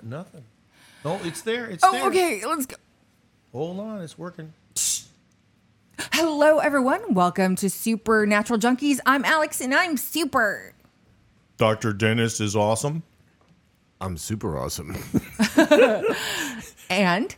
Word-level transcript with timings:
got 0.00 0.08
nothing. 0.08 0.44
No, 1.04 1.18
it's 1.24 1.42
there. 1.42 1.66
It's 1.66 1.82
Oh, 1.84 1.92
there. 1.92 2.06
okay. 2.06 2.44
Let's 2.44 2.66
go. 2.66 2.76
Hold 3.52 3.80
on, 3.80 4.00
it's 4.02 4.16
working. 4.18 4.52
Hello, 6.12 6.58
everyone. 6.58 7.14
Welcome 7.14 7.56
to 7.56 7.68
Supernatural 7.68 8.58
Junkies. 8.58 9.00
I'm 9.04 9.24
Alex, 9.24 9.60
and 9.60 9.74
I'm 9.74 9.96
super. 9.96 10.72
Dr. 11.58 11.92
Dennis 11.92 12.40
is 12.40 12.56
awesome. 12.56 13.02
I'm 14.00 14.16
super 14.16 14.56
awesome. 14.58 14.96
And 16.92 17.32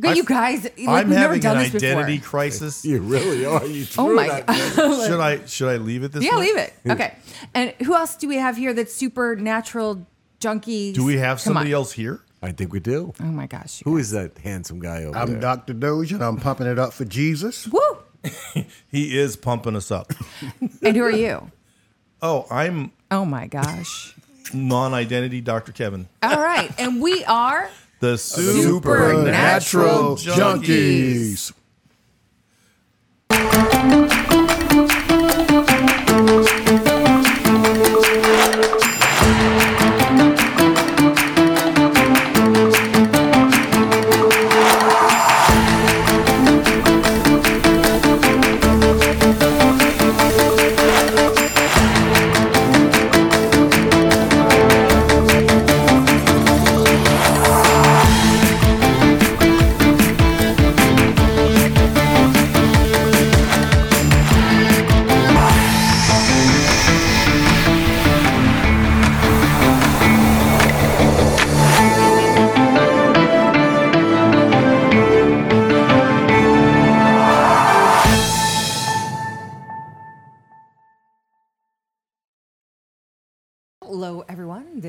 good, 0.00 0.16
you 0.16 0.22
guys. 0.22 0.62
Like, 0.62 0.74
I'm 0.86 1.08
we've 1.08 1.16
never 1.18 1.34
having 1.34 1.40
done 1.40 1.56
an 1.56 1.62
this 1.64 1.72
before. 1.72 1.88
identity 2.02 2.18
crisis. 2.20 2.84
you 2.84 3.00
really 3.00 3.44
are. 3.44 3.66
You 3.66 3.82
Oh 3.98 4.06
threw 4.06 4.14
my 4.14 4.28
that 4.28 4.46
god. 4.46 5.06
should 5.08 5.18
I 5.20 5.44
should 5.46 5.68
I 5.68 5.76
leave 5.78 6.04
it 6.04 6.12
this 6.12 6.22
yeah, 6.22 6.36
way? 6.38 6.42
leave 6.46 6.56
it. 6.56 6.72
Okay. 6.88 7.16
And 7.52 7.70
who 7.84 7.96
else 7.96 8.14
do 8.14 8.28
we 8.28 8.36
have 8.36 8.56
here 8.56 8.72
that's 8.72 8.94
supernatural 8.94 10.06
junkies? 10.46 10.94
Do 10.94 11.04
we 11.04 11.16
have 11.18 11.38
Come 11.38 11.44
somebody 11.54 11.72
on. 11.74 11.78
else 11.80 11.92
here? 11.92 12.20
I 12.42 12.52
think 12.52 12.72
we 12.72 12.80
do. 12.80 13.12
Oh 13.20 13.24
my 13.24 13.46
gosh. 13.46 13.82
Who 13.84 13.96
is 13.96 14.10
that 14.12 14.38
handsome 14.38 14.78
guy 14.78 15.02
over 15.04 15.12
there? 15.12 15.22
I'm 15.22 15.30
there? 15.32 15.40
Dr. 15.40 15.72
Doge, 15.72 16.12
and 16.12 16.22
I'm 16.22 16.36
pumping 16.36 16.66
it 16.66 16.78
up 16.78 16.92
for 16.92 17.04
Jesus. 17.04 17.66
Woo! 17.68 17.80
He 18.90 19.16
is 19.18 19.36
pumping 19.36 19.74
us 19.76 19.90
up. 19.90 20.12
And 20.82 20.96
who 20.96 21.02
are 21.02 21.10
you? 21.10 21.50
oh, 22.22 22.46
I'm 22.50 22.92
Oh 23.10 23.24
my 23.24 23.46
gosh. 23.46 24.14
non-identity 24.54 25.40
Dr. 25.40 25.72
Kevan. 25.72 26.08
All 26.22 26.40
right. 26.40 26.70
And 26.78 27.00
we 27.00 27.24
are. 27.24 27.68
The 28.00 28.16
Supernatural 28.18 30.16
supernatural 30.16 30.16
Junkies. 30.16 31.52
Hello, 33.30 33.65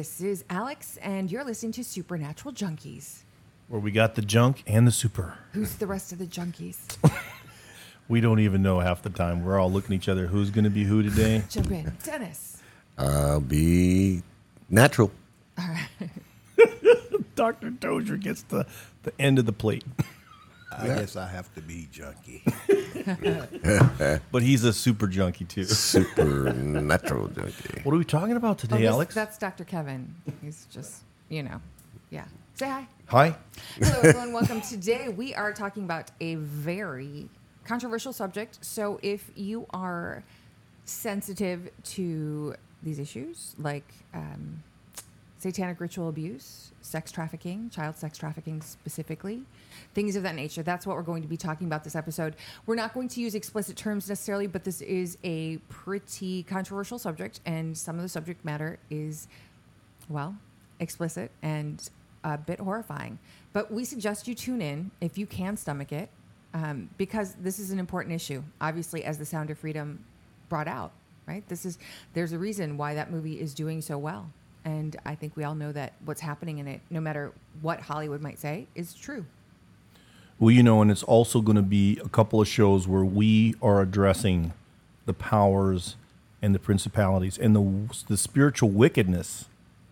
This 0.07 0.21
is 0.21 0.45
Alex, 0.49 0.97
and 1.01 1.29
you're 1.29 1.43
listening 1.43 1.73
to 1.73 1.83
Supernatural 1.83 2.53
Junkies. 2.53 3.23
Where 3.67 3.81
we 3.81 3.91
got 3.91 4.15
the 4.15 4.21
junk 4.21 4.63
and 4.65 4.87
the 4.87 4.91
super. 4.91 5.37
Who's 5.51 5.75
the 5.75 5.85
rest 5.85 6.13
of 6.13 6.17
the 6.17 6.25
junkies? 6.25 6.77
We 8.07 8.21
don't 8.21 8.39
even 8.39 8.61
know 8.61 8.79
half 8.79 9.01
the 9.01 9.09
time. 9.09 9.43
We're 9.43 9.59
all 9.59 9.69
looking 9.69 9.93
at 9.93 10.01
each 10.01 10.07
other. 10.07 10.27
Who's 10.27 10.49
going 10.49 10.63
to 10.63 10.69
be 10.69 10.85
who 10.85 11.03
today? 11.03 11.43
Jump 11.49 11.71
in. 11.71 11.91
Dennis. 12.05 12.63
I'll 12.97 13.41
be 13.41 14.23
natural. 14.69 15.11
All 15.59 15.67
right. 15.67 16.09
Dr. 17.35 17.71
Dozier 17.71 18.15
gets 18.15 18.43
the, 18.43 18.65
the 19.03 19.11
end 19.19 19.39
of 19.39 19.45
the 19.45 19.51
plate. 19.51 19.83
I 20.71 20.87
guess 20.87 21.15
I 21.15 21.27
have 21.27 21.53
to 21.55 21.61
be 21.61 21.87
junkie. 21.91 22.43
But 24.31 24.43
he's 24.43 24.63
a 24.63 24.73
super 24.73 25.07
junkie 25.07 25.45
too. 25.45 25.63
Supernatural 25.63 27.27
junkie. 27.35 27.81
What 27.83 27.93
are 27.93 27.97
we 27.97 28.03
talking 28.05 28.35
about 28.35 28.51
Oh, 28.57 28.67
today, 28.67 28.81
this- 28.81 28.89
Alex? 28.89 29.15
That's 29.15 29.37
Dr. 29.37 29.63
Kevan. 29.63 30.13
He's 30.41 30.67
just, 30.71 31.03
you 31.29 31.43
know, 31.43 31.61
yeah. 32.09 32.25
Say 32.55 32.67
hi. 32.67 32.87
Hi. 33.07 33.35
Hello, 33.79 33.99
everyone. 34.03 34.33
Welcome. 34.33 34.61
Today, 34.61 35.09
we 35.09 35.33
are 35.35 35.53
talking 35.53 35.83
about 35.83 36.11
a 36.19 36.35
very 36.35 37.29
controversial 37.65 38.11
subject. 38.11 38.57
So, 38.61 38.99
if 39.03 39.29
you 39.35 39.67
are 39.71 40.23
sensitive 40.85 41.69
to 41.83 42.55
these 42.83 42.99
issues, 42.99 43.55
like 43.59 43.87
um, 44.13 44.63
satanic 45.37 45.79
ritual 45.79 46.09
abuse, 46.09 46.71
sex 46.81 47.11
trafficking, 47.11 47.69
child 47.69 47.95
sex 47.95 48.17
trafficking 48.17 48.61
specifically, 48.61 49.43
things 49.93 50.15
of 50.15 50.23
that 50.23 50.35
nature, 50.35 50.63
that's 50.63 50.87
what 50.87 50.95
we're 50.95 51.03
going 51.03 51.21
to 51.21 51.27
be 51.27 51.37
talking 51.37 51.67
about 51.67 51.83
this 51.83 51.95
episode. 51.95 52.35
We're 52.65 52.75
not 52.75 52.93
going 52.93 53.07
to 53.09 53.21
use 53.21 53.35
explicit 53.35 53.75
terms 53.75 54.09
necessarily, 54.09 54.47
but 54.47 54.63
this 54.63 54.81
is 54.81 55.17
a 55.23 55.57
pretty 55.69 56.43
controversial 56.43 56.97
subject, 56.97 57.39
and 57.45 57.77
some 57.77 57.97
of 57.97 58.01
the 58.01 58.09
subject 58.09 58.43
matter 58.43 58.79
is 58.89 59.27
well, 60.09 60.35
explicit 60.79 61.31
and 61.41 61.89
a 62.23 62.37
bit 62.37 62.59
horrifying. 62.59 63.19
But 63.53 63.71
we 63.71 63.85
suggest 63.85 64.27
you 64.27 64.35
tune 64.35 64.61
in 64.61 64.91
if 65.01 65.17
you 65.17 65.25
can 65.25 65.57
stomach 65.57 65.91
it, 65.91 66.09
um, 66.53 66.89
because 66.97 67.35
this 67.35 67.59
is 67.59 67.71
an 67.71 67.79
important 67.79 68.15
issue. 68.15 68.43
Obviously, 68.61 69.03
as 69.03 69.17
the 69.17 69.25
Sound 69.25 69.49
of 69.49 69.57
Freedom 69.57 70.03
brought 70.49 70.67
out, 70.67 70.91
right? 71.27 71.47
This 71.49 71.65
is 71.65 71.77
there's 72.13 72.31
a 72.33 72.39
reason 72.39 72.77
why 72.77 72.93
that 72.95 73.11
movie 73.11 73.39
is 73.39 73.53
doing 73.53 73.81
so 73.81 73.97
well, 73.97 74.31
and 74.67 74.97
I 75.05 75.15
think 75.15 75.37
we 75.37 75.45
all 75.45 75.55
know 75.55 75.71
that 75.71 75.93
what's 76.03 76.19
happening 76.19 76.57
in 76.57 76.67
it, 76.67 76.81
no 76.89 76.99
matter 76.99 77.31
what 77.61 77.79
Hollywood 77.79 78.21
might 78.21 78.37
say, 78.37 78.67
is 78.75 78.93
true. 78.93 79.25
Well, 80.39 80.51
you 80.51 80.61
know, 80.61 80.81
and 80.81 80.91
it's 80.91 81.03
also 81.03 81.39
going 81.39 81.55
to 81.55 81.61
be 81.61 82.01
a 82.03 82.09
couple 82.09 82.41
of 82.41 82.49
shows 82.49 82.85
where 82.85 83.05
we 83.05 83.55
are 83.61 83.81
addressing 83.81 84.51
the 85.05 85.13
powers 85.13 85.95
and 86.41 86.53
the 86.53 86.59
principalities 86.59 87.37
and 87.37 87.55
the 87.55 88.05
the 88.09 88.17
spiritual 88.17 88.69
wickedness 88.69 89.45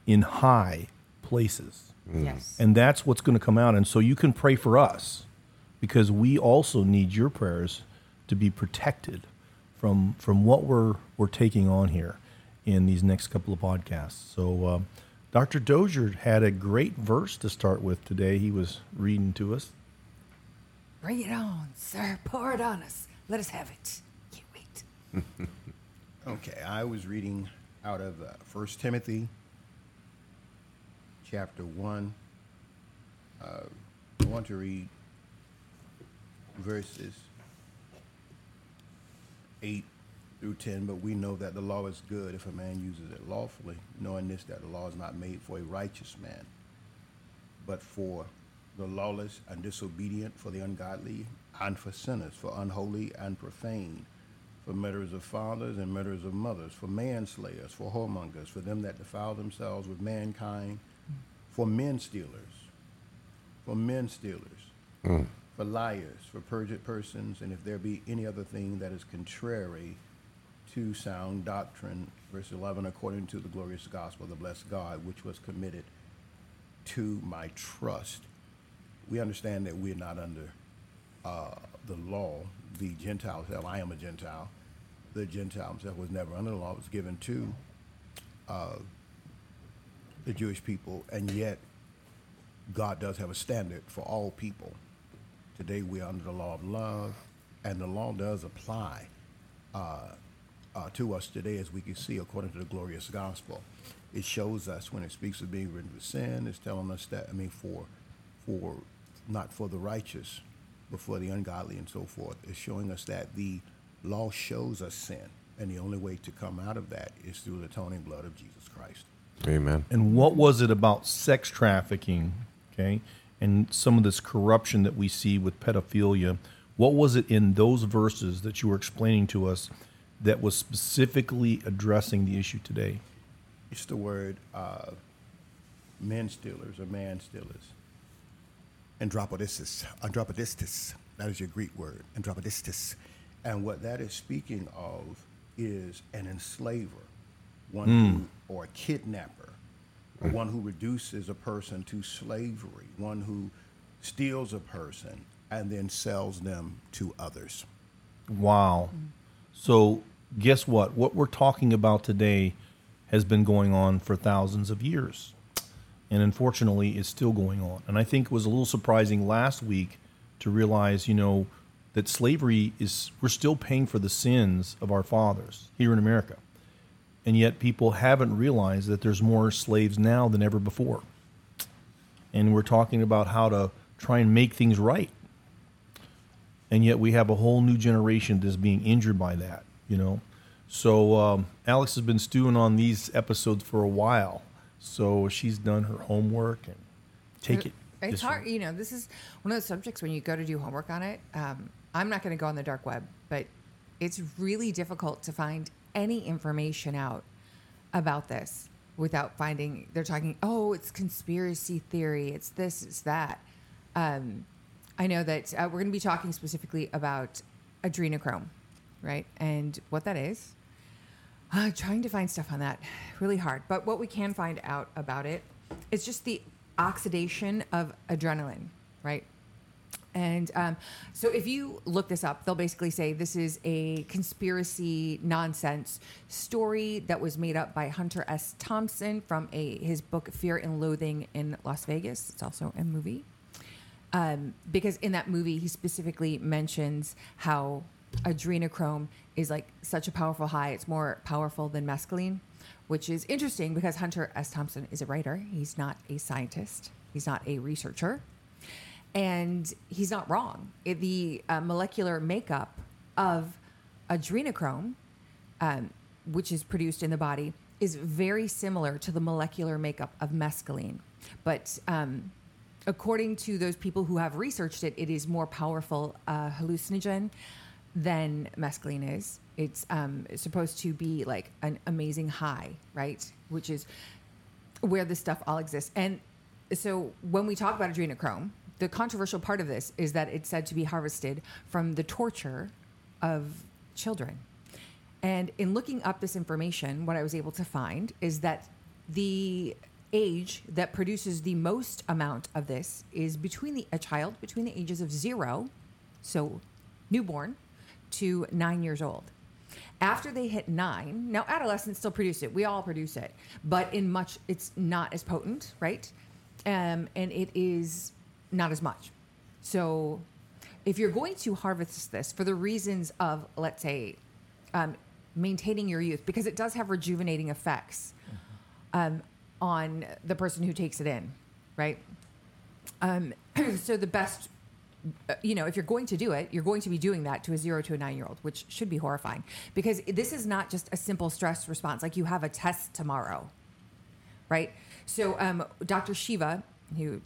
in 0.06 0.24
high 0.24 0.88
places. 1.22 1.94
Mm. 2.12 2.26
Yes. 2.26 2.58
And 2.60 2.76
that's 2.76 3.06
what's 3.06 3.22
going 3.22 3.40
to 3.40 3.44
come 3.44 3.58
out. 3.58 3.76
And 3.76 3.88
so 3.88 4.00
you 4.00 4.14
can 4.14 4.34
pray 4.34 4.58
for 4.58 4.78
us 4.78 5.24
because 5.80 6.12
we 6.12 6.38
also 6.38 6.84
need 6.84 7.14
your 7.14 7.30
prayers 7.30 7.84
to 8.28 8.36
be 8.36 8.50
protected 8.50 9.22
from 9.80 10.16
from 10.20 10.44
what 10.44 10.66
we're 10.66 10.96
we're 11.16 11.28
taking 11.28 11.70
on 11.70 11.88
here 11.88 12.18
in 12.66 12.86
these 12.86 13.04
next 13.04 13.28
couple 13.28 13.54
of 13.54 13.60
podcasts. 13.60 14.34
So 14.34 14.66
uh, 14.66 14.80
Dr. 15.32 15.60
Dozier 15.60 16.10
had 16.22 16.44
a 16.44 16.52
great 16.52 16.96
verse 16.96 17.38
to 17.38 17.50
start 17.50 17.82
with 17.82 18.04
today. 18.06 18.38
He 18.38 18.52
was 18.52 18.80
reading 18.96 19.34
to 19.34 19.54
us. 19.54 19.72
Bring 21.02 21.22
it 21.22 21.32
on, 21.32 21.70
sir. 21.76 22.20
Pour 22.26 22.54
it 22.54 22.62
on 22.62 22.82
us. 22.82 23.08
Let 23.30 23.40
us 23.40 23.50
have 23.50 23.70
it. 23.70 24.02
Can't 24.32 25.24
wait. 25.44 25.48
Okay, 26.28 26.60
I 26.66 26.84
was 26.86 27.06
reading 27.06 27.48
out 27.84 28.02
of 28.02 28.20
uh, 28.20 28.30
1 28.52 28.66
Timothy 28.80 29.28
chapter 31.30 31.64
1. 31.64 32.12
Uh, 33.44 33.48
I 34.22 34.26
want 34.26 34.48
to 34.48 34.56
read 34.56 34.90
verses 36.58 37.14
8 39.62 39.84
through 40.46 40.54
10, 40.54 40.86
but 40.86 41.02
we 41.02 41.16
know 41.16 41.36
that 41.36 41.56
the 41.56 41.62
law 41.62 41.88
is 41.88 42.04
good 42.08 42.36
if 42.36 42.46
a 42.46 42.52
man 42.52 42.84
uses 42.84 43.12
it 43.12 43.28
lawfully, 43.28 43.78
knowing 44.00 44.28
this, 44.28 44.44
that 44.44 44.62
the 44.62 44.68
law 44.68 44.88
is 44.88 44.96
not 44.96 45.16
made 45.16 45.42
for 45.42 45.58
a 45.58 45.64
righteous 45.64 46.16
man, 46.22 46.46
but 47.66 47.82
for 47.82 48.28
the 48.78 48.86
lawless 48.86 49.42
and 49.50 49.64
disobedient, 49.64 50.38
for 50.38 50.52
the 50.52 50.60
ungodly, 50.60 51.26
and 51.60 51.80
for 51.80 51.92
sinners, 51.92 52.36
for 52.36 52.54
unholy 52.58 53.12
and 53.18 53.40
profane, 53.40 54.06
for 54.64 54.74
murderers 54.74 55.14
of 55.14 55.24
fathers 55.24 55.80
and 55.80 55.92
murderers 55.92 56.24
of 56.24 56.36
mothers, 56.36 56.74
for 56.74 56.86
manslayers, 56.86 57.72
for 57.72 57.92
whoremongers, 57.92 58.48
for 58.48 58.60
them 58.60 58.84
that 58.84 59.00
defile 59.00 59.34
themselves 59.34 59.88
with 59.88 60.00
mankind, 60.00 60.78
for 61.50 61.66
men 61.66 62.00
stealers, 62.00 62.70
for 63.66 63.76
men 63.76 64.08
stealers, 64.08 64.44
mm. 65.04 65.26
for 65.58 65.64
liars, 65.64 66.22
for 66.32 66.40
perjured 66.40 66.84
persons, 66.84 67.42
and 67.42 67.52
if 67.52 67.64
there 67.64 67.80
be 67.80 68.04
any 68.08 68.28
other 68.28 68.44
thing 68.44 68.78
that 68.78 68.92
is 68.92 69.04
contrary 69.04 69.98
to 70.76 70.94
sound 70.94 71.46
doctrine, 71.46 72.12
verse 72.34 72.52
11, 72.52 72.86
according 72.86 73.28
to 73.28 73.40
the 73.40 73.48
glorious 73.48 73.88
gospel 73.88 74.26
of 74.26 74.30
the 74.30 74.36
blessed 74.36 74.70
God, 74.70 75.06
which 75.06 75.24
was 75.24 75.40
committed 75.40 75.86
to 76.84 77.22
my 77.24 77.50
trust. 77.56 78.24
We 79.10 79.22
understand 79.22 79.66
that 79.68 79.78
we're 79.78 79.96
not 79.96 80.20
under 80.20 80.50
uh, 81.24 81.56
the 81.88 81.96
law. 81.96 82.42
The 82.78 82.90
Gentile 83.02 83.44
himself, 83.44 83.66
I 83.66 83.80
am 83.80 83.94
a 83.94 83.96
Gentile. 83.96 84.50
The 85.14 85.26
Gentile 85.26 85.70
himself 85.70 85.98
was 85.98 86.12
never 86.12 86.36
under 86.36 86.52
the 86.52 86.58
law. 86.58 86.74
It 86.74 86.78
was 86.78 86.90
given 86.90 87.16
to 87.22 87.54
uh, 88.50 88.76
the 90.26 90.34
Jewish 90.34 90.62
people, 90.62 91.06
and 91.10 91.32
yet 91.32 91.58
God 92.74 93.00
does 93.00 93.18
have 93.18 93.30
a 93.30 93.36
standard 93.36 93.84
for 93.88 94.02
all 94.02 94.32
people. 94.32 94.74
Today 95.56 95.84
we 95.84 96.02
are 96.02 96.10
under 96.10 96.26
the 96.26 96.34
law 96.34 96.56
of 96.56 96.66
love, 96.66 97.14
and 97.64 97.80
the 97.80 97.88
law 97.88 98.12
does 98.12 98.44
apply. 98.44 99.08
Uh, 99.74 100.10
uh, 100.76 100.90
to 100.94 101.14
us 101.14 101.28
today, 101.28 101.58
as 101.58 101.72
we 101.72 101.82
can 101.82 101.96
see, 101.96 102.18
according 102.18 102.52
to 102.52 102.60
the 102.60 102.66
glorious 102.66 103.10
gospel. 103.10 103.62
It 104.14 104.26
shows 104.26 104.68
us 104.68 104.94
when 104.94 105.04
it 105.04 105.12
speaks 105.12 105.42
of 105.42 105.52
being 105.52 105.74
rid 105.74 105.86
of 105.86 106.04
sin, 106.04 106.48
it's 106.48 106.60
telling 106.60 106.92
us 106.92 107.06
that, 107.08 107.28
I 107.30 107.34
mean, 107.34 107.50
for, 107.50 107.86
for, 108.46 108.76
not 109.28 109.52
for 109.52 109.68
the 109.68 109.78
righteous, 109.78 110.42
but 110.92 111.00
for 111.00 111.20
the 111.20 111.30
ungodly 111.30 111.78
and 111.78 111.90
so 111.90 112.04
forth. 112.04 112.38
It's 112.48 112.58
showing 112.58 112.92
us 112.92 113.04
that 113.06 113.36
the 113.36 113.60
law 114.04 114.30
shows 114.30 114.82
us 114.82 114.94
sin. 114.94 115.30
And 115.58 115.72
the 115.72 115.80
only 115.80 115.98
way 115.98 116.18
to 116.24 116.32
come 116.32 116.60
out 116.60 116.76
of 116.76 116.90
that 116.90 117.14
is 117.24 117.40
through 117.40 117.60
the 117.60 117.66
atoning 117.66 118.02
blood 118.02 118.26
of 118.26 118.36
Jesus 118.36 118.68
Christ. 118.74 119.06
Amen. 119.48 119.86
And 119.90 120.16
what 120.16 120.36
was 120.36 120.62
it 120.62 120.70
about 120.70 121.08
sex 121.08 121.50
trafficking, 121.50 122.34
okay, 122.74 123.02
and 123.40 123.74
some 123.74 123.98
of 123.98 124.04
this 124.04 124.20
corruption 124.20 124.84
that 124.84 124.96
we 124.96 125.08
see 125.08 125.38
with 125.38 125.60
pedophilia? 125.60 126.38
What 126.78 126.94
was 126.94 127.16
it 127.16 127.30
in 127.32 127.54
those 127.54 127.84
verses 127.84 128.42
that 128.42 128.62
you 128.62 128.70
were 128.70 128.76
explaining 128.76 129.28
to 129.28 129.48
us 129.48 129.70
that 130.22 130.42
was 130.42 130.56
specifically 130.56 131.62
addressing 131.66 132.26
the 132.26 132.38
issue 132.38 132.60
today? 132.64 133.00
It's 133.72 133.86
the 133.86 133.96
word 133.96 134.38
uh, 134.54 134.92
men 136.00 136.30
stealers 136.30 136.80
or 136.80 136.86
man 136.86 137.20
stealers. 137.20 137.74
Andropodistis. 139.02 139.86
Andropodistis. 140.02 140.94
That 141.18 141.30
is 141.30 141.40
your 141.40 141.50
Greek 141.50 141.78
word. 141.78 142.04
Andropodistis. 142.18 142.96
And 143.44 143.64
what 143.64 143.82
that 143.84 144.02
is 144.02 144.14
speaking 144.14 144.68
of 144.76 145.04
is 145.58 146.02
an 146.14 146.28
enslaver, 146.28 146.90
one 147.72 147.88
who, 147.88 148.54
or 148.54 148.66
a 148.66 148.68
kidnapper, 148.70 149.50
or 150.22 150.30
one 150.30 150.48
who 150.48 150.60
reduces 150.62 151.30
a 151.30 151.34
person 151.34 151.84
to 151.84 152.02
slavery, 152.02 152.88
one 152.98 153.22
who 153.22 153.50
steals 154.02 154.54
a 154.54 154.60
person 154.60 155.22
and 155.52 155.70
then 155.70 155.90
sells 155.90 156.42
them 156.42 156.80
to 156.94 157.14
others. 157.20 157.66
Wow. 158.30 158.90
So, 159.58 160.04
guess 160.38 160.68
what? 160.68 160.96
What 160.96 161.16
we're 161.16 161.26
talking 161.26 161.72
about 161.72 162.04
today 162.04 162.54
has 163.08 163.24
been 163.24 163.44
going 163.44 163.74
on 163.74 164.00
for 164.00 164.16
thousands 164.16 164.70
of 164.70 164.84
years. 164.84 165.34
And 166.12 166.22
unfortunately, 166.22 166.98
it's 166.98 167.10
still 167.10 167.32
going 167.32 167.62
on. 167.62 167.82
And 167.88 167.98
I 167.98 168.04
think 168.04 168.28
it 168.28 168.32
was 168.32 168.46
a 168.46 168.50
little 168.50 168.66
surprising 168.66 169.26
last 169.26 169.64
week 169.64 169.98
to 170.40 170.50
realize, 170.52 171.08
you 171.08 171.14
know, 171.14 171.48
that 171.94 172.10
slavery 172.10 172.74
is, 172.80 173.12
we're 173.22 173.30
still 173.30 173.56
paying 173.56 173.88
for 173.88 173.98
the 173.98 174.10
sins 174.10 174.76
of 174.82 174.92
our 174.92 175.04
fathers 175.04 175.70
here 175.78 175.94
in 175.94 176.00
America. 176.00 176.36
And 177.26 177.38
yet, 177.38 177.58
people 177.58 177.92
haven't 177.92 178.38
realized 178.38 178.88
that 178.90 179.02
there's 179.02 179.22
more 179.22 179.50
slaves 179.52 179.98
now 179.98 180.28
than 180.28 180.44
ever 180.44 180.60
before. 180.60 181.02
And 182.34 182.54
we're 182.54 182.62
talking 182.62 183.02
about 183.02 183.28
how 183.28 183.48
to 183.50 183.72
try 183.98 184.20
and 184.20 184.34
make 184.34 184.54
things 184.54 184.78
right 184.78 185.10
and 186.76 186.84
yet 186.84 187.00
we 187.00 187.14
have 187.14 187.30
a 187.30 187.36
whole 187.36 187.62
new 187.62 187.78
generation 187.78 188.40
that's 188.42 188.58
being 188.58 188.86
injured 188.86 189.18
by 189.18 189.34
that 189.36 189.64
you 189.88 189.98
know 189.98 190.20
so 190.68 191.16
um, 191.16 191.46
alex 191.66 191.96
has 191.96 192.04
been 192.04 192.20
stewing 192.20 192.58
on 192.58 192.76
these 192.76 193.10
episodes 193.16 193.64
for 193.64 193.82
a 193.84 193.88
while 193.88 194.42
so 194.80 195.30
she's 195.30 195.58
done 195.58 195.84
her 195.84 196.00
homework 196.04 196.60
and 196.68 196.76
take 197.42 197.66
it 197.66 197.74
It's 198.02 198.22
hard, 198.22 198.44
way. 198.46 198.52
you 198.52 198.60
know. 198.60 198.72
This 198.72 198.92
is 198.92 199.08
one 199.42 199.52
of 199.52 199.56
those 199.56 199.66
subjects 199.66 200.02
when 200.02 200.12
you 200.12 200.22
go 200.22 200.36
to 200.36 200.46
do 200.46 200.60
homework 200.60 200.90
on 200.92 201.02
it. 201.02 201.20
Um, 201.34 201.70
I'm 201.94 202.10
not 202.10 202.22
going 202.22 202.38
to 202.38 202.40
go 202.40 202.46
on 202.46 202.56
the 202.56 202.62
dark 202.62 202.86
web, 202.86 203.04
but 203.30 203.46
it's 204.00 204.22
really 204.38 204.72
difficult 204.72 205.24
to 205.24 205.32
find 205.32 205.72
any 205.96 206.20
information 206.28 206.94
out 206.94 207.24
about 207.94 208.28
this 208.28 208.70
without 208.98 209.36
finding. 209.38 209.88
They're 209.94 210.04
talking, 210.04 210.36
oh, 210.44 210.74
it's 210.74 210.92
conspiracy 210.92 211.80
theory. 211.90 212.30
It's 212.30 212.50
this. 212.50 212.84
It's 212.84 213.02
that. 213.02 213.40
Um, 213.96 214.46
I 214.98 215.08
know 215.08 215.24
that 215.24 215.54
uh, 215.54 215.64
we're 215.66 215.80
going 215.80 215.88
to 215.88 215.92
be 215.92 216.00
talking 216.00 216.32
specifically 216.32 216.90
about 216.94 217.42
adrenochrome, 217.84 218.46
right? 219.02 219.26
And 219.38 219.80
what 219.90 220.06
that 220.06 220.16
is. 220.16 220.54
Uh, 221.54 221.72
trying 221.76 222.02
to 222.02 222.10
find 222.10 222.30
stuff 222.30 222.52
on 222.52 222.60
that 222.60 222.80
really 223.20 223.38
hard. 223.38 223.64
But 223.68 223.86
what 223.86 224.00
we 224.00 224.08
can 224.08 224.34
find 224.34 224.60
out 224.64 224.90
about 224.96 225.26
it 225.26 225.44
is 225.92 226.06
just 226.06 226.26
the 226.26 226.42
oxidation 226.78 227.64
of 227.72 227.94
adrenaline, 228.10 228.68
right? 229.04 229.24
And 230.14 230.50
um, 230.56 230.78
so 231.12 231.30
if 231.30 231.46
you 231.46 231.82
look 231.86 232.08
this 232.08 232.24
up, 232.24 232.46
they'll 232.46 232.56
basically 232.56 232.90
say 232.90 233.12
this 233.12 233.36
is 233.36 233.60
a 233.66 234.04
conspiracy 234.04 235.20
nonsense 235.22 236.00
story 236.30 237.00
that 237.08 237.20
was 237.20 237.38
made 237.38 237.58
up 237.58 237.74
by 237.74 237.90
Hunter 237.90 238.24
S. 238.30 238.56
Thompson 238.58 239.22
from 239.22 239.50
a 239.52 239.78
his 239.80 240.00
book 240.00 240.32
Fear 240.32 240.58
and 240.58 240.80
Loathing 240.80 241.28
in 241.34 241.58
Las 241.66 241.86
Vegas. 241.86 242.30
It's 242.30 242.42
also 242.42 242.74
a 242.78 242.84
movie 242.86 243.26
um, 244.16 244.54
because 244.72 244.96
in 244.98 245.12
that 245.12 245.30
movie 245.30 245.58
he 245.58 245.68
specifically 245.68 246.38
mentions 246.38 247.16
how 247.38 247.84
adrenochrome 248.24 249.08
is 249.36 249.50
like 249.50 249.68
such 249.82 250.08
a 250.08 250.12
powerful 250.12 250.48
high. 250.48 250.70
It's 250.70 250.88
more 250.88 251.20
powerful 251.26 251.68
than 251.70 251.86
mescaline 251.86 252.40
which 252.88 253.10
is 253.10 253.26
interesting 253.28 253.74
because 253.74 253.96
hunter 253.96 254.32
s. 254.36 254.52
Thompson 254.52 254.88
is 254.92 255.02
a 255.02 255.06
writer. 255.06 255.44
He's 255.52 255.78
not 255.78 255.98
a 256.10 256.18
scientist. 256.18 256.92
He's 257.14 257.28
not 257.28 257.42
a 257.48 257.60
researcher. 257.60 258.22
And 259.14 259.74
he's 259.90 260.12
not 260.12 260.30
wrong. 260.30 260.72
It- 260.84 261.00
the 261.00 261.44
uh, 261.50 261.62
molecular 261.62 262.20
makeup 262.20 262.80
of 263.18 263.58
adrenochrome 264.10 264.94
um, 265.62 265.90
which 266.32 266.52
is 266.52 266.64
produced 266.64 267.02
in 267.04 267.10
the 267.12 267.18
body 267.18 267.54
is 267.80 267.96
very 267.96 268.48
similar 268.48 268.98
to 268.98 269.12
the 269.12 269.20
molecular 269.20 269.78
makeup 269.78 270.14
of 270.22 270.30
mescaline. 270.32 271.00
But 271.44 271.80
um, 271.88 272.32
according 272.88 273.36
to 273.36 273.58
those 273.58 273.76
people 273.76 274.04
who 274.04 274.18
have 274.18 274.36
researched 274.36 274.84
it, 274.84 274.94
it 274.98 275.10
is 275.10 275.28
more 275.28 275.48
powerful 275.48 276.16
uh, 276.28 276.50
hallucinogen 276.50 277.30
than 277.96 278.50
mescaline 278.58 279.18
is. 279.18 279.40
It's 279.58 279.86
um, 279.90 280.26
supposed 280.36 280.80
to 280.80 280.94
be 280.94 281.24
like 281.24 281.52
an 281.62 281.80
amazing 281.88 282.28
high, 282.28 282.72
right? 282.94 283.26
Which 283.50 283.70
is 283.70 283.86
where 284.82 285.06
this 285.06 285.20
stuff 285.20 285.42
all 285.48 285.58
exists. 285.58 285.92
And 285.96 286.20
so 286.74 287.12
when 287.30 287.46
we 287.48 287.56
talk 287.56 287.76
about 287.76 287.92
adrenochrome, 287.92 288.50
the 288.80 288.90
controversial 288.90 289.40
part 289.40 289.62
of 289.62 289.68
this 289.68 289.94
is 289.98 290.14
that 290.14 290.28
it's 290.30 290.50
said 290.50 290.66
to 290.68 290.76
be 290.76 290.84
harvested 290.84 291.42
from 291.68 291.94
the 291.94 292.04
torture 292.04 292.70
of 293.22 293.64
children. 293.96 294.38
And 295.24 295.52
in 295.58 295.74
looking 295.74 296.04
up 296.04 296.20
this 296.20 296.36
information, 296.36 297.06
what 297.06 297.16
I 297.16 297.24
was 297.24 297.34
able 297.34 297.52
to 297.54 297.64
find 297.64 298.12
is 298.20 298.42
that 298.42 298.68
the 299.10 299.76
age 300.16 300.64
that 300.70 300.94
produces 300.94 301.42
the 301.42 301.56
most 301.56 302.04
amount 302.08 302.48
of 302.56 302.68
this 302.68 303.04
is 303.12 303.36
between 303.36 303.74
the, 303.76 303.88
a 303.92 304.00
child 304.00 304.40
between 304.40 304.66
the 304.66 304.78
ages 304.78 305.02
of 305.02 305.12
zero, 305.12 305.70
so 306.22 306.62
newborn, 307.12 307.56
to 308.12 308.48
nine 308.52 308.82
years 308.82 309.02
old. 309.02 309.24
After 310.00 310.32
they 310.32 310.48
hit 310.48 310.70
nine, 310.70 311.32
now 311.32 311.44
adolescents 311.48 312.00
still 312.00 312.12
produce 312.12 312.44
it. 312.44 312.54
We 312.54 312.64
all 312.66 312.82
produce 312.82 313.18
it, 313.18 313.34
but 313.66 313.94
in 313.94 314.10
much, 314.10 314.40
it's 314.48 314.72
not 314.78 315.14
as 315.14 315.24
potent, 315.24 315.74
right? 315.80 316.10
Um, 316.66 317.10
and 317.16 317.32
it 317.32 317.50
is 317.54 318.14
not 318.52 318.72
as 318.72 318.82
much. 318.82 319.12
So, 319.62 320.22
if 320.86 321.00
you're 321.00 321.12
going 321.12 321.36
to 321.36 321.56
harvest 321.56 322.12
this 322.12 322.32
for 322.32 322.44
the 322.44 322.54
reasons 322.54 323.12
of, 323.20 323.46
let's 323.58 323.82
say, 323.82 324.16
um, 324.74 324.96
maintaining 325.36 325.90
your 325.90 326.02
youth, 326.02 326.26
because 326.26 326.46
it 326.46 326.56
does 326.56 326.74
have 326.76 326.90
rejuvenating 326.90 327.50
effects 327.50 328.14
um, 328.94 329.22
on 329.62 330.06
the 330.24 330.36
person 330.36 330.64
who 330.64 330.74
takes 330.74 331.00
it 331.02 331.08
in, 331.08 331.32
right? 331.78 331.98
Um, 333.02 333.34
so 333.78 333.98
the 333.98 334.08
best, 334.08 334.50
uh, 335.30 335.36
you 335.42 335.56
know, 335.56 335.66
if 335.66 335.76
you're 335.76 335.84
going 335.84 336.06
to 336.08 336.18
do 336.18 336.32
it, 336.32 336.50
you're 336.52 336.64
going 336.64 336.82
to 336.82 336.90
be 336.90 336.98
doing 336.98 337.24
that 337.24 337.44
to 337.46 337.54
a 337.54 337.58
zero 337.58 337.82
to 337.84 337.94
a 337.94 337.98
nine 337.98 338.18
year 338.18 338.26
old, 338.26 338.38
which 338.42 338.66
should 338.68 338.90
be 338.90 338.98
horrifying 338.98 339.44
because 339.74 340.02
this 340.08 340.34
is 340.34 340.46
not 340.46 340.70
just 340.70 340.90
a 340.92 340.98
simple 340.98 341.30
stress 341.30 341.68
response. 341.68 342.04
Like 342.04 342.18
you 342.18 342.26
have 342.26 342.44
a 342.44 342.50
test 342.50 342.94
tomorrow, 342.94 343.50
right? 344.50 344.72
So 345.06 345.36
um, 345.40 345.64
Dr. 345.86 346.14
Shiva, 346.14 346.64
who, 346.98 347.22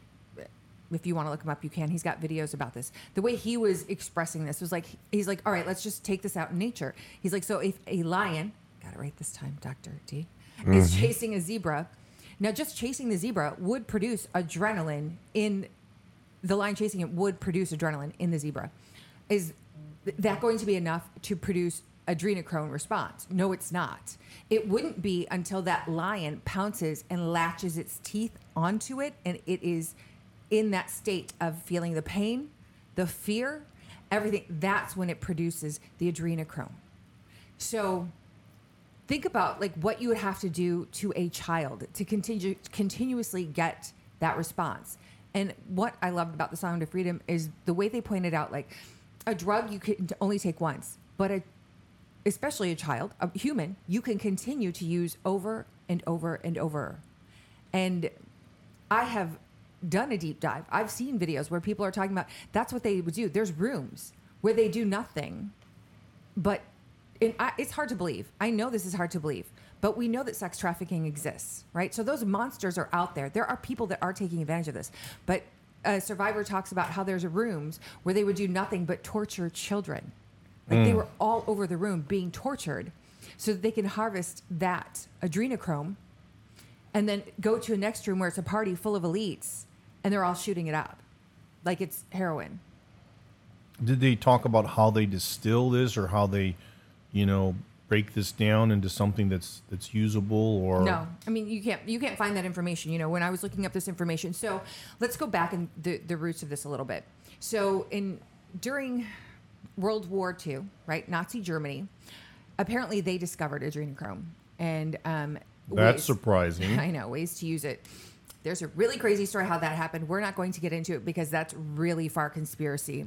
if 0.91 1.05
you 1.05 1.15
want 1.15 1.27
to 1.27 1.31
look 1.31 1.43
him 1.43 1.49
up, 1.49 1.63
you 1.63 1.69
can. 1.69 1.89
He's 1.89 2.03
got 2.03 2.21
videos 2.21 2.53
about 2.53 2.73
this. 2.73 2.91
The 3.13 3.21
way 3.21 3.35
he 3.35 3.57
was 3.57 3.83
expressing 3.87 4.45
this 4.45 4.59
was 4.61 4.71
like, 4.71 4.85
he's 5.11 5.27
like, 5.27 5.41
all 5.45 5.53
right, 5.53 5.65
let's 5.65 5.83
just 5.83 6.03
take 6.03 6.21
this 6.21 6.35
out 6.35 6.51
in 6.51 6.57
nature. 6.57 6.95
He's 7.21 7.33
like, 7.33 7.43
so 7.43 7.59
if 7.59 7.77
a 7.87 8.03
lion, 8.03 8.51
got 8.83 8.93
it 8.93 8.99
right 8.99 9.15
this 9.17 9.31
time, 9.31 9.57
Dr. 9.61 9.91
D, 10.07 10.27
is 10.67 10.95
chasing 10.95 11.35
a 11.35 11.39
zebra, 11.39 11.87
now 12.39 12.51
just 12.51 12.77
chasing 12.77 13.09
the 13.09 13.17
zebra 13.17 13.55
would 13.57 13.87
produce 13.87 14.27
adrenaline 14.33 15.13
in 15.33 15.67
the 16.43 16.55
lion 16.55 16.75
chasing 16.75 17.01
it 17.01 17.09
would 17.09 17.39
produce 17.39 17.71
adrenaline 17.71 18.13
in 18.19 18.31
the 18.31 18.39
zebra. 18.39 18.71
Is 19.27 19.53
that 20.17 20.39
going 20.39 20.57
to 20.57 20.65
be 20.65 20.75
enough 20.75 21.09
to 21.23 21.35
produce 21.35 21.81
adrenochrome 22.07 22.71
response? 22.71 23.27
No, 23.29 23.51
it's 23.51 23.71
not. 23.71 24.15
It 24.49 24.67
wouldn't 24.67 25.01
be 25.01 25.27
until 25.29 25.61
that 25.63 25.89
lion 25.89 26.41
pounces 26.45 27.03
and 27.09 27.31
latches 27.31 27.77
its 27.77 27.99
teeth 28.03 28.37
onto 28.55 29.01
it 29.01 29.13
and 29.25 29.37
it 29.45 29.61
is 29.61 29.95
in 30.49 30.71
that 30.71 30.89
state 30.89 31.33
of 31.39 31.61
feeling 31.61 31.93
the 31.93 32.01
pain, 32.01 32.49
the 32.95 33.05
fear, 33.05 33.63
everything. 34.11 34.45
That's 34.49 34.97
when 34.97 35.09
it 35.09 35.19
produces 35.19 35.79
the 35.99 36.11
adrenochrome. 36.11 36.71
So 37.57 38.07
think 39.09 39.25
about 39.25 39.59
like 39.59 39.73
what 39.81 39.99
you 39.99 40.07
would 40.07 40.17
have 40.17 40.39
to 40.39 40.49
do 40.49 40.85
to 40.91 41.11
a 41.15 41.29
child 41.29 41.87
to 41.95 42.05
continue 42.05 42.55
continuously 42.71 43.43
get 43.43 43.91
that 44.19 44.37
response. 44.37 44.99
And 45.33 45.51
what 45.67 45.95
I 45.99 46.11
loved 46.11 46.35
about 46.35 46.51
the 46.51 46.57
Sound 46.57 46.83
of 46.83 46.89
Freedom 46.89 47.19
is 47.27 47.49
the 47.65 47.73
way 47.73 47.89
they 47.89 48.01
pointed 48.01 48.35
out 48.35 48.51
like 48.51 48.69
a 49.25 49.33
drug 49.33 49.73
you 49.73 49.79
can 49.79 50.09
only 50.21 50.37
take 50.37 50.61
once, 50.61 50.99
but 51.17 51.31
a 51.31 51.43
especially 52.23 52.71
a 52.71 52.75
child, 52.75 53.15
a 53.19 53.35
human, 53.35 53.77
you 53.87 54.01
can 54.01 54.19
continue 54.19 54.71
to 54.71 54.85
use 54.85 55.17
over 55.25 55.65
and 55.87 56.03
over 56.05 56.35
and 56.43 56.55
over. 56.59 56.99
And 57.73 58.11
I 58.91 59.05
have 59.05 59.39
done 59.87 60.11
a 60.11 60.17
deep 60.19 60.39
dive. 60.39 60.65
I've 60.69 60.91
seen 60.91 61.17
videos 61.17 61.49
where 61.49 61.61
people 61.61 61.83
are 61.83 61.91
talking 61.91 62.11
about 62.11 62.27
that's 62.51 62.71
what 62.71 62.83
they 62.83 63.01
would 63.01 63.15
do. 63.15 63.27
There's 63.27 63.53
rooms 63.53 64.13
where 64.41 64.53
they 64.53 64.69
do 64.69 64.85
nothing, 64.85 65.51
but 66.37 66.61
I, 67.21 67.51
it's 67.57 67.71
hard 67.71 67.89
to 67.89 67.95
believe. 67.95 68.31
I 68.39 68.49
know 68.49 68.69
this 68.69 68.85
is 68.85 68.93
hard 68.93 69.11
to 69.11 69.19
believe, 69.19 69.45
but 69.81 69.97
we 69.97 70.07
know 70.07 70.23
that 70.23 70.35
sex 70.35 70.57
trafficking 70.57 71.05
exists, 71.05 71.65
right? 71.73 71.93
So 71.93 72.03
those 72.03 72.23
monsters 72.23 72.77
are 72.77 72.89
out 72.93 73.15
there. 73.15 73.29
There 73.29 73.45
are 73.45 73.57
people 73.57 73.87
that 73.87 73.99
are 74.01 74.13
taking 74.13 74.41
advantage 74.41 74.69
of 74.69 74.73
this. 74.73 74.91
But 75.25 75.43
a 75.85 75.99
survivor 75.99 76.43
talks 76.43 76.71
about 76.71 76.89
how 76.89 77.03
there's 77.03 77.25
rooms 77.25 77.79
where 78.03 78.13
they 78.13 78.23
would 78.23 78.35
do 78.35 78.47
nothing 78.47 78.85
but 78.85 79.03
torture 79.03 79.49
children. 79.49 80.11
Like 80.69 80.83
they 80.85 80.91
mm. 80.91 80.97
were 80.97 81.07
all 81.19 81.43
over 81.47 81.65
the 81.67 81.77
room 81.77 82.05
being 82.07 82.31
tortured 82.31 82.91
so 83.37 83.53
that 83.53 83.61
they 83.61 83.71
can 83.71 83.85
harvest 83.85 84.43
that 84.51 85.07
adrenochrome 85.23 85.95
and 86.93 87.07
then 87.07 87.23
go 87.39 87.57
to 87.57 87.73
a 87.73 87.77
next 87.77 88.07
room 88.07 88.19
where 88.19 88.29
it's 88.29 88.37
a 88.37 88.43
party 88.43 88.75
full 88.75 88.95
of 88.95 89.03
elites 89.03 89.63
and 90.03 90.13
they're 90.13 90.23
all 90.23 90.35
shooting 90.35 90.67
it 90.67 90.75
up 90.75 90.99
like 91.65 91.81
it's 91.81 92.05
heroin. 92.11 92.59
Did 93.83 93.99
they 93.99 94.15
talk 94.15 94.45
about 94.45 94.65
how 94.65 94.89
they 94.89 95.05
distill 95.05 95.69
this 95.69 95.97
or 95.97 96.07
how 96.07 96.27
they, 96.27 96.55
you 97.11 97.25
know, 97.25 97.55
break 97.87 98.13
this 98.13 98.31
down 98.31 98.71
into 98.71 98.87
something 98.89 99.29
that's 99.29 99.61
that's 99.69 99.93
usable 99.93 100.57
or 100.63 100.83
No, 100.83 101.07
I 101.25 101.29
mean 101.31 101.47
you 101.47 101.61
can't 101.63 101.81
you 101.87 101.99
can't 101.99 102.17
find 102.17 102.35
that 102.37 102.45
information. 102.45 102.91
You 102.91 102.99
know, 102.99 103.09
when 103.09 103.23
I 103.23 103.29
was 103.31 103.41
looking 103.43 103.65
up 103.65 103.73
this 103.73 103.87
information, 103.87 104.33
so 104.33 104.61
let's 104.99 105.17
go 105.17 105.25
back 105.27 105.53
in 105.53 105.69
the 105.81 105.97
the 105.97 106.15
roots 106.17 106.43
of 106.43 106.49
this 106.49 106.65
a 106.65 106.69
little 106.69 106.85
bit. 106.85 107.03
So 107.39 107.87
in 107.91 108.19
during 108.61 109.05
World 109.77 110.09
War 110.09 110.35
II, 110.45 110.59
right, 110.87 111.07
Nazi 111.09 111.41
Germany, 111.41 111.87
apparently 112.57 113.01
they 113.01 113.17
discovered 113.17 113.61
adrenochrome 113.61 114.23
and 114.59 114.97
um, 115.05 115.37
That's 115.71 115.95
ways- 115.97 116.03
surprising. 116.03 116.79
I 116.87 116.91
know 116.91 117.07
ways 117.07 117.39
to 117.39 117.45
use 117.45 117.63
it. 117.65 117.85
There's 118.43 118.61
a 118.61 118.67
really 118.67 118.97
crazy 118.97 119.25
story 119.25 119.45
how 119.45 119.57
that 119.59 119.75
happened. 119.75 120.07
We're 120.07 120.21
not 120.21 120.35
going 120.35 120.53
to 120.53 120.61
get 120.61 120.71
into 120.73 120.93
it 120.95 121.03
because 121.03 121.29
that's 121.29 121.53
really 121.53 122.07
far 122.07 122.29
conspiracy. 122.29 123.05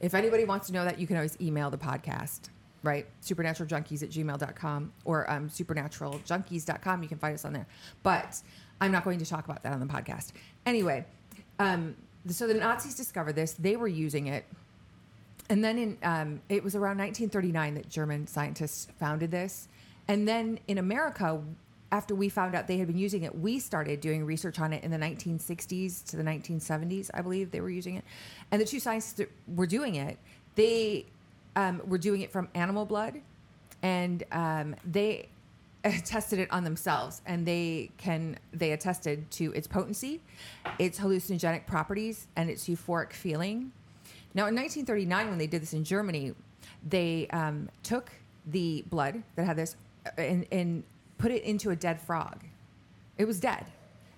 If 0.00 0.14
anybody 0.14 0.44
wants 0.44 0.68
to 0.68 0.72
know 0.72 0.84
that, 0.84 1.00
you 1.00 1.06
can 1.08 1.16
always 1.16 1.36
email 1.40 1.68
the 1.70 1.78
podcast, 1.78 2.42
right? 2.82 3.06
SupernaturalJunkies 3.22 4.02
at 4.02 4.10
gmail.com 4.10 4.92
or 5.04 5.30
um, 5.30 5.48
supernaturaljunkies.com. 5.48 7.02
You 7.02 7.08
can 7.08 7.18
find 7.18 7.34
us 7.34 7.44
on 7.44 7.52
there. 7.52 7.66
But 8.02 8.40
I'm 8.80 8.92
not 8.92 9.04
going 9.04 9.18
to 9.18 9.26
talk 9.26 9.44
about 9.44 9.62
that 9.62 9.72
on 9.72 9.80
the 9.80 9.86
podcast. 9.86 10.32
Anyway, 10.66 11.04
um, 11.58 11.96
so 12.28 12.46
the 12.46 12.54
Nazis 12.54 12.94
discovered 12.94 13.34
this. 13.34 13.52
They 13.52 13.76
were 13.76 13.88
using 13.88 14.28
it. 14.28 14.44
And 15.50 15.64
then 15.64 15.78
in 15.78 15.98
um, 16.02 16.42
it 16.48 16.62
was 16.62 16.74
around 16.74 16.98
1939 16.98 17.74
that 17.74 17.88
German 17.88 18.26
scientists 18.26 18.88
founded 18.98 19.30
this. 19.30 19.68
And 20.06 20.28
then 20.28 20.58
in 20.68 20.78
America, 20.78 21.42
after 21.90 22.14
we 22.14 22.28
found 22.28 22.54
out 22.54 22.66
they 22.66 22.76
had 22.78 22.86
been 22.86 22.98
using 22.98 23.22
it, 23.22 23.34
we 23.34 23.58
started 23.58 24.00
doing 24.00 24.24
research 24.24 24.58
on 24.58 24.72
it 24.72 24.84
in 24.84 24.90
the 24.90 24.98
1960s 24.98 26.04
to 26.06 26.16
the 26.16 26.22
1970s, 26.22 27.10
I 27.14 27.22
believe 27.22 27.50
they 27.50 27.60
were 27.60 27.70
using 27.70 27.96
it. 27.96 28.04
And 28.50 28.60
the 28.60 28.66
two 28.66 28.80
scientists 28.80 29.14
that 29.14 29.30
were 29.54 29.66
doing 29.66 29.94
it, 29.94 30.18
they 30.54 31.06
um, 31.58 31.82
were 31.84 31.98
doing 31.98 32.20
it 32.20 32.30
from 32.30 32.48
animal 32.54 32.86
blood, 32.86 33.20
and 33.82 34.22
um, 34.30 34.76
they 34.84 35.28
tested 36.04 36.38
it 36.38 36.48
on 36.52 36.62
themselves, 36.62 37.20
and 37.26 37.44
they 37.44 37.90
can 37.96 38.38
they 38.52 38.70
attested 38.72 39.28
to 39.32 39.52
its 39.54 39.66
potency, 39.66 40.20
its 40.78 41.00
hallucinogenic 41.00 41.66
properties, 41.66 42.28
and 42.36 42.48
its 42.48 42.68
euphoric 42.68 43.12
feeling. 43.12 43.72
Now, 44.34 44.46
in 44.46 44.54
1939, 44.54 45.28
when 45.30 45.38
they 45.38 45.48
did 45.48 45.60
this 45.62 45.72
in 45.72 45.82
Germany, 45.82 46.32
they 46.88 47.26
um, 47.32 47.68
took 47.82 48.12
the 48.46 48.84
blood 48.88 49.20
that 49.34 49.44
had 49.44 49.56
this 49.56 49.74
uh, 50.06 50.10
and, 50.16 50.46
and 50.52 50.84
put 51.18 51.32
it 51.32 51.42
into 51.42 51.70
a 51.70 51.76
dead 51.76 52.00
frog. 52.00 52.44
It 53.16 53.24
was 53.24 53.40
dead. 53.40 53.66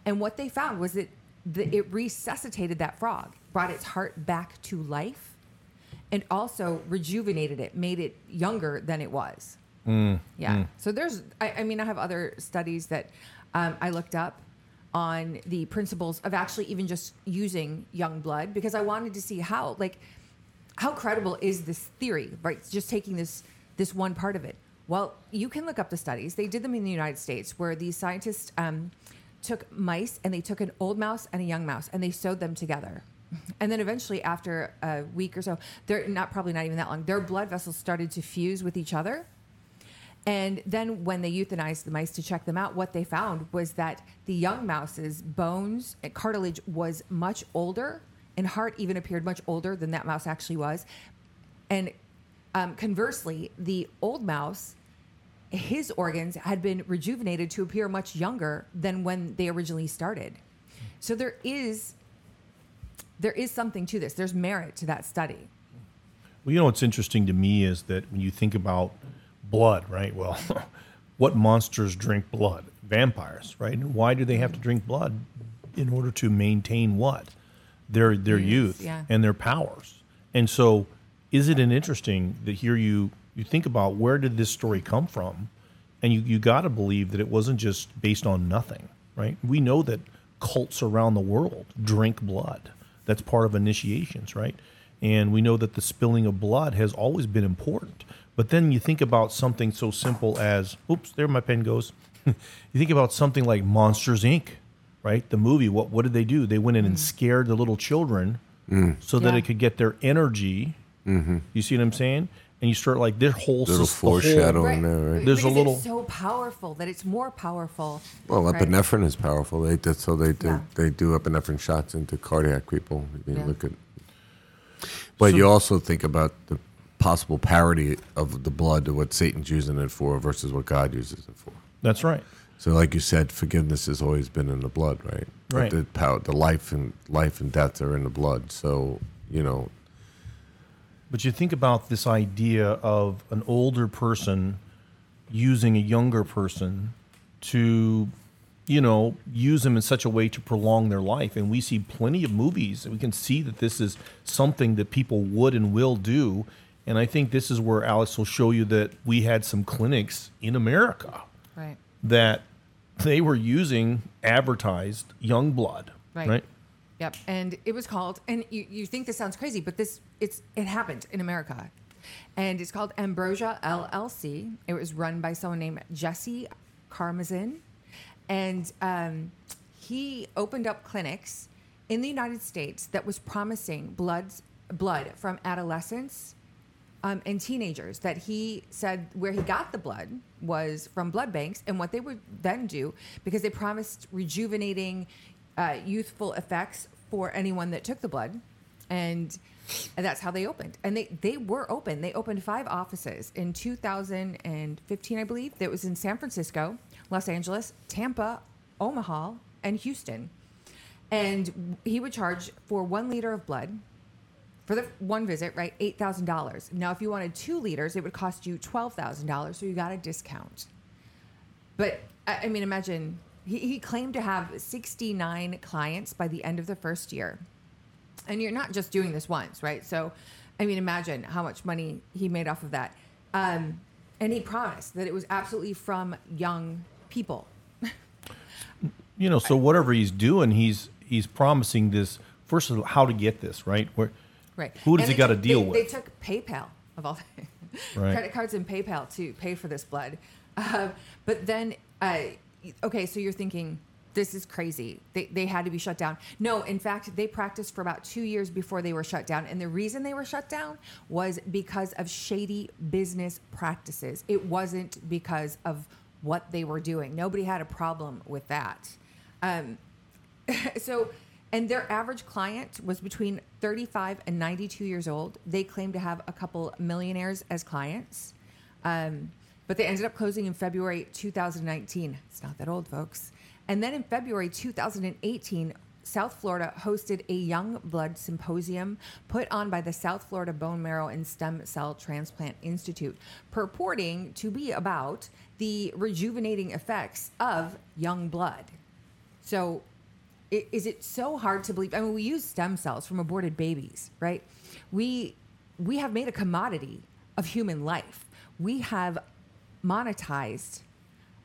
And 0.05 0.21
what 0.21 0.37
they 0.37 0.51
found 0.51 0.79
was 0.79 0.93
that 0.93 1.09
the, 1.47 1.75
it 1.75 1.91
resuscitated 1.91 2.79
that 2.81 2.99
frog, 2.99 3.35
brought 3.55 3.71
its 3.71 3.85
heart 3.85 4.27
back 4.27 4.61
to 4.63 4.83
life, 4.83 5.30
and 6.13 6.25
also 6.31 6.81
rejuvenated 6.89 7.61
it, 7.61 7.75
made 7.77 8.01
it 8.01 8.17
younger 8.29 8.81
than 8.81 9.01
it 9.01 9.11
was. 9.11 9.57
Yeah. 10.37 10.65
So 10.79 10.93
there's, 10.93 11.23
I, 11.41 11.53
I 11.59 11.63
mean, 11.65 11.81
I 11.81 11.85
have 11.85 11.99
other 11.99 12.35
studies 12.39 12.87
that 12.87 13.11
um, 13.55 13.77
I 13.81 13.91
looked 13.91 14.15
up 14.15 14.41
on 14.93 15.41
the 15.47 15.67
principles 15.67 16.21
of 16.21 16.35
actually 16.35 16.65
even 16.67 16.87
just 16.87 17.15
using 17.25 17.87
young 17.93 18.21
blood 18.21 18.53
because 18.53 18.75
I 18.75 18.81
wanted 18.81 19.15
to 19.15 19.23
see 19.23 19.39
how, 19.39 19.77
like, 19.79 19.99
how 20.77 20.93
credible 20.93 21.39
is 21.41 21.63
this 21.63 21.91
theory, 22.01 22.31
right? 22.43 22.59
Just 22.71 22.91
taking 22.91 23.17
this 23.17 23.43
this 23.77 23.95
one 23.95 24.15
part 24.15 24.37
of 24.37 24.45
it. 24.45 24.57
Well, 24.89 25.15
you 25.31 25.49
can 25.49 25.65
look 25.65 25.79
up 25.79 25.89
the 25.89 25.97
studies. 25.97 26.35
They 26.35 26.47
did 26.49 26.63
them 26.63 26.75
in 26.75 26.85
the 26.85 26.91
United 26.91 27.19
States 27.19 27.59
where 27.59 27.75
these 27.75 27.97
scientists 27.97 28.53
um, 28.59 28.91
took 29.43 29.71
mice 29.73 30.21
and 30.23 30.35
they 30.35 30.41
took 30.41 30.61
an 30.61 30.71
old 30.81 30.99
mouse 30.99 31.29
and 31.33 31.41
a 31.41 31.45
young 31.45 31.65
mouse 31.65 31.89
and 31.93 32.03
they 32.03 32.11
sewed 32.11 32.41
them 32.41 32.55
together. 32.55 33.03
And 33.61 33.71
then 33.71 33.81
eventually, 33.81 34.23
after 34.23 34.75
a 34.83 35.05
week 35.15 35.37
or 35.37 35.43
so, 35.43 35.59
they're 35.87 36.09
not 36.09 36.33
probably 36.33 36.53
not 36.53 36.65
even 36.65 36.77
that 36.79 36.89
long, 36.89 37.05
their 37.05 37.21
blood 37.21 37.49
vessels 37.49 37.77
started 37.77 38.11
to 38.13 38.23
fuse 38.23 38.65
with 38.65 38.77
each 38.77 38.93
other. 38.95 39.27
And 40.27 40.63
then 40.67 41.05
when 41.05 41.23
they 41.23 41.33
euthanized 41.33 41.85
the 41.85 41.91
mice 41.91 42.11
to 42.13 42.23
check 42.23 42.45
them 42.45 42.59
out, 42.59 42.75
what 42.75 42.93
they 42.93 43.05
found 43.05 43.47
was 43.53 43.73
that 43.73 44.03
the 44.27 44.35
young 44.35 44.67
mouse's 44.67 45.23
bones 45.23 45.97
and 46.03 46.13
cartilage 46.13 46.61
was 46.67 47.03
much 47.09 47.45
older, 47.55 48.03
and 48.37 48.47
heart 48.47 48.75
even 48.79 48.97
appeared 48.97 49.25
much 49.25 49.41
older 49.47 49.77
than 49.77 49.91
that 49.93 50.07
mouse 50.07 50.27
actually 50.27 50.57
was. 50.57 50.85
And 51.71 51.91
um, 52.55 52.75
conversely, 52.75 53.51
the 53.59 53.89
old 54.03 54.23
mouse, 54.23 54.75
his 55.51 55.91
organs 55.93 56.35
had 56.37 56.61
been 56.63 56.85
rejuvenated 56.87 57.51
to 57.53 57.63
appear 57.63 57.89
much 57.89 58.17
younger 58.17 58.67
than 58.75 59.05
when 59.05 59.35
they 59.37 59.49
originally 59.49 59.87
started. 59.87 60.35
So 61.01 61.15
there 61.15 61.37
is 61.45 61.95
there 63.21 63.33
is 63.33 63.51
something 63.51 63.87
to 63.87 64.01
this. 64.01 64.15
There's 64.15 64.35
merit 64.35 64.77
to 64.77 64.87
that 64.87 65.05
study. 65.05 65.49
Well, 66.45 66.55
you 66.55 66.59
know 66.59 66.65
what's 66.65 66.83
interesting 66.83 67.27
to 67.27 67.33
me 67.33 67.65
is 67.65 67.83
that 67.83 68.11
when 68.11 68.21
you 68.21 68.31
think 68.31 68.55
about 68.55 68.93
blood, 69.45 69.89
right? 69.91 70.15
Well, 70.15 70.39
what 71.19 71.37
monsters 71.37 71.95
drink 71.95 72.31
blood? 72.31 72.65
Vampires, 72.83 73.55
right? 73.59 73.75
And 73.75 73.95
why 73.95 74.15
do 74.15 74.25
they 74.25 74.39
have 74.39 74.53
to 74.53 74.59
drink 74.59 74.87
blood 74.87 75.21
in 75.77 75.91
order 75.91 76.11
to 76.13 76.31
maintain 76.31 76.97
what? 76.97 77.29
Their 77.89 78.17
their 78.17 78.39
youth 78.39 78.81
yeah. 78.81 79.05
and 79.09 79.23
their 79.23 79.35
powers. 79.35 80.01
And 80.33 80.49
so, 80.49 80.87
is 81.31 81.49
it 81.49 81.59
an 81.59 81.73
interesting 81.73 82.37
that 82.45 82.53
here 82.53 82.77
you 82.77 83.11
you 83.35 83.45
think 83.45 83.67
about 83.67 83.97
where 83.97 84.17
did 84.17 84.37
this 84.37 84.51
story 84.51 84.81
come 84.81 85.07
from, 85.07 85.51
and 86.01 86.13
you 86.13 86.21
you 86.21 86.39
got 86.39 86.63
to 86.63 86.69
believe 86.69 87.11
that 87.11 87.21
it 87.21 87.29
wasn't 87.29 87.61
just 87.61 88.01
based 88.01 88.27
on 88.27 88.49
nothing, 88.49 88.89
right? 89.15 89.37
We 89.47 89.61
know 89.61 89.83
that 89.83 90.01
cults 90.41 90.83
around 90.83 91.15
the 91.15 91.21
world 91.21 91.67
drink 91.83 92.23
blood. 92.23 92.71
That's 93.11 93.23
part 93.23 93.45
of 93.45 93.57
initiations, 93.57 94.37
right? 94.37 94.55
And 95.03 95.33
we 95.33 95.43
know 95.43 95.57
that 95.57 95.75
the 95.75 95.81
spilling 95.81 96.27
of 96.27 96.39
blood 96.39 96.75
has 96.75 96.93
always 96.93 97.27
been 97.27 97.43
important. 97.43 98.05
But 98.37 98.51
then 98.51 98.71
you 98.71 98.79
think 98.79 99.01
about 99.01 99.33
something 99.33 99.73
so 99.73 99.91
simple 99.91 100.39
as, 100.39 100.77
oops, 100.89 101.11
there 101.11 101.27
my 101.27 101.41
pen 101.41 101.65
goes. 101.65 101.93
you 102.25 102.35
think 102.75 102.91
about 102.91 103.13
something 103.13 103.45
like 103.45 103.65
Monsters 103.65 104.23
Inc., 104.23 104.51
right? 105.03 105.29
The 105.29 105.37
movie. 105.37 105.69
What 105.69 105.91
what 105.91 106.03
did 106.03 106.13
they 106.13 106.25
do? 106.25 106.47
They 106.47 106.59
went 106.59 106.77
in 106.77 106.85
and 106.85 106.95
mm. 106.95 106.99
scared 106.99 107.49
the 107.49 107.57
little 107.57 107.77
children 107.77 108.39
mm. 108.71 108.97
so 109.01 109.19
that 109.19 109.33
Yeah. 109.33 109.39
it 109.39 109.45
could 109.45 109.59
get 109.59 109.77
their 109.77 109.97
energy. 110.03 110.75
Mm-hmm. 111.05 111.39
You 111.53 111.63
see 111.63 111.77
what 111.77 111.83
I'm 111.83 111.93
saying? 111.93 112.29
And 112.63 112.69
you 112.69 112.75
start 112.75 112.99
like 112.99 113.19
their 113.19 113.31
whole 113.31 113.65
Little 113.65 113.87
sys- 113.87 114.01
the 114.01 114.07
whole- 114.07 114.21
foreshadowing 114.21 114.83
there, 114.83 114.97
right? 115.15 115.25
There's 115.25 115.39
a 115.39 115.43
Because 115.45 115.57
little- 115.57 115.75
It's 115.77 115.85
so 115.85 116.03
powerful 116.03 116.75
that 116.75 116.89
it's 116.89 117.05
more 117.07 117.31
powerful. 117.31 118.03
Well, 118.29 118.43
right? 118.43 118.55
epinephrine 118.55 119.05
is 119.05 119.17
powerful. 119.17 119.63
They 119.63 119.77
did, 119.77 119.97
so 119.97 120.15
they 120.15 120.33
do 120.33 120.47
Yeah. 120.49 120.61
they 120.75 120.91
do 120.91 121.19
epinephrine 121.19 121.59
shots 121.59 121.95
into 121.95 122.19
cardiac 122.19 122.69
people. 122.71 123.07
You 123.27 123.37
Yeah. 123.37 123.45
look 123.47 123.65
at, 123.65 123.73
but 125.19 125.31
So- 125.31 125.37
you 125.37 125.47
also 125.49 125.79
think 125.79 126.05
about 126.05 126.35
the 126.49 126.59
possible 126.99 127.39
parity 127.39 127.97
of 128.15 128.45
the 128.45 128.51
blood 128.51 128.85
to 128.85 128.93
what 128.93 129.15
Satan's 129.15 129.49
using 129.49 129.79
it 129.79 129.91
for 129.91 130.19
versus 130.19 130.53
what 130.53 130.67
God 130.67 130.93
uses 130.93 131.21
it 131.21 131.35
for. 131.37 131.53
That's 131.81 132.05
right. 132.05 132.23
So, 132.59 132.73
like 132.73 132.93
you 132.93 133.01
said, 133.01 133.33
forgiveness 133.33 133.87
has 133.87 134.03
always 134.03 134.29
been 134.29 134.51
in 134.51 134.61
the 134.61 134.69
blood, 134.69 134.99
right? 135.03 135.27
Like 135.51 135.63
Right. 135.63 135.71
The 135.71 135.85
power, 135.95 136.19
the 136.19 136.37
life 136.37 136.73
and 136.73 136.93
life 137.09 137.41
and 137.41 137.51
death 137.51 137.81
are 137.81 137.97
in 137.97 138.05
the 138.05 138.11
blood. 138.11 138.53
So, 138.53 139.01
you 139.31 139.43
know, 139.43 139.71
But 141.11 141.25
you 141.25 141.33
think 141.33 141.53
about 141.53 141.89
this 141.89 142.07
idea 142.07 142.73
of 142.83 143.25
an 143.31 143.43
older 143.47 143.89
person 143.89 144.59
using 145.31 145.77
a 145.77 145.81
younger 145.81 146.25
person 146.25 146.95
to, 147.43 148.09
you 148.67 148.81
know, 148.81 149.17
use 149.33 149.63
them 149.63 149.77
in 149.77 149.83
such 149.83 150.05
a 150.05 150.09
way 150.09 150.29
to 150.29 150.41
prolong 150.41 150.89
their 150.89 151.01
life. 151.01 151.37
And 151.37 151.51
we 151.51 151.61
see 151.61 151.81
plenty 151.81 152.23
of 152.25 152.33
movies. 152.33 152.85
And 152.85 152.93
we 152.93 152.99
can 152.99 153.13
see 153.13 153.43
that 153.43 153.59
this 153.59 153.81
is 153.81 153.97
something 154.25 154.77
that 154.77 154.91
people 154.91 155.23
would 155.23 155.55
and 155.55 155.73
will 155.73 155.97
do. 155.97 156.47
And 156.87 156.99
I 156.99 157.07
think 157.07 157.31
this 157.31 157.51
is 157.51 157.61
where 157.61 157.85
Alex 157.85 158.17
will 158.17 158.25
show 158.25 158.51
you 158.51 158.65
that 158.67 158.93
we 159.05 159.23
had 159.23 159.45
some 159.45 159.65
clinics 159.65 160.31
in 160.41 160.55
America 160.57 161.23
Right. 161.57 161.77
that 162.03 162.43
they 162.99 163.21
were 163.21 163.35
using 163.35 164.03
advertised 164.23 165.13
young 165.21 165.53
blood. 165.53 165.91
Right. 166.15 166.29
right? 166.29 166.45
Yep. 167.01 167.17
And 167.27 167.57
it 167.65 167.73
was 167.75 167.87
called, 167.87 168.21
and 168.29 168.45
you, 168.51 168.67
you 168.69 168.87
think 168.87 169.07
this 169.07 169.17
sounds 169.17 169.37
crazy, 169.37 169.61
but 169.61 169.77
this 169.77 170.01
it's 170.21 170.43
it 170.55 170.67
happened 170.67 171.07
in 171.11 171.21
America. 171.21 171.71
and 172.37 172.61
it's 172.61 172.71
called 172.71 172.93
Ambrosia 172.99 173.59
LLC. 173.63 174.55
It 174.69 174.75
was 174.75 174.93
run 174.93 175.21
by 175.21 175.33
someone 175.33 175.59
named 175.59 175.83
Jesse 175.93 176.47
Karmazin, 176.91 177.57
and 178.29 178.71
um, 178.83 179.33
he 179.79 180.29
opened 180.37 180.67
up 180.67 180.85
clinics 180.85 181.49
in 181.89 182.03
the 182.03 182.09
United 182.09 182.43
States 182.43 182.87
that 182.87 183.05
was 183.05 183.19
promising 183.19 183.89
bloods, 183.89 184.43
blood 184.69 185.13
from 185.17 185.39
adolescents 185.45 186.35
um, 187.03 187.23
and 187.25 187.41
teenagers 187.41 187.99
that 188.01 188.19
he 188.19 188.63
said 188.71 189.07
where 189.15 189.33
he 189.33 189.41
got 189.43 189.73
the 189.73 189.79
blood 189.79 190.09
was 190.43 190.89
from 190.95 191.11
blood 191.11 191.33
banks 191.33 191.63
and 191.67 191.79
what 191.79 191.93
they 191.93 192.01
would 192.01 192.21
then 192.43 192.67
do 192.67 192.95
because 193.25 193.43
they 193.43 193.51
promised 193.51 194.07
rejuvenating 194.13 195.07
uh, 195.57 195.77
youthful 195.85 196.33
effects 196.35 196.89
for 197.11 197.33
anyone 197.35 197.71
that 197.71 197.85
took 197.85 198.01
the 198.01 198.09
blood 198.09 198.41
and, 198.89 199.39
and 199.97 200.05
that's 200.05 200.21
how 200.21 200.31
they 200.31 200.47
opened 200.47 200.79
and 200.83 200.97
they, 200.97 201.09
they 201.21 201.37
were 201.37 201.71
open 201.71 202.01
they 202.01 202.13
opened 202.13 202.43
five 202.43 202.67
offices 202.67 203.33
in 203.35 203.53
2015 203.53 205.19
i 205.19 205.25
believe 205.25 205.59
that 205.59 205.71
was 205.71 205.85
in 205.85 205.95
san 205.95 206.17
francisco 206.17 206.77
los 207.11 207.29
angeles 207.29 207.73
tampa 207.89 208.41
omaha 208.81 209.33
and 209.63 209.79
houston 209.79 210.31
and 211.11 211.77
he 211.85 212.01
would 212.01 212.13
charge 212.13 212.51
for 212.67 212.83
one 212.83 213.09
liter 213.09 213.33
of 213.33 213.45
blood 213.47 213.79
for 214.71 214.77
the 214.77 214.87
one 215.01 215.27
visit, 215.27 215.53
right? 215.57 215.75
Eight 215.81 215.99
thousand 215.99 216.27
dollars. 216.27 216.71
Now, 216.73 216.93
if 216.93 217.03
you 217.03 217.11
wanted 217.11 217.35
two 217.35 217.59
liters, 217.59 217.97
it 217.97 218.05
would 218.05 218.13
cost 218.13 218.47
you 218.47 218.57
twelve 218.57 218.95
thousand 218.95 219.27
dollars. 219.27 219.57
So 219.57 219.67
you 219.67 219.73
got 219.73 219.91
a 219.91 219.97
discount. 219.97 220.67
But 221.77 221.99
I 222.29 222.43
I 222.45 222.49
mean, 222.49 222.63
imagine 222.63 223.19
he, 223.51 223.59
he 223.59 223.79
claimed 223.79 224.15
to 224.15 224.21
have 224.21 224.53
sixty 224.59 225.13
nine 225.13 225.59
clients 225.61 226.13
by 226.13 226.29
the 226.29 226.43
end 226.45 226.59
of 226.59 226.67
the 226.67 226.77
first 226.77 227.13
year, 227.13 227.39
and 228.29 228.41
you're 228.41 228.53
not 228.53 228.73
just 228.73 228.91
doing 228.91 229.13
this 229.13 229.29
once, 229.29 229.63
right? 229.63 229.85
So, 229.85 230.13
I 230.59 230.67
mean, 230.67 230.79
imagine 230.79 231.23
how 231.23 231.43
much 231.43 231.65
money 231.65 232.01
he 232.17 232.29
made 232.29 232.47
off 232.49 232.63
of 232.63 232.71
that. 232.71 232.95
Um, 233.35 233.81
and 234.21 234.33
he 234.33 234.41
promised 234.41 234.95
that 234.95 235.07
it 235.07 235.15
was 235.15 235.25
absolutely 235.31 235.73
from 235.73 236.17
young 236.37 236.85
people. 237.09 237.47
You 239.19 239.29
know, 239.29 239.39
so 239.39 239.57
whatever 239.57 239.93
he's 239.93 240.11
doing, 240.11 240.53
he's 240.53 240.89
he's 241.05 241.27
promising 241.27 241.91
this. 241.91 242.19
First 242.47 242.71
of 242.71 242.79
all, 242.79 242.85
how 242.85 243.05
to 243.07 243.13
get 243.13 243.41
this 243.41 243.67
right? 243.67 243.89
Where, 243.95 244.11
Right. 244.57 244.77
Who 244.85 244.99
does 244.99 245.09
And 245.09 245.13
he 245.15 245.19
got 245.19 245.29
to 245.29 245.37
deal 245.37 245.61
they, 245.61 245.67
with? 245.67 245.91
They 245.91 245.97
took 245.97 246.21
PayPal 246.21 246.67
of 246.99 247.07
all 247.07 247.19
Right. 247.97 248.13
credit 248.13 248.33
cards 248.33 248.53
and 248.53 248.67
PayPal 248.69 249.13
to 249.17 249.33
pay 249.35 249.55
for 249.55 249.69
this 249.69 249.85
blood. 249.85 250.19
Uh, 250.57 250.89
but 251.25 251.47
then, 251.47 251.75
uh, 252.03 252.19
okay, 252.83 253.07
so 253.07 253.21
you're 253.21 253.33
thinking 253.33 253.79
this 254.15 254.35
is 254.35 254.45
crazy. 254.45 255.01
They 255.13 255.27
they 255.27 255.47
had 255.47 255.65
to 255.65 255.71
be 255.71 255.79
shut 255.79 255.99
down. 255.99 256.19
No, 256.39 256.63
in 256.63 256.79
fact, 256.79 257.15
they 257.17 257.27
practiced 257.27 257.75
for 257.75 257.81
about 257.81 258.05
two 258.05 258.23
years 258.23 258.51
before 258.51 258.83
they 258.83 258.93
were 258.93 259.05
shut 259.05 259.27
down, 259.27 259.47
and 259.47 259.61
the 259.61 259.69
reason 259.69 260.03
they 260.03 260.15
were 260.15 260.25
shut 260.25 260.49
down 260.49 260.79
was 261.09 261.39
because 261.51 261.93
of 261.95 262.09
shady 262.09 262.71
business 262.91 263.41
practices. 263.53 264.25
It 264.29 264.45
wasn't 264.45 265.09
because 265.09 265.59
of 265.65 265.87
what 266.23 266.51
they 266.51 266.65
were 266.65 266.81
doing. 266.81 267.15
Nobody 267.15 267.45
had 267.45 267.61
a 267.61 267.65
problem 267.65 268.23
with 268.27 268.47
that. 268.49 268.91
Um, 269.43 269.79
so 270.77 271.11
and 271.53 271.69
their 271.69 271.91
average 271.91 272.25
client 272.27 272.81
was 272.85 273.01
between 273.01 273.41
35 273.61 274.19
and 274.27 274.39
92 274.39 274.85
years 274.85 275.09
old 275.09 275.39
they 275.47 275.65
claim 275.65 275.93
to 275.93 275.99
have 275.99 276.23
a 276.29 276.33
couple 276.33 276.75
millionaires 276.79 277.45
as 277.51 277.65
clients 277.65 278.35
um, 278.85 279.31
but 279.71 279.77
they 279.77 279.87
ended 279.87 280.05
up 280.05 280.17
closing 280.17 280.47
in 280.47 280.53
february 280.53 281.07
2019 281.13 282.19
it's 282.29 282.43
not 282.43 282.59
that 282.59 282.67
old 282.67 282.89
folks 282.89 283.31
and 283.69 283.81
then 283.81 283.95
in 283.95 284.03
february 284.03 284.49
2018 284.49 285.73
South 286.03 286.41
Florida 286.41 286.73
hosted 286.77 287.23
a 287.29 287.35
young 287.35 287.79
blood 287.85 288.19
symposium 288.19 288.99
put 289.29 289.47
on 289.53 289.71
by 289.71 289.81
the 289.81 289.93
South 289.93 290.29
Florida 290.29 290.53
Bone 290.53 290.83
Marrow 290.83 291.07
and 291.07 291.25
Stem 291.25 291.65
Cell 291.65 291.95
Transplant 291.95 292.57
Institute, 292.63 293.17
purporting 293.53 294.33
to 294.33 294.51
be 294.51 294.73
about 294.73 295.29
the 295.59 295.93
rejuvenating 295.95 296.73
effects 296.73 297.31
of 297.39 297.79
young 297.97 298.29
blood. 298.29 298.65
So, 299.43 299.83
is 300.51 300.87
it 300.87 301.05
so 301.05 301.37
hard 301.37 301.63
to 301.65 301.75
believe? 301.75 301.95
I 301.95 302.01
mean, 302.01 302.15
we 302.15 302.25
use 302.25 302.45
stem 302.45 302.77
cells 302.77 303.07
from 303.07 303.21
aborted 303.21 303.57
babies, 303.57 304.11
right? 304.19 304.43
We 304.91 305.37
we 305.79 305.99
have 305.99 306.13
made 306.13 306.27
a 306.27 306.33
commodity 306.33 307.03
of 307.37 307.47
human 307.47 307.85
life. 307.85 308.27
We 308.59 308.81
have 308.81 309.19
monetized 309.85 310.81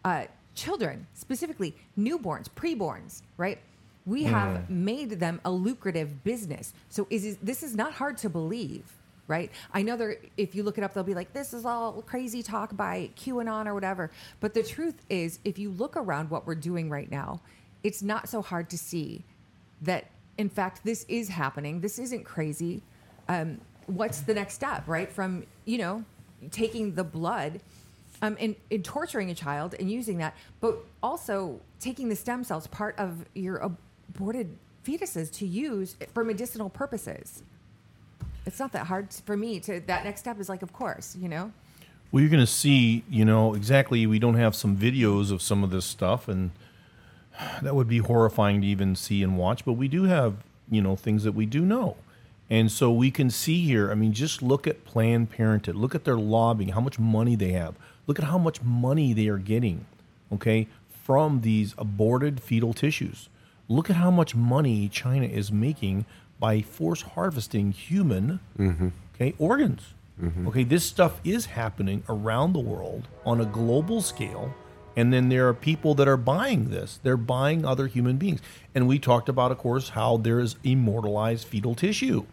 uh, 0.03 0.25
children, 0.53 1.07
specifically 1.13 1.75
newborns, 1.97 2.47
preborns, 2.49 3.21
right? 3.37 3.59
We 4.05 4.23
have 4.25 4.69
made 4.69 5.11
them 5.19 5.41
a 5.45 5.51
lucrative 5.51 6.23
business. 6.23 6.73
So 6.89 7.07
is 7.09 7.25
is- 7.25 7.37
this 7.41 7.63
is 7.63 7.75
not 7.75 7.91
hard 7.93 8.17
to 8.19 8.29
believe, 8.29 8.83
right? 9.27 9.51
I 9.73 9.81
know 9.81 9.97
there. 9.97 10.17
If 10.37 10.53
you 10.53 10.61
look 10.61 10.77
it 10.77 10.83
up, 10.83 10.93
they'll 10.93 11.03
be 11.03 11.15
like, 11.15 11.33
"This 11.33 11.53
is 11.53 11.65
all 11.65 12.03
crazy 12.03 12.43
talk 12.43 12.75
by 12.77 13.09
QAnon 13.15 13.65
or 13.65 13.73
whatever." 13.73 14.11
But 14.41 14.53
the 14.53 14.61
truth 14.61 15.01
is, 15.09 15.39
if 15.43 15.57
you 15.57 15.71
look 15.71 15.97
around 15.97 16.29
what 16.29 16.45
we're 16.45 16.53
doing 16.53 16.87
right 16.89 17.09
now, 17.09 17.41
it's 17.83 18.03
not 18.03 18.29
so 18.29 18.43
hard 18.43 18.69
to 18.69 18.77
see 18.77 19.23
that, 19.81 20.05
in 20.37 20.49
fact, 20.49 20.83
this 20.83 21.03
is 21.07 21.29
happening. 21.29 21.81
This 21.81 21.97
isn't 21.97 22.25
crazy. 22.25 22.83
Um, 23.27 23.59
what's 23.87 24.21
the 24.21 24.35
next 24.35 24.53
step, 24.53 24.87
right? 24.87 25.11
From 25.11 25.45
you 25.65 25.79
know, 25.79 26.05
taking 26.51 26.93
the 26.93 27.03
blood 27.03 27.59
um, 28.21 28.37
and, 28.39 28.55
and 28.71 28.83
torturing 28.83 29.29
a 29.29 29.35
child 29.35 29.75
and 29.79 29.89
using 29.89 30.17
that, 30.17 30.35
but 30.61 30.77
also 31.01 31.59
taking 31.79 32.09
the 32.09 32.15
stem 32.15 32.43
cells, 32.43 32.67
part 32.67 32.97
of 32.97 33.25
your 33.33 33.57
aborted 33.57 34.57
fetuses, 34.85 35.31
to 35.33 35.45
use 35.45 35.95
for 36.13 36.23
medicinal 36.23 36.69
purposes. 36.69 37.43
It's 38.45 38.59
not 38.59 38.71
that 38.73 38.87
hard 38.87 39.13
for 39.25 39.35
me 39.35 39.59
to. 39.61 39.79
That 39.81 40.03
next 40.03 40.19
step 40.21 40.39
is 40.39 40.49
like, 40.49 40.61
of 40.61 40.71
course, 40.71 41.15
you 41.19 41.27
know. 41.27 41.51
Well, 42.11 42.21
you're 42.21 42.29
going 42.29 42.45
to 42.45 42.47
see, 42.47 43.03
you 43.09 43.25
know, 43.25 43.55
exactly. 43.55 44.05
We 44.05 44.19
don't 44.19 44.35
have 44.35 44.55
some 44.55 44.77
videos 44.77 45.31
of 45.31 45.41
some 45.41 45.63
of 45.63 45.71
this 45.71 45.85
stuff, 45.85 46.27
and 46.27 46.51
that 47.61 47.75
would 47.75 47.87
be 47.87 47.97
horrifying 47.97 48.61
to 48.61 48.67
even 48.67 48.95
see 48.95 49.23
and 49.23 49.37
watch. 49.37 49.65
But 49.65 49.73
we 49.73 49.87
do 49.87 50.03
have, 50.03 50.35
you 50.69 50.81
know, 50.81 50.95
things 50.95 51.23
that 51.23 51.33
we 51.33 51.45
do 51.45 51.65
know. 51.65 51.97
And 52.49 52.71
so 52.71 52.91
we 52.91 53.09
can 53.09 53.29
see 53.29 53.65
here, 53.65 53.91
I 53.91 53.95
mean, 53.95 54.13
just 54.13 54.41
look 54.41 54.67
at 54.67 54.85
Planned 54.85 55.31
Parenthood, 55.31 55.75
look 55.75 55.95
at 55.95 56.03
their 56.03 56.17
lobbying, 56.17 56.69
how 56.69 56.81
much 56.81 56.99
money 56.99 57.35
they 57.35 57.53
have, 57.53 57.75
look 58.05 58.19
at 58.19 58.25
how 58.25 58.37
much 58.37 58.61
money 58.61 59.13
they 59.13 59.27
are 59.27 59.39
getting, 59.39 59.85
okay, 60.31 60.67
from 61.03 61.41
these 61.41 61.73
aborted 61.77 62.41
fetal 62.41 62.73
tissues. 62.73 63.29
Look 63.67 63.89
at 63.89 63.95
how 63.95 64.11
much 64.11 64.35
money 64.35 64.87
China 64.89 65.25
is 65.25 65.51
making 65.51 66.05
by 66.39 66.61
force 66.61 67.01
harvesting 67.01 67.71
human 67.71 68.39
mm-hmm. 68.57 68.89
okay 69.15 69.33
organs. 69.39 69.93
Mm-hmm. 70.21 70.47
Okay 70.47 70.63
this 70.63 70.83
stuff 70.83 71.19
is 71.23 71.47
happening 71.47 72.03
around 72.07 72.53
the 72.53 72.59
world 72.59 73.07
on 73.25 73.41
a 73.41 73.45
global 73.45 74.01
scale 74.01 74.53
and 74.95 75.11
then 75.11 75.29
there 75.29 75.47
are 75.47 75.53
people 75.53 75.93
that 75.95 76.07
are 76.07 76.17
buying 76.17 76.69
this. 76.69 76.99
They're 77.03 77.17
buying 77.17 77.65
other 77.65 77.87
human 77.87 78.15
beings. 78.15 78.39
And 78.73 78.87
we 78.87 78.97
talked 78.97 79.27
about 79.27 79.51
of 79.51 79.57
course 79.57 79.89
how 79.89 80.17
there 80.17 80.39
is 80.39 80.55
immortalized 80.63 81.47
fetal 81.47 81.75
tissue 81.75 82.25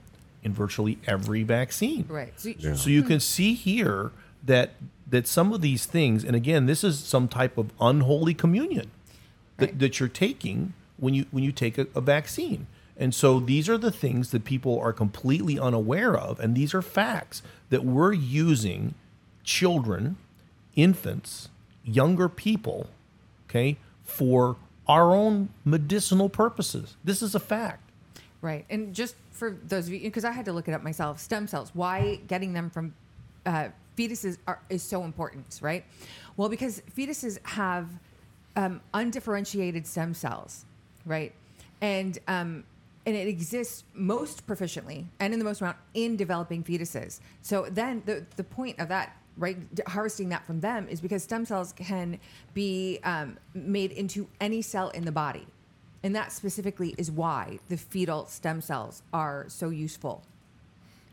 in 0.42 0.52
virtually 0.52 0.98
every 1.06 1.42
vaccine 1.42 2.04
Right. 2.08 2.32
So, 2.38 2.48
you- 2.50 2.74
so 2.76 2.90
you 2.90 3.02
can 3.02 3.20
see 3.20 3.54
here 3.54 4.12
that 4.44 4.74
that 5.08 5.26
some 5.26 5.52
of 5.52 5.60
these 5.60 5.84
things, 5.84 6.24
and 6.24 6.34
again, 6.34 6.64
this 6.64 6.82
is 6.82 6.98
some 6.98 7.28
type 7.28 7.58
of 7.58 7.70
unholy 7.80 8.32
communion 8.32 8.90
that, 9.58 9.66
Right. 9.66 9.78
that 9.78 10.00
you're 10.00 10.08
taking 10.08 10.72
when 10.96 11.12
you 11.14 11.26
when 11.30 11.44
you 11.44 11.52
take 11.52 11.76
a, 11.78 11.86
a 11.94 12.00
vaccine. 12.00 12.66
And 12.96 13.14
so 13.14 13.38
these 13.40 13.68
are 13.68 13.78
the 13.78 13.90
things 13.90 14.30
that 14.30 14.44
people 14.44 14.78
are 14.80 14.92
completely 14.92 15.58
unaware 15.58 16.16
of, 16.16 16.40
and 16.40 16.54
these 16.54 16.72
are 16.74 16.82
facts 16.82 17.42
that 17.70 17.84
we're 17.84 18.12
using 18.12 18.94
children, 19.44 20.16
infants, 20.76 21.48
younger 21.84 22.28
people, 22.28 22.88
okay, 23.48 23.76
for 24.04 24.56
our 24.88 25.14
own 25.14 25.48
medicinal 25.64 26.28
purposes. 26.28 26.96
This 27.04 27.22
is 27.22 27.34
a 27.34 27.40
fact. 27.40 27.80
Right. 28.40 28.64
And 28.70 28.94
just 28.94 29.14
for 29.42 29.58
those 29.64 29.88
of 29.88 29.92
you, 29.92 29.98
because 30.02 30.24
I 30.24 30.30
had 30.30 30.44
to 30.44 30.52
look 30.52 30.68
it 30.68 30.72
up 30.72 30.84
myself, 30.84 31.18
stem 31.18 31.48
cells, 31.48 31.72
why 31.74 32.20
getting 32.28 32.52
them 32.52 32.70
from 32.70 32.94
uh, 33.44 33.70
fetuses 33.98 34.38
are, 34.46 34.60
is 34.70 34.84
so 34.84 35.02
important, 35.02 35.58
right? 35.60 35.84
Well, 36.36 36.48
because 36.48 36.80
fetuses 36.96 37.44
have 37.44 37.88
um, 38.54 38.80
undifferentiated 38.94 39.84
stem 39.84 40.14
cells, 40.14 40.64
right? 41.04 41.32
And, 41.80 42.20
um, 42.28 42.62
and 43.04 43.16
it 43.16 43.26
exists 43.26 43.82
most 43.94 44.46
proficiently 44.46 45.06
and 45.18 45.32
in 45.32 45.40
the 45.40 45.44
most 45.44 45.60
amount 45.60 45.78
in 45.94 46.14
developing 46.14 46.62
fetuses. 46.62 47.18
So 47.40 47.66
then 47.68 48.04
the, 48.06 48.24
the 48.36 48.44
point 48.44 48.78
of 48.78 48.86
that, 48.90 49.16
right, 49.36 49.58
harvesting 49.88 50.28
that 50.28 50.46
from 50.46 50.60
them 50.60 50.86
is 50.88 51.00
because 51.00 51.24
stem 51.24 51.44
cells 51.46 51.72
can 51.72 52.20
be 52.54 53.00
um, 53.02 53.38
made 53.54 53.90
into 53.90 54.28
any 54.40 54.62
cell 54.62 54.90
in 54.90 55.04
the 55.04 55.10
body. 55.10 55.48
And 56.02 56.14
that 56.16 56.32
specifically 56.32 56.94
is 56.98 57.10
why 57.10 57.58
the 57.68 57.76
fetal 57.76 58.26
stem 58.26 58.60
cells 58.60 59.02
are 59.12 59.44
so 59.48 59.70
useful. 59.70 60.24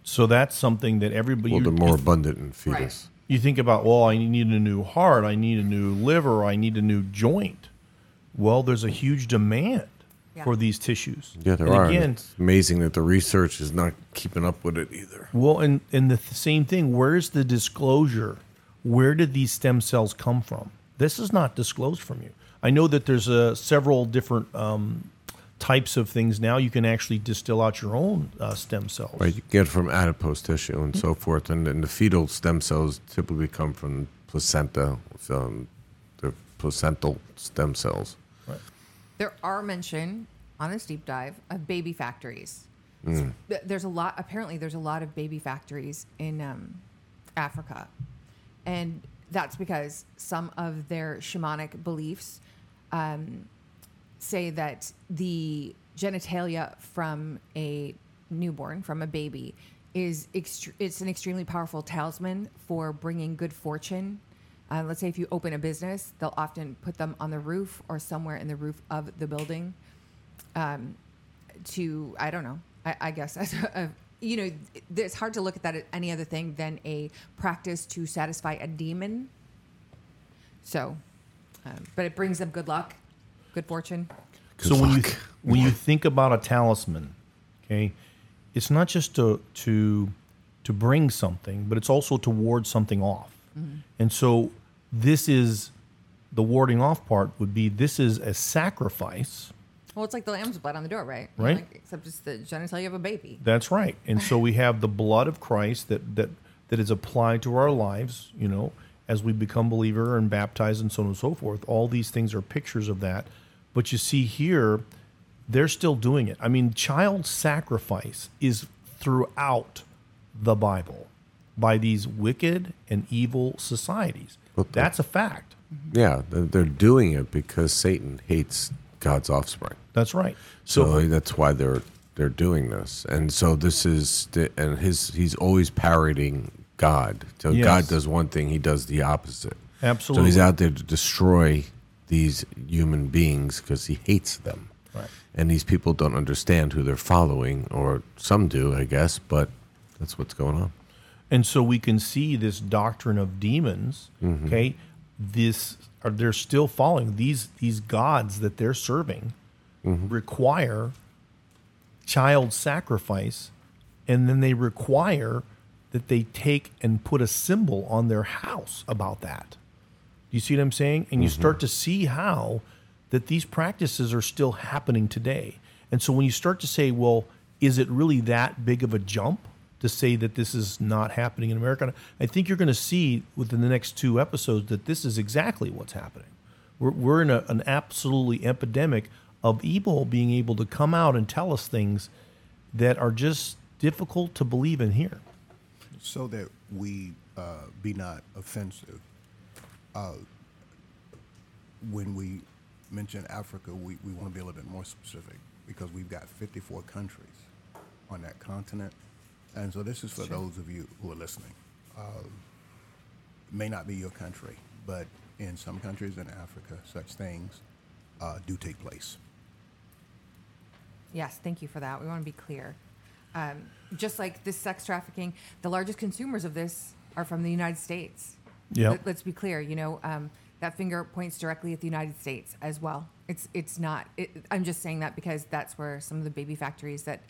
So 0.04 0.26
that's 0.26 0.56
something 0.56 1.00
that 1.00 1.12
everybody 1.14 1.52
Well, 1.54 1.60
you- 1.62 1.64
they're 1.78 1.88
more 1.88 1.96
abundant 1.96 2.38
in 2.40 2.52
fetus. 2.52 2.80
Right. 2.80 3.08
you 3.28 3.38
think 3.38 3.58
about, 3.60 3.86
well, 3.86 4.06
I 4.06 4.18
need 4.18 4.48
a 4.48 4.60
new 4.60 4.84
heart, 4.84 5.24
I 5.24 5.36
need 5.36 5.60
a 5.60 5.64
new 5.64 5.94
liver, 5.94 6.44
I 6.44 6.56
need 6.56 6.78
a 6.78 6.82
new 6.82 7.04
joint. 7.04 7.70
Well, 8.36 8.64
there's 8.64 8.84
a 8.84 8.90
huge 8.90 9.28
demand 9.28 9.84
Yeah. 10.36 10.44
for 10.46 10.56
these 10.56 10.80
tissues. 10.80 11.36
Yeah, 11.44 11.56
there 11.56 11.68
and 11.68 11.76
are. 11.76 11.86
Again, 11.86 12.12
it's 12.12 12.32
amazing 12.40 12.80
that 12.80 12.94
the 12.94 13.02
research 13.04 13.62
is 13.62 13.72
not 13.72 13.94
keeping 14.16 14.44
up 14.46 14.64
with 14.64 14.78
it 14.78 14.88
either. 14.92 15.30
well, 15.34 15.60
and 15.60 15.82
and 15.92 16.10
the 16.10 16.18
th- 16.18 16.34
same 16.34 16.66
thing. 16.66 16.94
Where's 16.98 17.30
the 17.32 17.44
disclosure? 17.44 18.38
Where 18.84 19.14
did 19.14 19.34
these 19.34 19.52
stem 19.52 19.82
cells 19.82 20.14
come 20.14 20.42
from? 20.42 20.72
This 20.98 21.20
is 21.20 21.32
not 21.34 21.56
disclosed 21.56 22.02
from 22.02 22.22
you. 22.24 22.30
I 22.62 22.70
know 22.70 22.88
that 22.88 23.06
there's 23.06 23.30
uh, 23.30 23.56
several 23.56 24.06
different 24.06 24.54
um, 24.54 25.10
types 25.60 25.98
of 25.98 26.10
things 26.10 26.40
now. 26.40 26.58
You 26.58 26.70
can 26.70 26.86
actually 26.86 27.20
distill 27.20 27.62
out 27.62 27.82
your 27.82 27.96
own 27.96 28.32
uh, 28.40 28.54
stem 28.54 28.90
cells. 28.90 29.20
Right, 29.20 29.36
you 29.36 29.42
get 29.50 29.68
from 29.68 29.90
adipose 29.90 30.42
tissue 30.42 30.82
and 30.82 30.96
so 30.96 31.14
forth, 31.14 31.50
and, 31.50 31.68
and 31.68 31.84
the 31.84 31.88
fetal 31.88 32.28
stem 32.28 32.62
cells 32.62 33.00
typically 33.10 33.48
come 33.48 33.74
from 33.74 34.08
placenta, 34.28 34.98
um, 35.30 35.68
the 36.18 36.34
placental 36.58 37.20
stem 37.36 37.76
cells. 37.76 38.18
Right. 38.48 38.60
There 39.18 39.34
are 39.44 39.62
mention 39.62 40.28
on 40.60 40.72
this 40.72 40.86
deep 40.86 41.06
dive 41.06 41.36
of 41.50 41.66
baby 41.66 41.94
factories. 41.94 42.66
Th- 43.06 43.62
There's 43.66 43.86
a 43.86 43.90
lot. 43.90 44.16
Apparently, 44.18 44.58
there's 44.58 44.74
a 44.74 44.80
lot 44.80 45.02
of 45.02 45.16
baby 45.16 45.40
factories 45.40 46.06
in 46.20 46.42
um, 46.42 46.76
Africa, 47.38 47.88
and 48.66 49.02
that's 49.32 49.56
because 49.56 50.04
some 50.18 50.52
of 50.58 50.90
their 50.90 51.18
shamanic 51.22 51.82
beliefs 51.82 52.42
um, 52.92 53.46
say 54.20 54.50
that 54.52 54.92
the 55.10 55.76
genitalia 55.98 56.78
from 56.80 57.40
a 57.56 57.94
newborn, 58.30 58.82
from 58.82 59.02
a 59.02 59.08
baby, 59.08 59.54
is 59.94 60.28
ext- 60.34 60.72
it's 60.80 61.02
an 61.02 61.10
extremely 61.10 61.44
powerful 61.44 61.82
talisman 61.82 62.50
for 62.68 62.94
bringing 62.94 63.36
good 63.36 63.54
fortune. 63.54 64.20
Uh, 64.72 64.84
let's 64.84 65.00
say 65.00 65.08
if 65.08 65.18
you 65.18 65.28
open 65.32 65.54
a 65.54 65.58
business, 65.60 66.14
they'll 66.20 66.34
often 66.38 66.76
put 66.82 66.98
them 66.98 67.16
on 67.20 67.32
the 67.32 67.40
roof 67.40 67.82
or 67.90 67.98
somewhere 67.98 68.38
in 68.38 68.48
the 68.48 68.56
roof 68.56 68.82
of 68.92 69.18
the 69.18 69.26
building 69.26 69.74
um, 70.56 70.96
to 71.64 72.16
I 72.20 72.30
don't 72.32 72.44
know. 72.44 72.60
I, 72.86 72.96
I 73.02 73.12
guess 73.12 73.36
as 73.38 73.54
a, 73.54 73.90
you 74.22 74.38
know, 74.38 74.52
it's 74.96 75.16
hard 75.16 75.34
to 75.34 75.42
look 75.42 75.56
at 75.56 75.64
that 75.64 75.86
any 75.94 76.12
other 76.12 76.24
thing 76.24 76.54
than 76.56 76.80
a 76.86 77.10
practice 77.38 77.86
to 77.88 78.06
satisfy 78.06 78.54
a 78.54 78.68
demon. 78.68 79.30
So, 80.64 80.98
um, 81.66 81.84
but 81.96 82.06
it 82.06 82.16
brings 82.16 82.40
them 82.40 82.50
good 82.50 82.68
luck, 82.68 82.96
good 83.54 83.66
fortune. 83.66 84.10
so 84.58 84.76
when 84.76 84.90
you 84.92 84.96
luck. 84.98 85.18
when 85.44 85.60
you 85.62 85.72
think 85.72 86.06
about 86.06 86.34
a 86.34 86.38
talisman, 86.38 87.14
okay, 87.66 87.92
it's 88.54 88.70
not 88.70 88.88
just 88.88 89.16
to 89.16 89.42
to 89.56 90.10
to 90.64 90.74
bring 90.74 91.10
something, 91.10 91.66
but 91.68 91.78
it's 91.78 91.90
also 91.90 92.18
to 92.18 92.30
ward 92.30 92.68
something 92.68 93.02
off. 93.02 93.32
And 93.98 94.10
so 94.12 94.52
this 94.94 95.28
is 95.28 95.72
the 96.32 96.44
warding 96.44 96.82
off 96.82 97.06
part 97.08 97.32
would 97.40 97.54
be 97.54 97.68
this 97.68 98.00
is 98.00 98.18
a 98.18 98.34
sacrifice. 98.34 99.52
Well, 99.96 100.06
it's 100.06 100.14
like 100.14 100.24
the 100.24 100.32
lamb's 100.32 100.58
blood 100.58 100.76
on 100.78 100.84
the 100.84 100.90
door, 100.90 101.04
right? 101.04 101.30
Right. 101.36 101.58
Like, 101.58 101.72
except 101.76 102.08
it's 102.08 102.20
the 102.20 102.38
genitalia 102.38 102.88
of 102.88 102.94
a 102.94 103.00
baby. 103.00 103.40
That's 103.44 103.70
right. 103.72 103.98
And 104.08 104.22
so 104.22 104.38
we 104.38 104.54
have 104.64 104.80
the 104.80 104.88
blood 104.88 105.28
of 105.28 105.40
Christ 105.40 105.90
that 105.90 106.16
that 106.16 106.30
that 106.70 106.80
is 106.80 106.90
applied 106.90 107.42
to 107.44 107.56
our 107.56 107.72
lives, 107.72 108.32
you 108.38 108.48
know, 108.48 108.72
as 109.10 109.24
we 109.24 109.34
become 109.34 109.70
believer 109.70 110.18
and 110.18 110.30
baptized 110.30 110.80
and 110.80 110.92
so 110.92 111.02
on 111.02 111.08
and 111.08 111.18
so 111.18 111.34
forth. 111.34 111.68
All 111.68 111.88
these 111.90 112.12
things 112.12 112.34
are 112.34 112.42
pictures 112.42 112.88
of 112.88 113.02
that. 113.02 113.26
But 113.74 113.92
you 113.92 113.98
see 113.98 114.24
here, 114.24 114.82
they're 115.50 115.68
still 115.68 115.96
doing 115.96 116.28
it. 116.28 116.38
I 116.40 116.48
mean, 116.48 116.74
child 116.74 117.26
sacrifice 117.26 118.30
is 118.40 118.68
throughout 119.00 119.82
the 120.40 120.56
Bible 120.56 121.08
by 121.58 121.78
these 121.78 122.08
wicked 122.08 122.72
and 122.90 123.06
evil 123.10 123.56
societies. 123.58 124.38
The- 124.56 124.66
That's 124.72 125.00
a 125.00 125.04
fact. 125.04 125.56
Yeah, 125.92 126.22
they're, 126.30 126.64
doing 126.64 127.12
it 127.14 127.30
because 127.30 127.72
Satan 127.74 128.22
hates 128.28 128.72
God's 129.00 129.30
offspring. 129.30 129.76
That's 129.94 130.14
right. 130.16 130.36
So 130.66 131.02
that's 131.02 131.38
why 131.38 131.54
they're 131.54 131.82
they're 132.16 132.28
doing 132.28 132.70
this, 132.70 133.06
and 133.08 133.32
so 133.32 133.56
this 133.56 133.86
is 133.86 134.28
the, 134.34 134.52
and 134.58 134.80
his 134.80 135.12
he's 135.12 135.36
always 135.36 135.70
parroting 135.70 136.52
God. 136.80 137.26
So 137.40 137.52
Yes. 137.52 137.66
God 137.66 137.88
does 137.88 138.08
one 138.08 138.30
thing, 138.30 138.50
he 138.50 138.58
does 138.58 138.88
the 138.88 139.02
opposite. 139.04 139.58
Absolutely. 139.84 140.24
So 140.24 140.26
he's 140.26 140.38
out 140.38 140.58
there 140.58 140.72
to 140.72 140.84
destroy 140.84 141.66
these 142.08 142.46
human 142.68 143.08
beings 143.08 143.62
because 143.62 143.86
he 143.86 144.00
hates 144.04 144.38
them. 144.38 144.70
Right. 144.96 145.10
And 145.36 145.52
these 145.52 145.64
people 145.64 145.94
don't 145.94 146.16
understand 146.16 146.74
who 146.74 146.82
they're 146.82 146.96
following, 146.96 147.68
or 147.70 148.02
some 148.18 148.48
do, 148.48 148.74
I 148.74 148.86
guess, 148.86 149.20
but 149.20 149.50
that's 150.00 150.18
what's 150.18 150.34
going 150.34 150.56
on. 150.56 150.72
And 151.30 151.46
so 151.46 151.62
we 151.62 151.78
can 151.80 152.00
see 152.00 152.36
this 152.36 152.60
doctrine 152.60 153.18
of 153.18 153.40
demons. 153.40 154.10
Mm-hmm. 154.24 154.48
Okay, 154.48 154.76
this 155.20 155.78
are 156.04 156.10
they're 156.10 156.34
still 156.34 156.68
following 156.68 157.18
these 157.18 157.50
these 157.60 157.82
gods 157.82 158.40
that 158.40 158.58
they're 158.58 158.74
serving 158.74 159.34
mm-hmm. 159.86 160.08
require 160.08 160.92
child 162.06 162.54
sacrifice, 162.54 163.52
and 164.08 164.28
then 164.28 164.40
they 164.40 164.56
require 164.56 165.44
that 165.92 166.08
they 166.08 166.24
take 166.24 166.72
and 166.82 167.04
put 167.04 167.22
a 167.22 167.28
symbol 167.28 167.86
on 167.90 168.08
their 168.08 168.24
house 168.24 168.84
about 168.88 169.22
that. 169.22 169.58
Do 170.30 170.38
you 170.38 170.40
see 170.40 170.56
what 170.56 170.62
I'm 170.62 170.72
saying? 170.72 171.08
And 171.12 171.24
you 171.24 171.30
mm-hmm. 171.30 171.40
start 171.40 171.60
to 171.62 171.68
see 171.68 172.06
how 172.06 172.62
that 173.10 173.28
these 173.28 173.46
practices 173.46 174.14
are 174.14 174.22
still 174.22 174.52
happening 174.54 175.08
today. 175.08 175.58
And 175.92 176.02
so 176.02 176.14
when 176.14 176.26
you 176.26 176.32
start 176.32 176.60
to 176.60 176.68
say, 176.68 176.92
well, 176.92 177.26
is 177.60 177.78
it 177.78 177.90
really 177.90 178.22
that 178.22 178.64
big 178.64 178.84
of 178.84 178.94
a 178.94 179.00
jump 179.00 179.40
to 179.80 179.90
say 179.90 180.16
that 180.16 180.36
this 180.36 180.54
is 180.54 180.80
not 180.80 181.12
happening 181.12 181.50
in 181.50 181.58
America? 181.58 181.94
I 182.20 182.28
think 182.28 182.48
you're 182.48 182.58
going 182.58 182.68
to 182.68 182.74
see 182.74 183.24
within 183.36 183.62
the 183.62 183.70
next 183.70 183.98
two 183.98 184.22
episodes 184.22 184.68
that 184.70 184.86
this 184.86 185.04
is 185.04 185.18
exactly 185.18 185.72
what's 185.72 185.94
happening. 185.94 186.28
We're, 186.78 186.92
we're 186.92 187.22
in 187.24 187.32
a, 187.32 187.44
an 187.48 187.64
absolutely 187.66 188.46
epidemic 188.46 189.10
of 189.44 189.64
evil 189.64 190.06
being 190.06 190.32
able 190.32 190.56
to 190.58 190.66
come 190.66 190.94
out 190.94 191.16
and 191.16 191.28
tell 191.28 191.52
us 191.52 191.68
things 191.68 192.10
that 192.74 193.00
are 193.00 193.12
just 193.12 193.58
difficult 193.80 194.36
to 194.36 194.44
believe 194.44 194.80
and 194.80 194.94
hear. 194.94 195.22
So 196.02 196.28
that 196.28 196.50
we 196.76 197.14
uh, 197.38 197.66
be 197.82 197.94
not 197.94 198.24
offensive. 198.36 199.00
Uh, 199.96 200.14
when 201.92 202.16
we 202.16 202.42
mention 202.92 203.26
Africa, 203.28 203.74
we, 203.74 203.98
we 204.04 204.14
want 204.14 204.28
to 204.28 204.34
be 204.34 204.40
a 204.40 204.44
little 204.46 204.62
bit 204.62 204.70
more 204.70 204.86
specific 204.86 205.38
because 205.68 205.92
we've 205.92 206.10
got 206.10 206.28
54 206.28 206.82
countries 206.84 207.28
on 208.10 208.22
that 208.22 208.40
continent. 208.40 208.94
And 209.56 209.72
so 209.74 209.84
this 209.84 210.04
is 210.04 210.12
for 210.12 210.24
those 210.24 210.58
of 210.58 210.70
you 210.70 210.88
who 211.02 211.12
are 211.12 211.16
listening. 211.16 211.54
Uh, 211.98 212.24
may 213.52 213.68
not 213.68 213.88
be 213.88 213.96
your 213.96 214.12
country, 214.12 214.56
but 214.86 215.06
in 215.40 215.58
some 215.58 215.80
countries 215.80 216.18
in 216.18 216.28
Africa, 216.30 216.78
such 216.86 217.14
things 217.14 217.62
uh, 218.22 218.40
do 218.46 218.58
take 218.58 218.80
place. 218.80 219.18
Yes, 221.14 221.40
thank 221.44 221.62
you 221.62 221.68
for 221.68 221.80
that. 221.80 222.00
We 222.02 222.08
want 222.08 222.22
to 222.22 222.26
be 222.26 222.32
clear. 222.32 222.76
Um, 223.34 223.64
just 223.96 224.20
like 224.20 224.44
this 224.44 224.58
sex 224.58 224.86
trafficking, 224.86 225.34
the 225.62 225.70
largest 225.70 225.98
consumers 225.98 226.46
of 226.46 226.54
this 226.54 226.94
are 227.16 227.26
from 227.26 227.44
the 227.44 227.52
United 227.52 227.78
States. 227.78 228.36
Yep. 228.74 229.02
Let, 229.06 229.16
us 229.16 229.22
be 229.24 229.32
clear. 229.32 229.62
You 229.62 229.76
know, 229.76 230.00
um, 230.04 230.30
that 230.60 230.78
finger 230.78 231.04
points 231.04 231.38
directly 231.38 231.74
at 231.74 231.82
the 231.82 231.88
United 231.88 232.20
States 232.20 232.56
as 232.62 232.82
well. 232.82 233.08
It's 233.28 233.48
it's 233.54 233.80
not. 233.80 234.08
It, 234.18 234.46
I'm 234.52 234.64
just 234.64 234.82
saying 234.82 235.00
that 235.00 235.16
because 235.16 235.46
that's 235.46 235.78
where 235.78 236.00
some 236.00 236.18
of 236.18 236.24
the 236.24 236.30
baby 236.30 236.56
factories 236.56 237.04
that 237.04 237.22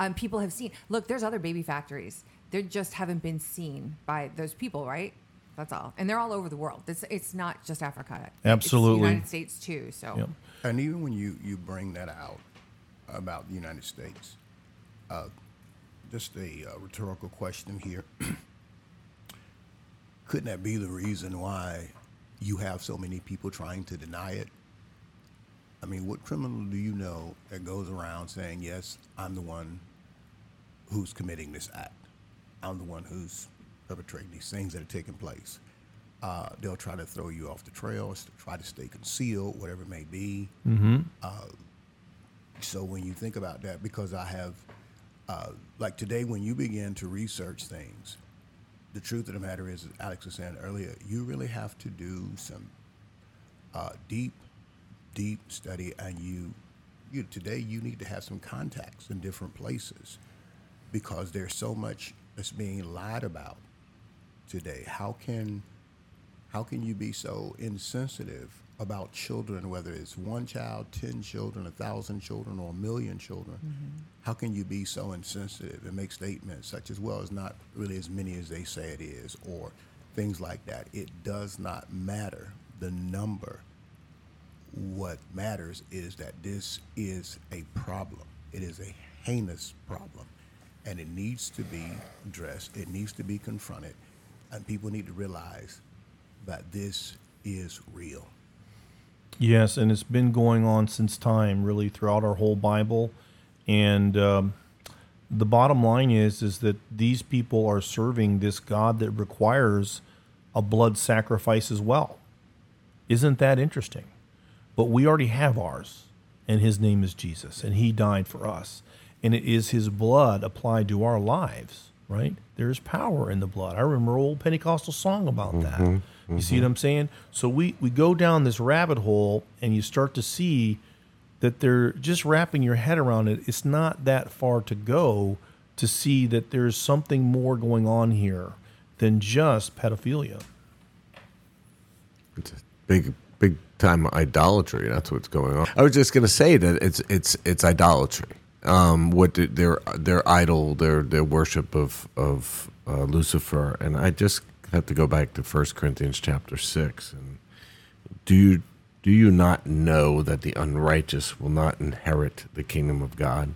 um, 0.00 0.14
people 0.14 0.40
have 0.40 0.52
seen. 0.52 0.72
Look, 0.88 1.06
there's 1.06 1.22
other 1.22 1.38
baby 1.38 1.62
factories. 1.62 2.24
They 2.50 2.62
just 2.62 2.94
haven't 2.94 3.22
been 3.22 3.38
seen 3.38 3.96
by 4.06 4.30
those 4.36 4.54
people, 4.54 4.86
right? 4.86 5.12
That's 5.56 5.72
all, 5.72 5.92
and 5.98 6.08
they're 6.08 6.18
all 6.18 6.32
over 6.32 6.48
the 6.48 6.56
world. 6.56 6.82
It's 6.86 7.04
it's 7.10 7.34
not 7.34 7.64
just 7.64 7.82
Africa. 7.82 8.30
Absolutely. 8.44 8.90
it's 8.92 9.00
the 9.00 9.08
United 9.08 9.28
States 9.28 9.58
too. 9.58 9.88
So. 9.92 10.14
Yep. 10.16 10.28
And 10.64 10.80
even 10.80 11.02
when 11.02 11.12
you, 11.12 11.36
you 11.44 11.56
bring 11.56 11.92
that 11.94 12.08
out 12.08 12.38
about 13.08 13.48
the 13.48 13.54
United 13.54 13.84
States, 13.84 14.36
uh, 15.10 15.28
just 16.10 16.36
a 16.36 16.66
uh, 16.68 16.78
rhetorical 16.78 17.28
question 17.30 17.78
here. 17.78 18.04
Couldn't 20.28 20.46
that 20.46 20.62
be 20.62 20.76
the 20.76 20.88
reason 20.88 21.40
why 21.40 21.88
you 22.40 22.56
have 22.58 22.82
so 22.82 22.96
many 22.96 23.20
people 23.20 23.50
trying 23.50 23.84
to 23.84 23.96
deny 23.96 24.32
it? 24.32 24.48
I 25.82 25.86
mean, 25.86 26.06
what 26.06 26.24
criminal 26.24 26.64
do 26.64 26.76
you 26.76 26.92
know 26.92 27.34
that 27.50 27.64
goes 27.64 27.88
around 27.90 28.28
saying, 28.28 28.62
yes, 28.62 28.98
I'm 29.16 29.34
the 29.34 29.40
one 29.40 29.78
who's 30.90 31.12
committing 31.12 31.52
this 31.52 31.70
act? 31.74 31.92
I'm 32.62 32.78
the 32.78 32.84
one 32.84 33.04
who's 33.04 33.48
perpetrating 33.86 34.30
these 34.32 34.50
things 34.50 34.72
that 34.72 34.82
are 34.82 34.86
taking 34.86 35.14
place. 35.14 35.60
Uh, 36.22 36.48
they'll 36.60 36.76
try 36.76 36.96
to 36.96 37.06
throw 37.06 37.28
you 37.28 37.48
off 37.48 37.64
the 37.64 37.70
trail, 37.70 38.14
try 38.38 38.56
to 38.56 38.64
stay 38.64 38.88
concealed, 38.88 39.58
whatever 39.60 39.82
it 39.82 39.88
may 39.88 40.04
be. 40.10 40.48
Uh, 41.22 41.46
so 42.60 42.82
when 42.82 43.04
you 43.04 43.12
think 43.12 43.36
about 43.36 43.62
that, 43.62 43.82
because 43.82 44.12
I 44.12 44.24
have, 44.24 44.54
uh, 45.28 45.50
like 45.78 45.96
today, 45.96 46.24
when 46.24 46.42
you 46.42 46.54
begin 46.54 46.94
to 46.94 47.08
research 47.08 47.64
things, 47.64 48.16
the 48.94 49.00
truth 49.00 49.28
of 49.28 49.34
the 49.34 49.40
matter 49.40 49.68
is, 49.68 49.84
as 49.84 49.90
Alex 50.00 50.24
was 50.24 50.34
saying 50.34 50.56
earlier, 50.62 50.94
you 51.06 51.24
really 51.24 51.46
have 51.46 51.76
to 51.78 51.88
do 51.88 52.30
some 52.36 52.70
uh, 53.74 53.90
deep, 54.08 54.32
deep 55.14 55.40
study, 55.48 55.92
and 55.98 56.18
you, 56.18 56.52
you 57.12 57.22
today 57.24 57.58
you 57.58 57.80
need 57.82 57.98
to 57.98 58.06
have 58.06 58.24
some 58.24 58.40
contacts 58.40 59.10
in 59.10 59.20
different 59.20 59.54
places, 59.54 60.18
because 60.90 61.30
there's 61.30 61.54
so 61.54 61.74
much 61.74 62.14
that's 62.34 62.50
being 62.50 62.94
lied 62.94 63.24
about 63.24 63.58
today. 64.48 64.84
How 64.86 65.16
can, 65.20 65.62
how 66.48 66.62
can 66.62 66.82
you 66.82 66.94
be 66.94 67.12
so 67.12 67.54
insensitive 67.58 68.50
about 68.80 69.12
children, 69.12 69.68
whether 69.70 69.92
it's 69.92 70.16
one 70.16 70.46
child, 70.46 70.86
10 70.92 71.22
children, 71.22 71.66
a 71.66 71.70
thousand 71.70 72.20
children, 72.20 72.58
or 72.60 72.70
a 72.70 72.74
million 72.74 73.18
children, 73.18 73.56
mm-hmm. 73.56 74.02
how 74.22 74.32
can 74.32 74.54
you 74.54 74.64
be 74.64 74.84
so 74.84 75.12
insensitive 75.12 75.80
and 75.84 75.94
make 75.94 76.12
statements 76.12 76.68
such 76.68 76.90
as, 76.90 77.00
well, 77.00 77.20
it's 77.20 77.32
not 77.32 77.56
really 77.74 77.96
as 77.96 78.08
many 78.08 78.34
as 78.38 78.48
they 78.48 78.62
say 78.62 78.90
it 78.90 79.00
is, 79.00 79.36
or 79.48 79.72
things 80.14 80.40
like 80.40 80.64
that? 80.66 80.86
It 80.92 81.08
does 81.24 81.58
not 81.58 81.92
matter 81.92 82.52
the 82.78 82.92
number. 82.92 83.60
What 84.94 85.18
matters 85.34 85.82
is 85.90 86.14
that 86.16 86.34
this 86.42 86.78
is 86.94 87.38
a 87.50 87.64
problem. 87.74 88.22
It 88.52 88.62
is 88.62 88.78
a 88.78 88.94
heinous 89.24 89.74
problem, 89.88 90.26
and 90.86 91.00
it 91.00 91.08
needs 91.08 91.50
to 91.50 91.62
be 91.62 91.84
addressed. 92.26 92.76
It 92.76 92.88
needs 92.88 93.12
to 93.14 93.24
be 93.24 93.38
confronted, 93.38 93.94
and 94.52 94.64
people 94.66 94.88
need 94.90 95.06
to 95.06 95.12
realize 95.12 95.80
that 96.46 96.70
this 96.70 97.16
is 97.44 97.80
real. 97.92 98.26
Yes, 99.38 99.76
and 99.76 99.92
it's 99.92 100.02
been 100.02 100.32
going 100.32 100.64
on 100.64 100.88
since 100.88 101.16
time, 101.16 101.62
really, 101.62 101.88
throughout 101.88 102.24
our 102.24 102.34
whole 102.34 102.56
Bible. 102.56 103.12
And 103.68 104.16
um, 104.16 104.54
the 105.30 105.46
bottom 105.46 105.84
line 105.84 106.10
is, 106.10 106.42
is 106.42 106.58
that 106.58 106.76
these 106.90 107.22
people 107.22 107.64
are 107.66 107.80
serving 107.80 108.40
this 108.40 108.58
God 108.58 108.98
that 108.98 109.12
requires 109.12 110.00
a 110.56 110.62
blood 110.62 110.98
sacrifice 110.98 111.70
as 111.70 111.80
well. 111.80 112.18
Isn't 113.08 113.38
that 113.38 113.60
interesting? 113.60 114.04
But 114.74 114.84
we 114.84 115.06
already 115.06 115.28
have 115.28 115.56
ours, 115.56 116.04
and 116.48 116.60
His 116.60 116.80
name 116.80 117.04
is 117.04 117.14
Jesus, 117.14 117.62
and 117.62 117.74
He 117.74 117.92
died 117.92 118.26
for 118.26 118.46
us, 118.46 118.82
and 119.22 119.34
it 119.34 119.44
is 119.44 119.70
His 119.70 119.88
blood 119.88 120.42
applied 120.42 120.88
to 120.88 121.04
our 121.04 121.20
lives. 121.20 121.90
Right? 122.08 122.34
There's 122.56 122.78
power 122.78 123.30
in 123.30 123.40
the 123.40 123.46
blood. 123.46 123.76
I 123.76 123.80
remember 123.80 124.16
an 124.16 124.22
old 124.22 124.40
Pentecostal 124.40 124.94
song 124.94 125.28
about 125.28 125.54
mm-hmm. 125.54 125.94
that. 125.94 126.02
You 126.28 126.40
see 126.40 126.54
mm-hmm. 126.54 126.62
what 126.62 126.66
I'm 126.66 126.76
saying? 126.76 127.08
So 127.30 127.48
we, 127.48 127.74
we 127.80 127.90
go 127.90 128.14
down 128.14 128.44
this 128.44 128.58
rabbit 128.60 128.98
hole 128.98 129.44
and 129.60 129.74
you 129.74 129.82
start 129.82 130.14
to 130.14 130.22
see 130.22 130.78
that 131.40 131.60
they're 131.60 131.92
just 131.92 132.24
wrapping 132.24 132.62
your 132.62 132.74
head 132.76 132.98
around 132.98 133.28
it. 133.28 133.40
It's 133.46 133.64
not 133.64 134.04
that 134.04 134.30
far 134.30 134.60
to 134.62 134.74
go 134.74 135.38
to 135.76 135.86
see 135.86 136.26
that 136.26 136.50
there's 136.50 136.76
something 136.76 137.22
more 137.22 137.56
going 137.56 137.86
on 137.86 138.10
here 138.10 138.52
than 138.98 139.20
just 139.20 139.76
pedophilia. 139.76 140.42
It's 142.36 142.52
a 142.52 142.56
big, 142.86 143.14
big 143.38 143.56
time 143.78 144.06
idolatry. 144.08 144.88
That's 144.88 145.10
what's 145.12 145.28
going 145.28 145.56
on. 145.56 145.68
I 145.76 145.82
was 145.82 145.92
just 145.92 146.12
going 146.12 146.22
to 146.22 146.28
say 146.28 146.56
that 146.56 146.82
it's 146.82 147.00
it's 147.08 147.36
it's 147.44 147.64
idolatry. 147.64 148.28
Um, 148.64 149.10
what 149.10 149.34
the- 149.34 149.46
their 149.46 149.78
their 149.96 150.28
idol, 150.28 150.74
their 150.74 151.02
their 151.02 151.24
worship 151.24 151.74
of 151.74 152.08
of 152.16 152.70
uh, 152.86 153.04
Lucifer, 153.04 153.76
and 153.80 153.96
I 153.96 154.10
just 154.10 154.42
have 154.72 154.86
to 154.86 154.94
go 154.94 155.06
back 155.06 155.34
to 155.34 155.42
First 155.42 155.76
Corinthians 155.76 156.18
chapter 156.20 156.56
six. 156.56 157.12
And 157.12 157.38
do 158.24 158.34
you 158.34 158.62
do 159.02 159.10
you 159.12 159.30
not 159.30 159.66
know 159.66 160.22
that 160.22 160.42
the 160.42 160.54
unrighteous 160.56 161.40
will 161.40 161.50
not 161.50 161.80
inherit 161.80 162.46
the 162.54 162.64
kingdom 162.64 163.00
of 163.00 163.16
God? 163.16 163.54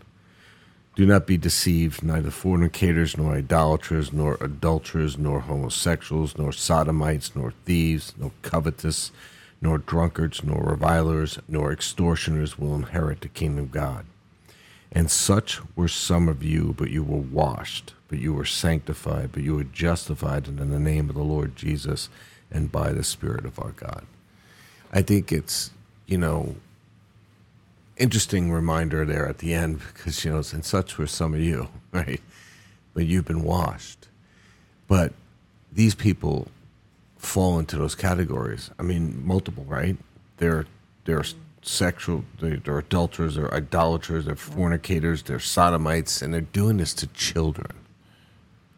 Do 0.94 1.06
not 1.06 1.26
be 1.26 1.38
deceived, 1.38 2.02
neither 2.02 2.30
fornicators, 2.30 3.16
nor 3.16 3.34
idolaters, 3.34 4.12
nor 4.12 4.36
adulterers, 4.40 5.18
nor 5.18 5.40
homosexuals, 5.40 6.36
nor 6.38 6.52
sodomites, 6.52 7.34
nor 7.34 7.52
thieves, 7.64 8.14
nor 8.18 8.30
covetous, 8.42 9.10
nor 9.60 9.78
drunkards, 9.78 10.44
nor 10.44 10.62
revilers, 10.62 11.38
nor 11.48 11.72
extortioners 11.72 12.58
will 12.58 12.74
inherit 12.74 13.22
the 13.22 13.28
kingdom 13.28 13.64
of 13.64 13.70
God. 13.72 14.04
And 14.94 15.10
such 15.10 15.60
were 15.74 15.88
some 15.88 16.28
of 16.28 16.42
you, 16.42 16.74
but 16.76 16.90
you 16.90 17.02
were 17.02 17.16
washed, 17.16 17.94
but 18.08 18.18
you 18.18 18.34
were 18.34 18.44
sanctified, 18.44 19.30
but 19.32 19.42
you 19.42 19.56
were 19.56 19.64
justified 19.64 20.46
in 20.46 20.56
the 20.56 20.78
name 20.78 21.08
of 21.08 21.14
the 21.14 21.22
Lord 21.22 21.56
Jesus 21.56 22.10
and 22.50 22.70
by 22.70 22.92
the 22.92 23.02
Spirit 23.02 23.46
of 23.46 23.58
our 23.58 23.70
God. 23.70 24.04
I 24.92 25.00
think 25.00 25.32
it's, 25.32 25.70
you 26.06 26.18
know, 26.18 26.56
interesting 27.96 28.50
reminder 28.50 29.04
there 29.06 29.26
at 29.26 29.38
the 29.38 29.54
end 29.54 29.80
because 29.94 30.24
you 30.24 30.32
know 30.32 30.42
and 30.52 30.64
such 30.64 30.98
were 30.98 31.06
some 31.06 31.34
of 31.34 31.40
you 31.40 31.68
right? 31.92 32.20
But 32.94 33.06
you've 33.06 33.24
been 33.24 33.42
washed. 33.42 34.08
But 34.88 35.14
these 35.72 35.94
people 35.94 36.48
fall 37.16 37.58
into 37.58 37.78
those 37.78 37.94
categories. 37.94 38.70
I 38.78 38.82
mean 38.82 39.26
multiple 39.26 39.64
right? 39.66 39.96
They're 40.36 40.66
they're 41.04 41.24
sexual 41.62 42.24
they're, 42.40 42.56
they're 42.56 42.78
adulterers 42.78 43.36
they're 43.36 43.52
idolaters 43.54 44.24
they're 44.24 44.34
fornicators 44.34 45.22
they're 45.22 45.38
sodomites 45.38 46.20
and 46.20 46.34
they're 46.34 46.40
doing 46.40 46.76
this 46.76 46.92
to 46.92 47.06
children 47.08 47.72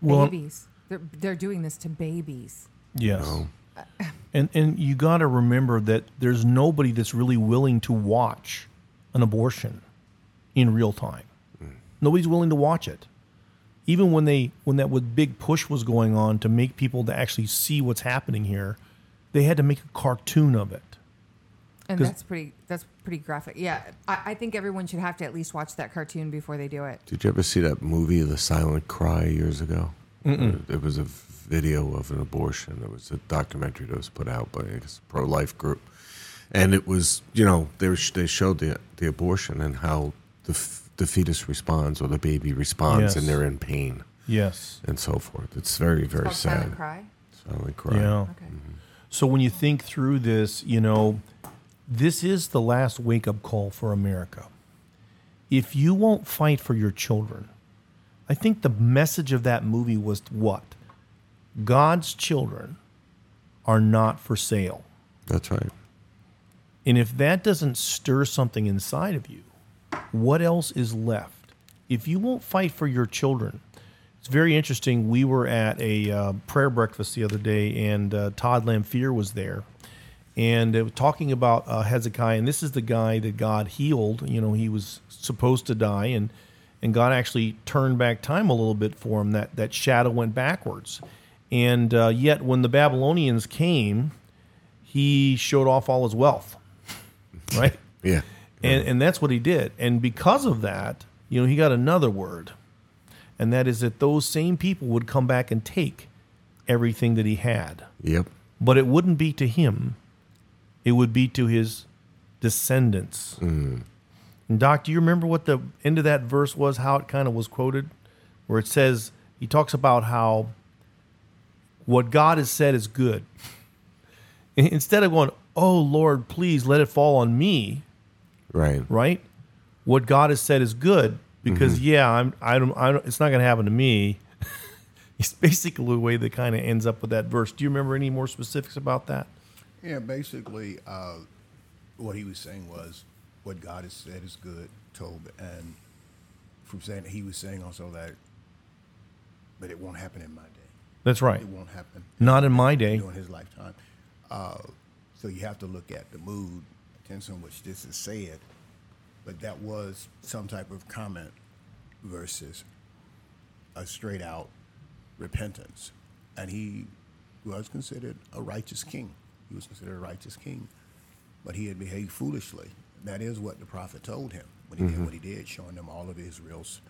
Well- 0.03 0.27
babies. 0.27 0.69
They're, 0.91 1.01
they're 1.19 1.35
doing 1.35 1.63
this 1.63 1.79
to 1.79 1.89
babies. 1.89 2.69
Yes. 2.95 3.25
know? 3.25 3.49
Uh, 3.77 4.05
and 4.35 4.49
and 4.53 4.79
you 4.79 4.95
got 4.95 5.19
to 5.19 5.27
remember 5.27 5.81
that 5.81 6.05
there's 6.19 6.45
nobody 6.45 6.93
that's 6.93 7.15
really 7.15 7.39
willing 7.39 7.81
to 7.81 7.93
watch 7.93 8.69
an 9.15 9.23
abortion 9.23 9.81
in 10.55 10.75
real 10.75 10.93
time. 10.93 11.25
Mm. 11.63 11.73
Nobody's 12.01 12.29
willing 12.29 12.51
to 12.51 12.55
watch 12.55 12.87
it. 12.87 13.07
Even 13.87 14.13
when 14.13 14.27
they 14.27 14.51
when 14.65 14.77
that 14.77 14.89
big 15.17 15.39
push 15.39 15.69
was 15.69 15.85
going 15.85 16.15
on 16.15 16.39
to 16.41 16.49
make 16.49 16.77
people 16.77 17.03
to 17.05 17.17
actually 17.17 17.47
see 17.47 17.81
what's 17.81 18.03
happening 18.03 18.45
here, 18.45 18.77
they 19.33 19.45
had 19.45 19.57
to 19.57 19.63
make 19.63 19.79
a 19.79 19.89
cartoon 19.99 20.55
of 20.55 20.71
it. 20.71 20.94
And 21.89 21.99
'Cause- 21.99 22.07
that's 22.09 22.23
pretty 22.23 22.53
that's 22.67 22.87
pretty 23.05 23.19
graphic. 23.19 23.57
Yeah. 23.59 23.83
I, 24.09 24.19
I 24.27 24.35
think 24.35 24.55
everyone 24.55 24.87
should 24.87 25.01
have 25.01 25.17
to 25.19 25.25
at 25.25 25.35
least 25.35 25.53
watch 25.53 25.77
that 25.77 25.93
cartoon 25.93 26.31
before 26.31 26.57
they 26.57 26.69
do 26.69 26.85
it. 26.85 27.01
Did 27.07 27.25
you 27.25 27.31
ever 27.31 27.43
see 27.43 27.61
that 27.61 27.83
movie, 27.83 28.23
The 28.23 28.39
Silent 28.39 28.89
Cry, 28.89 29.25
years 29.27 29.61
ago? 29.61 29.91
It 30.25 30.81
was 30.81 30.97
a 30.97 31.05
video 31.05 31.95
of 31.95 32.11
an 32.11 32.19
abortion. 32.21 32.81
It 32.83 32.91
was 32.91 33.11
a 33.11 33.19
documentary 33.29 33.85
that 33.89 33.97
was 33.99 34.09
put 34.09 34.27
out 34.29 34.51
by 34.51 34.63
a 34.63 34.81
pro 35.09 35.25
life 35.27 35.57
group, 35.59 35.83
and 36.51 36.73
it 36.75 36.87
was 36.87 37.21
you 37.35 37.45
know 37.45 37.69
they 37.79 37.89
were, 37.91 37.99
they 38.15 38.27
showed 38.27 38.59
the 38.61 38.79
the 38.97 39.07
abortion 39.07 39.61
and 39.61 39.77
how 39.77 40.15
the 40.45 40.53
f- 40.53 40.89
the 40.97 41.07
fetus 41.07 41.47
responds 41.49 42.01
or 42.01 42.09
the 42.09 42.17
baby 42.19 42.55
responds, 42.55 43.15
and 43.17 43.29
they're 43.29 43.45
in 43.45 43.59
pain 43.59 44.03
Yes. 44.27 44.81
and 44.87 44.99
so 44.99 45.19
forth. 45.19 45.55
It's 45.55 45.77
very 45.77 46.07
very 46.07 46.25
Called 46.25 46.37
sad. 46.37 46.53
Silent 46.61 46.77
Cry. 46.77 47.05
Silent 47.47 47.77
Cry. 47.77 47.97
Yeah. 47.99 48.21
Okay. 48.21 48.47
Mm-hmm. 48.47 48.73
So 49.11 49.27
when 49.27 49.43
you 49.43 49.51
think 49.51 49.85
through 49.85 50.21
this, 50.21 50.65
you 50.65 50.81
know, 50.81 51.21
this 51.89 52.25
is 52.25 52.49
the 52.49 52.61
last 52.61 52.99
wake 52.99 53.29
up 53.29 53.43
call 53.43 53.71
for 53.71 53.93
America. 53.93 54.47
If 55.51 55.77
you 55.77 55.95
won't 55.95 56.27
fight 56.27 56.61
for 56.61 56.75
your 56.75 56.91
children, 56.91 57.49
I 58.29 58.35
think 58.35 58.63
the 58.63 58.71
message 58.71 59.33
of 59.33 59.43
that 59.43 59.65
movie 59.65 59.97
was 59.97 60.23
what? 60.31 60.63
God's 61.63 62.15
children 62.15 62.77
are 63.67 63.81
not 63.81 64.19
for 64.19 64.37
sale. 64.37 64.83
That's 65.27 65.51
right. 65.51 65.71
And 66.87 66.99
if 66.99 67.17
that 67.17 67.43
doesn't 67.43 67.77
stir 67.77 68.25
something 68.25 68.67
inside 68.67 69.15
of 69.15 69.29
you, 69.29 69.43
what 70.13 70.43
else 70.43 70.71
is 70.73 70.95
left? 70.95 71.53
If 71.89 72.09
you 72.09 72.19
won't 72.19 72.43
fight 72.43 72.73
for 72.73 72.87
your 72.87 73.07
children, 73.07 73.61
it's 74.19 74.29
very 74.29 74.57
interesting. 74.57 75.09
We 75.09 75.25
were 75.25 75.47
at 75.47 75.81
a 75.81 76.11
uh, 76.11 76.33
prayer 76.47 76.71
breakfast 76.71 77.15
the 77.15 77.25
other 77.25 77.39
day, 77.39 77.89
and 77.89 78.15
uh, 78.15 78.31
Todd 78.37 78.65
Lamphere 78.65 79.15
was 79.15 79.33
there, 79.33 79.65
and 80.37 80.75
it 80.75 80.83
was 80.83 80.93
talking 80.93 81.31
about 81.31 81.65
uh, 81.67 81.83
Hezekiah. 81.83 82.39
And 82.39 82.49
this 82.49 82.63
is 82.63 82.73
the 82.73 82.81
guy 82.81 83.19
that 83.21 83.37
God 83.37 83.69
healed. 83.69 84.29
You 84.29 84.41
know, 84.41 84.53
he 84.53 84.69
was 84.69 85.01
supposed 85.09 85.67
to 85.67 85.75
die, 85.75 86.07
and 86.07 86.31
and 86.83 86.93
God 86.93 87.13
actually 87.13 87.57
turned 87.65 87.99
back 87.99 88.21
time 88.21 88.51
a 88.51 88.55
little 88.55 88.75
bit 88.75 88.95
for 88.95 89.21
him. 89.21 89.33
That 89.33 89.55
that 89.57 89.73
shadow 89.73 90.11
went 90.11 90.35
backwards, 90.35 91.01
and 91.51 91.95
uh, 91.95 92.09
yet 92.09 92.43
when 92.43 92.63
the 92.63 92.69
Babylonians 92.69 93.47
came, 93.47 94.13
he 94.83 95.37
showed 95.37 95.67
off 95.67 95.89
all 95.89 96.05
his 96.05 96.15
wealth, 96.15 96.57
right? 97.57 97.77
Yeah. 98.03 98.23
And, 98.63 98.89
and 98.89 99.03
that's 99.03 99.21
what 99.21 99.31
he 99.31 99.39
did. 99.39 99.73
And 99.79 100.01
because 100.01 100.47
of 100.47 100.63
that, 100.63 101.05
you 101.29 101.41
know, 101.41 101.47
he 101.47 101.57
got 101.57 101.71
another 101.73 102.09
word. 102.09 102.53
And 103.39 103.53
that 103.53 103.67
is 103.67 103.81
that 103.81 103.99
those 103.99 104.25
same 104.25 104.57
people 104.57 104.89
would 104.89 105.07
come 105.07 105.27
back 105.27 105.51
and 105.51 105.65
take 105.65 106.09
everything 106.69 107.15
that 107.17 107.27
he 107.27 107.35
had. 107.35 107.85
Yep. 108.03 108.27
But 108.61 108.79
it 108.79 108.87
wouldn't 108.87 109.19
be 109.19 109.33
to 109.35 109.47
him, 109.47 109.97
it 110.85 110.93
would 110.93 111.13
be 111.13 111.29
to 111.29 111.47
his 111.47 111.87
descendants. 112.41 113.39
And 114.49 114.61
Doc, 114.61 114.85
do 114.85 114.93
you 114.93 114.99
remember 115.01 115.27
what 115.27 115.47
the 115.47 115.61
end 115.83 115.99
of 115.99 116.05
that 116.05 116.23
verse 116.23 116.57
was, 116.57 116.77
how 116.79 116.97
it 116.97 117.09
kind 117.09 117.27
of 117.27 117.35
was 117.35 117.49
quoted? 117.49 117.89
Where 118.47 118.59
it 118.59 118.67
says, 118.67 119.11
he 119.41 119.47
talks 119.47 119.73
about 119.73 120.05
how 120.05 120.49
what 121.87 122.11
God 122.11 122.39
has 122.39 122.51
said 122.51 122.75
is 122.75 122.87
good. 122.87 123.25
Instead 124.57 125.03
of 125.03 125.13
going, 125.13 125.31
oh 125.57 125.79
Lord, 125.79 126.29
please 126.29 126.67
let 126.67 126.81
it 126.81 126.87
fall 126.87 127.17
on 127.17 127.37
me, 127.39 127.83
Right. 128.53 128.83
right? 128.89 129.21
What 129.85 130.07
God 130.07 130.31
has 130.31 130.41
said 130.41 130.63
is 130.63 130.75
good 130.75 131.19
because 131.43 131.75
mm-hmm. 131.77 131.85
yeah, 131.85 132.11
I'm 132.11 132.35
I 132.41 132.59
don't, 132.59 132.73
I 132.77 132.93
don't 132.93 133.05
it's 133.07 133.21
not 133.21 133.29
going 133.29 133.41
to 133.41 133.45
happen 133.45 133.65
to 133.65 133.71
me. 133.71 134.19
it's 135.19 135.33
basically 135.33 135.85
the 135.87 135.99
way 135.99 136.17
that 136.17 136.33
kind 136.33 136.55
of 136.55 136.61
ends 136.63 136.87
up 136.87 137.01
with 137.03 137.11
that 137.11 137.27
verse. 137.27 137.53
Do 137.53 137.65
you 137.65 137.71
remember 137.71 137.95
any 137.95 138.11
more 138.11 138.27
specifics 138.27 138.77
about 138.77 139.07
that? 139.09 139.27
Yeah, 139.85 139.99
basically, 139.99 140.79
uh, 140.87 141.17
what 141.99 142.17
he 142.17 142.25
was 142.25 142.39
saying 142.39 142.69
was 142.71 143.05
what 143.43 143.61
God 143.61 143.85
has 143.85 143.93
said 143.93 144.23
is 144.25 144.37
good, 144.43 144.69
told, 144.95 145.21
and 145.39 145.75
from 146.65 146.81
saying 146.81 147.05
he 147.05 147.23
was 147.23 147.37
saying 147.37 147.63
also 147.63 147.91
that, 147.91 148.13
but 149.61 149.71
it 149.71 149.79
won't 149.79 149.99
happen 149.99 150.23
in 150.23 150.35
my 150.35 150.43
day. 150.43 150.49
That's 151.05 151.21
right. 151.21 151.41
It 151.41 151.49
won't 151.49 151.69
happen 151.69 152.03
Not 152.19 152.45
in 152.45 152.53
my 152.53 152.75
day. 152.75 152.97
during 152.97 153.15
his 153.15 153.29
lifetime. 153.29 153.75
Uh, 154.31 154.57
So 155.21 155.29
you 155.29 155.41
have 155.41 155.59
to 155.61 155.67
look 155.67 155.91
at 155.93 156.11
the 156.13 156.19
mood, 156.19 156.63
tense 157.07 157.29
in 157.29 157.41
which 157.43 157.63
this 157.63 157.85
is 157.85 157.95
said. 157.97 158.39
But 159.27 159.41
that 159.41 159.59
was 159.61 160.09
some 160.23 160.49
type 160.49 160.71
of 160.71 160.87
comment 160.89 161.31
versus 162.03 162.65
a 163.77 163.87
straight 163.87 164.21
out 164.23 164.49
repentance. 165.19 165.93
And 166.37 166.51
he 166.51 166.87
was 167.45 167.69
considered 167.69 168.17
a 168.35 168.43
righteous 168.43 168.83
king. 168.85 169.15
He 169.55 169.57
was 169.57 169.67
considered 169.69 169.95
a 169.95 170.01
righteous 170.01 170.37
king. 170.37 170.67
But 171.45 171.55
he 171.55 171.69
had 171.69 171.79
behaved 171.79 172.11
foolishly. 172.11 172.71
That 173.05 173.23
is 173.23 173.39
what 173.39 173.61
the 173.61 173.67
prophet 173.67 174.03
told 174.03 174.33
him 174.33 174.47
when 174.67 174.81
he 174.81 174.87
did 174.87 175.05
what 175.05 175.13
he 175.13 175.21
did, 175.21 175.47
showing 175.47 175.77
them 175.77 175.89
all 175.89 176.11
of 176.11 176.19
Israel's 176.19 176.81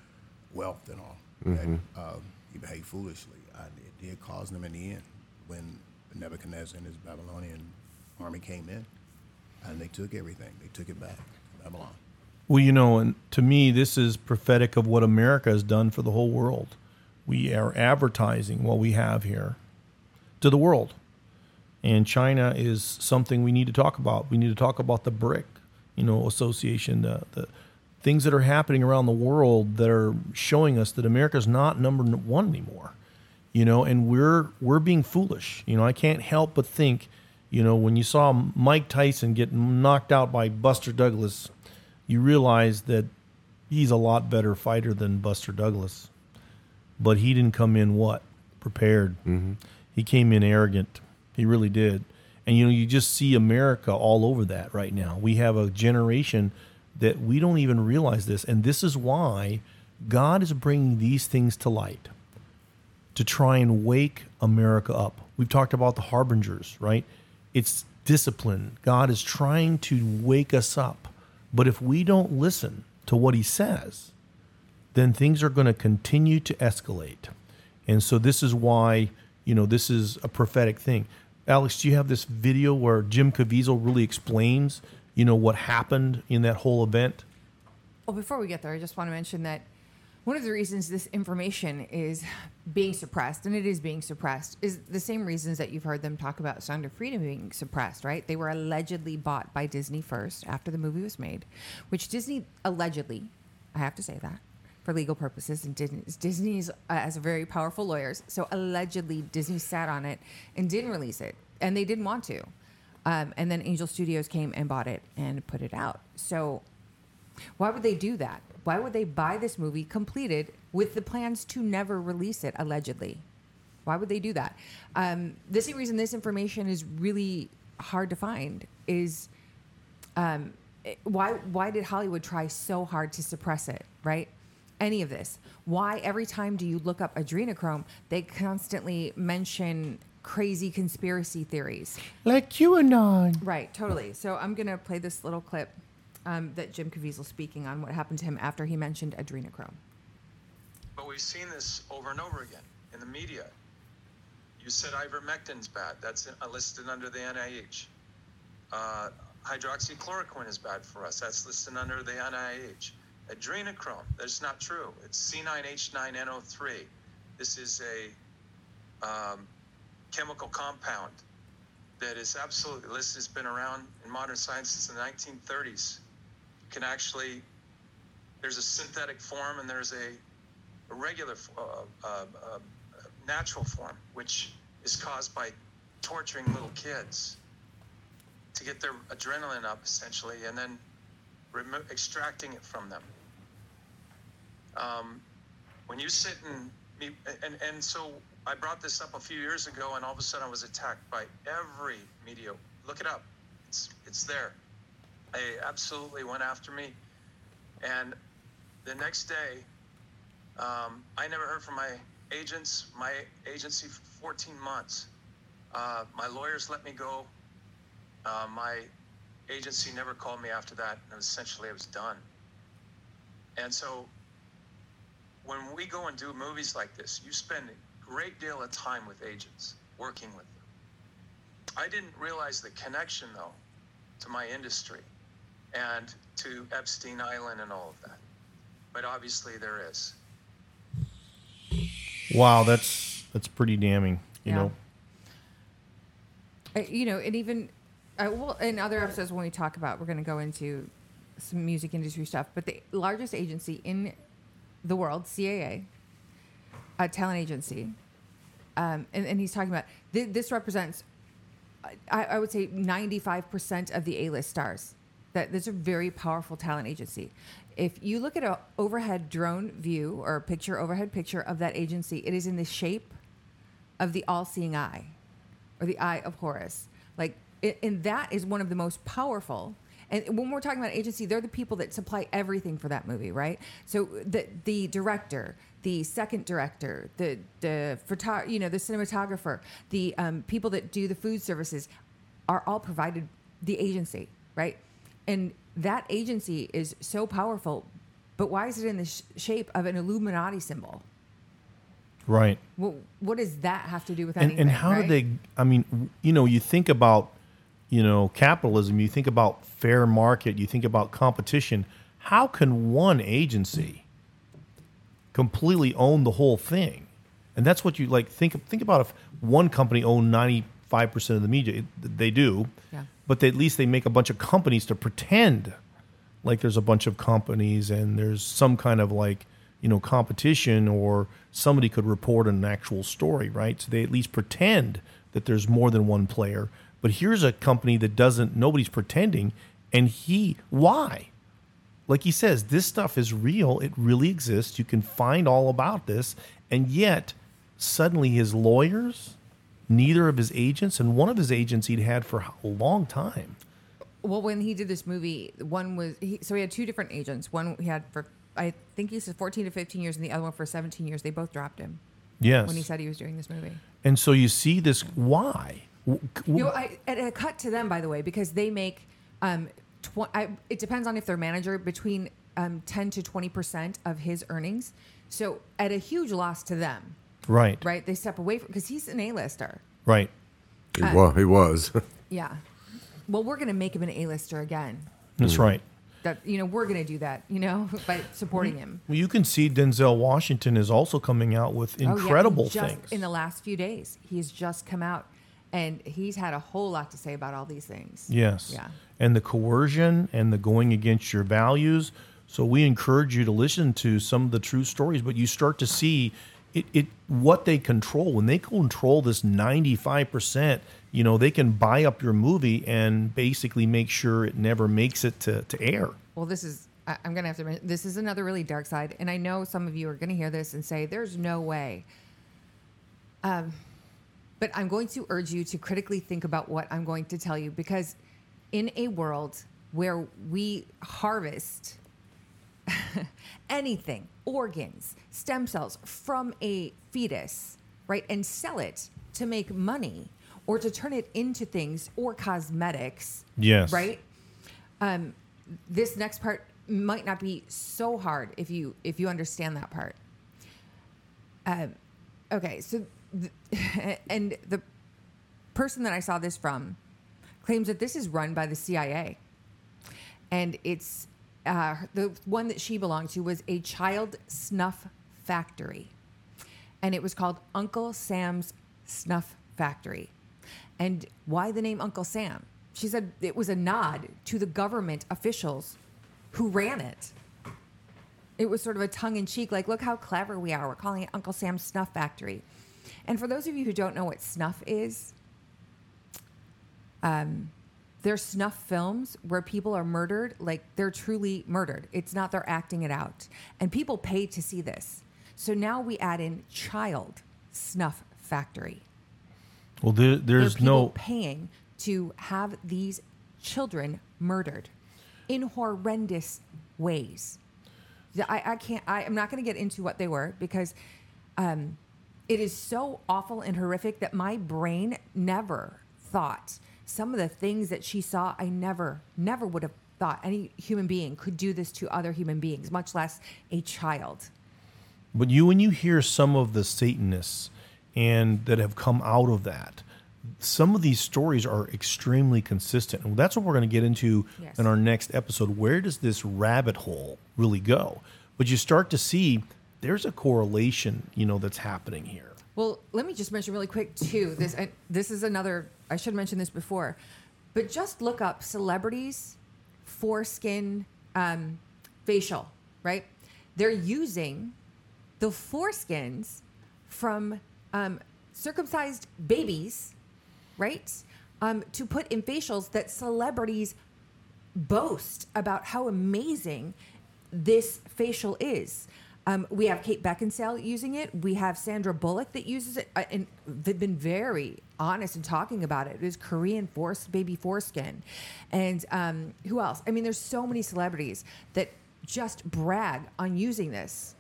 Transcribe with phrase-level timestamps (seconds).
[0.55, 1.17] wealth and all.
[1.45, 2.23] That, um,
[2.53, 3.37] he behaved foolishly.
[3.59, 5.03] And it did cause them in the end
[5.47, 5.79] when
[6.15, 7.61] Nebuchadnezzar and his Babylonian
[8.19, 8.87] army came in
[9.67, 10.55] and they took everything.
[10.63, 11.93] They took it back to Babylon.
[12.49, 16.01] Well, you know, and to me, this is prophetic of what America has done for
[16.01, 16.77] the whole world.
[17.27, 19.57] We are advertising what we have here
[20.41, 20.95] to the world.
[21.85, 24.31] And China is something we need to talk about.
[24.31, 25.45] We need to talk about the BRIC,
[25.97, 27.47] you know, association, the, the
[28.01, 32.03] things that are happening around the world that are showing us that America's not number
[32.03, 32.95] one anymore.
[33.53, 35.63] You know, and we're we're being foolish.
[35.67, 37.09] You know, I can't help but think,
[37.51, 41.51] you know, when you saw Mike Tyson get knocked out by Buster Douglas,
[42.07, 43.05] you realize that
[43.69, 46.09] he's a lot better fighter than Buster Douglas.
[46.99, 48.23] But he didn't come in what?
[48.59, 49.17] Prepared.
[49.27, 49.53] Mm-hmm.
[49.95, 51.01] He came in arrogant.
[51.35, 52.05] He really did.
[52.47, 55.19] And you know, you just see America all over that right now.
[55.21, 56.53] We have a generation
[56.99, 58.45] that we don't even realize this.
[58.45, 59.61] And this is why
[60.09, 62.09] God is bringing these things to light
[63.15, 65.21] to try and wake America up.
[65.37, 67.05] We've talked about the harbingers, right?
[67.53, 68.77] It's discipline.
[68.83, 71.09] God is trying to wake us up.
[71.53, 74.11] But if we don't listen to what he says,
[74.95, 77.29] then things are going to continue to escalate.
[77.87, 79.11] And so this is why,
[79.45, 81.07] you know, this is a prophetic thing.
[81.47, 84.81] Alex, do you have this video where Jim Caviezel really explains,
[85.15, 87.25] you know, what happened in that whole event?
[88.07, 89.61] Well, before we get there, I just want to mention that
[90.25, 92.25] one of the reasons this information is
[92.73, 96.17] being suppressed, and it is being suppressed, is the same reasons that you've heard them
[96.17, 98.27] talk about Sound of Freedom being suppressed, right?
[98.27, 101.45] They were allegedly bought by Disney first after the movie was made,
[101.91, 103.25] which Disney allegedly,
[103.75, 104.41] I have to say that,
[104.85, 109.89] for legal purposes, and Disney, Disney's uh, as very powerful lawyers, so allegedly Disney sat
[109.89, 110.21] on it
[110.57, 112.43] and didn't release it, and they didn't want to.
[113.07, 116.01] Um, and then Angel Studios came and bought it and put it out.
[116.17, 116.63] So
[117.57, 118.41] why would they do that?
[118.65, 123.19] Why would they buy this movie completed with the plans to never release it, allegedly?
[123.85, 124.57] Why would they do that?
[124.97, 129.29] Um, the same reason this information is really hard to find is
[130.17, 130.55] um,
[131.05, 134.29] why why did Hollywood try so hard to suppress it, right?
[134.81, 135.39] Any of this.
[135.65, 141.99] Why every time do you look up adrenochrome, they constantly mention crazy conspiracy theories?
[142.25, 143.39] Like QAnon.
[143.43, 144.13] Right, totally.
[144.13, 145.71] So I'm going to play this little clip
[146.27, 149.75] um, that Jim Caviezel speaking on what happened to him after he mentioned adrenochrome.
[150.97, 153.47] But we've seen this over and over again in the media.
[154.61, 155.97] You said ivermectin's bad.
[156.01, 157.87] That's uh, listed under the NIH.
[158.73, 159.11] Uh,
[159.45, 161.21] hydroxychloroquine is bad for us.
[161.21, 162.93] That's listed under the NIH.
[163.31, 164.93] Adrenochrome, that's not true.
[165.05, 166.85] It's C9H9NO3.
[167.39, 169.47] This is a um,
[170.13, 171.13] chemical compound
[172.01, 175.99] that is absolutely, this has been around in modern science since the 1930s.
[176.71, 177.43] Can actually,
[178.41, 180.13] there's a synthetic form and there's a
[180.91, 181.63] a regular, uh,
[182.05, 182.59] uh, uh,
[183.27, 184.53] natural form, which
[184.85, 185.51] is caused by
[186.03, 187.37] torturing little kids
[188.55, 190.79] to get their adrenaline up, essentially, and then
[191.53, 193.03] remo- extracting it from them.
[194.77, 195.21] Um,
[195.87, 197.11] when you sit and me,
[197.45, 198.13] and and so
[198.47, 200.63] I brought this up a few years ago, and all of a sudden I was
[200.63, 202.53] attacked by every media.
[202.87, 203.23] Look it up;
[203.69, 204.53] it's it's there.
[205.33, 206.93] They absolutely went after me,
[207.83, 208.15] and
[208.85, 209.63] the next day.
[210.57, 211.91] Um, I never heard from my
[212.33, 213.13] agents, my
[213.53, 215.07] agency for 14 months.
[215.75, 217.27] Uh, my lawyers let me go.
[218.25, 218.79] Uh, my
[219.51, 220.99] agency never called me after that.
[221.11, 222.17] And essentially, it was done.
[223.57, 224.07] And so,
[225.47, 229.07] when we go and do movies like this, you spend a great deal of time
[229.07, 231.77] with agents, working with them.
[231.77, 233.53] I didn't realize the connection, though,
[234.21, 235.01] to my industry
[235.75, 238.19] and to Epstein Island and all of that.
[238.93, 240.15] But obviously, there is.
[242.35, 244.21] Wow, that's that's pretty damning.
[244.45, 244.55] You Yeah.
[244.57, 244.73] know,
[246.77, 247.69] Uh, you know, and even
[248.19, 250.89] uh, well, in other episodes when we talk about, we're going to go into
[251.39, 252.47] some music industry stuff.
[252.55, 254.13] But the largest agency in
[254.85, 255.85] the world, CAA,
[256.99, 257.91] a talent agency,
[258.77, 261.05] um, and, and he's talking about th- this represents,
[262.11, 264.95] I, I would say, ninety five percent of the A list stars.
[265.33, 267.31] That this is a very powerful talent agency.
[267.77, 272.19] If you look at an overhead drone view or picture overhead picture of that agency,
[272.19, 273.13] it is in the shape
[273.99, 275.07] of the all-seeing eye
[275.81, 276.87] or the eye of Horus.
[277.19, 279.75] Like I- and that is one of the most powerful.
[280.11, 283.33] And when we're talking about agency, they're the people that supply everything for that movie,
[283.33, 283.59] right?
[283.87, 290.15] So the the director, the second director, the the photo, you know, the cinematographer, the
[290.19, 291.89] um, people that do the food services,
[292.49, 293.29] are all provided
[293.63, 294.77] the agency, right?
[295.27, 297.87] And that agency is so powerful,
[298.37, 301.03] but why is it in the sh- shape of an Illuminati symbol?
[302.27, 302.59] Right.
[302.77, 304.61] What, what does that have to do with and, anything?
[304.61, 305.03] and how right?
[305.03, 305.27] do they
[305.59, 307.31] i mean you know you think about
[307.95, 311.85] you know capitalism you think about fair market you think about competition
[312.31, 313.95] how can one agency
[315.33, 317.07] completely own the whole thing?
[317.57, 321.49] And that's what you like think think about if one company owned 95% of the
[321.49, 323.05] media It- they do Yeah.
[323.27, 325.73] but they, at least they make a bunch of companies to pretend
[326.43, 329.47] like there's a bunch of companies and there's some kind of like
[329.81, 333.81] you know competition or somebody could report an actual story right?
[333.81, 335.01] So they at least pretend
[335.33, 336.69] that there's more than one player
[337.05, 339.53] but here's a company that doesn't nobody's pretending
[339.93, 341.29] and he why
[342.09, 346.07] like he says this stuff is real it really exists you can find all about
[346.07, 346.35] this
[346.71, 347.35] and yet
[347.77, 349.35] suddenly his lawyers
[349.87, 353.57] neither of his agents and one of his agents he'd had for a long time
[354.23, 357.53] Well, when he did this movie, one was he, so he had two different agents.
[357.53, 358.25] One he had for
[358.57, 361.21] I think he said 14 to 15 years, and the other one for 17 years.
[361.21, 361.99] They both dropped him
[362.41, 363.73] yes when he said he was doing this movie.
[364.03, 365.03] And so you see this.
[365.03, 365.83] Why?
[366.07, 368.71] W- w- You know, I, and a cut to them, by the way, because they
[368.71, 369.09] make,
[369.43, 369.69] um,
[370.03, 374.45] tw- I, it depends on if they're manager, between um, 10 to 20% of his
[374.49, 374.93] earnings.
[375.29, 377.17] So at a huge loss to them,
[377.49, 377.83] right.
[377.85, 378.05] right?
[378.05, 379.81] They step away from, because he's an A-lister.
[380.05, 380.31] Right.
[380.97, 381.91] He, wa- he was.
[382.31, 382.57] Yeah.
[383.29, 384.99] Well, we're going to make him an A-lister again.
[385.37, 385.81] That's right.
[386.25, 389.01] That, you know, we're going to do that, you know, by supporting him.
[389.07, 392.95] Well, you can see Denzel Washington is also coming out with Oh, yeah, incredible just
[392.95, 393.13] things.
[393.13, 395.27] In the last few days, he's just come out
[395.75, 398.27] and he's had a whole lot to say about all these things.
[398.31, 398.71] yes.
[398.73, 398.87] Yeah.
[399.19, 402.13] And the coercion and the going against your values.
[402.47, 405.79] So we encourage you to listen to some of the true stories, but you start
[405.81, 406.33] to see
[406.75, 410.81] it, it what they control when they control this 95%
[411.13, 415.25] you know they can buy up your movie and basically make sure it never makes
[415.25, 418.05] it to, to air Well, this is, I, I'm going to have to mention, this
[418.05, 419.15] is another really dark side.
[419.21, 421.61] And I know some of you are going to hear this and say, there's no
[421.61, 422.05] way.
[423.45, 423.73] Um,
[424.65, 427.59] but I'm going to urge you to critically think about what I'm going to tell
[427.59, 428.17] you because
[428.73, 429.63] in a world
[429.93, 431.99] where we harvest
[433.69, 437.77] anything, organs, stem cells from a fetus,
[438.09, 440.31] right, and sell it to make money
[440.67, 443.93] or to turn it into things or cosmetics, Yes.
[443.93, 444.19] right?
[445.03, 445.35] Um,
[445.91, 450.17] this next part might not be so hard if you if you understand that part.
[451.67, 451.95] Um,
[452.51, 453.05] okay, so
[454.31, 454.81] and the
[455.75, 456.97] person that I saw this from
[457.63, 459.39] claims that this is run by the CIA,
[460.51, 461.29] and it's
[461.67, 465.07] uh, the one that she belonged to was a child snuff
[465.45, 466.09] factory,
[467.03, 468.73] and it was called Uncle Sam's
[469.05, 470.31] Snuff Factory.
[470.99, 472.65] And why the name Uncle Sam?
[472.93, 475.97] She said it was a nod to the government officials
[476.53, 477.33] who ran it.
[478.57, 480.87] It was sort of a tongue in cheek, like, look how clever we are.
[480.87, 482.63] We're calling it Uncle Sam's Snuff Factory.
[483.27, 485.35] And for those of you who don't know what snuff is,
[487.23, 487.71] um,
[488.23, 492.09] they're snuff films where people are murdered, like they're truly murdered.
[492.13, 493.49] It's not they're acting it out.
[493.81, 495.23] And people pay to see this.
[495.57, 499.03] So now we add in child snuff factory.
[500.03, 503.21] well there, There there's people no paying to have these
[503.63, 504.89] children murdered
[505.49, 506.61] in horrendous
[506.99, 507.59] ways.
[508.49, 509.03] I, I can't.
[509.07, 510.95] I, I'm not going to get into what they were because
[511.57, 511.97] um,
[512.49, 517.89] it is so awful and horrific that my brain never thought some of the things
[517.91, 518.55] that she saw.
[518.59, 522.61] I never, never would have thought any human being could do this to other human
[522.61, 523.41] beings, much less
[523.71, 524.49] a child.
[525.35, 527.71] But you, when you hear some of the Satanists
[528.15, 530.03] and that have come out of that,
[530.59, 534.47] some of these stories are extremely consistent, and that's what we're going to get into
[534.61, 534.79] Yes.
[534.79, 535.77] in our next episode.
[535.77, 538.21] Where does this rabbit hole really go?
[538.57, 539.65] But you start to see
[540.05, 542.53] there's a correlation, you know, that's happening here.
[542.77, 544.55] Well, let me just mention really quick too.
[544.55, 545.89] This I, this is another.
[546.11, 547.17] I should mention this before,
[547.73, 549.57] but just look up celebrities
[550.05, 551.79] foreskin um,
[552.27, 552.69] facial.
[553.03, 553.25] Right?
[553.77, 554.75] They're using
[555.39, 556.61] the foreskins
[557.09, 557.59] from
[557.95, 558.21] um,
[558.53, 560.13] circumcised babies,
[560.77, 561.11] right?
[561.63, 563.95] Um, to put in facials that celebrities
[564.77, 566.93] boast about how amazing
[567.51, 569.09] this facial is.
[569.47, 571.31] Um, we have Kate Beckinsale using it.
[571.35, 575.85] We have Sandra Bullock that uses it, uh, and they've been very honest in talking
[575.85, 576.17] about it.
[576.17, 578.23] It is Korean force baby foreskin,
[578.73, 580.03] and um, who else?
[580.07, 581.91] I mean, there's so many celebrities that
[582.25, 584.35] just brag on using this.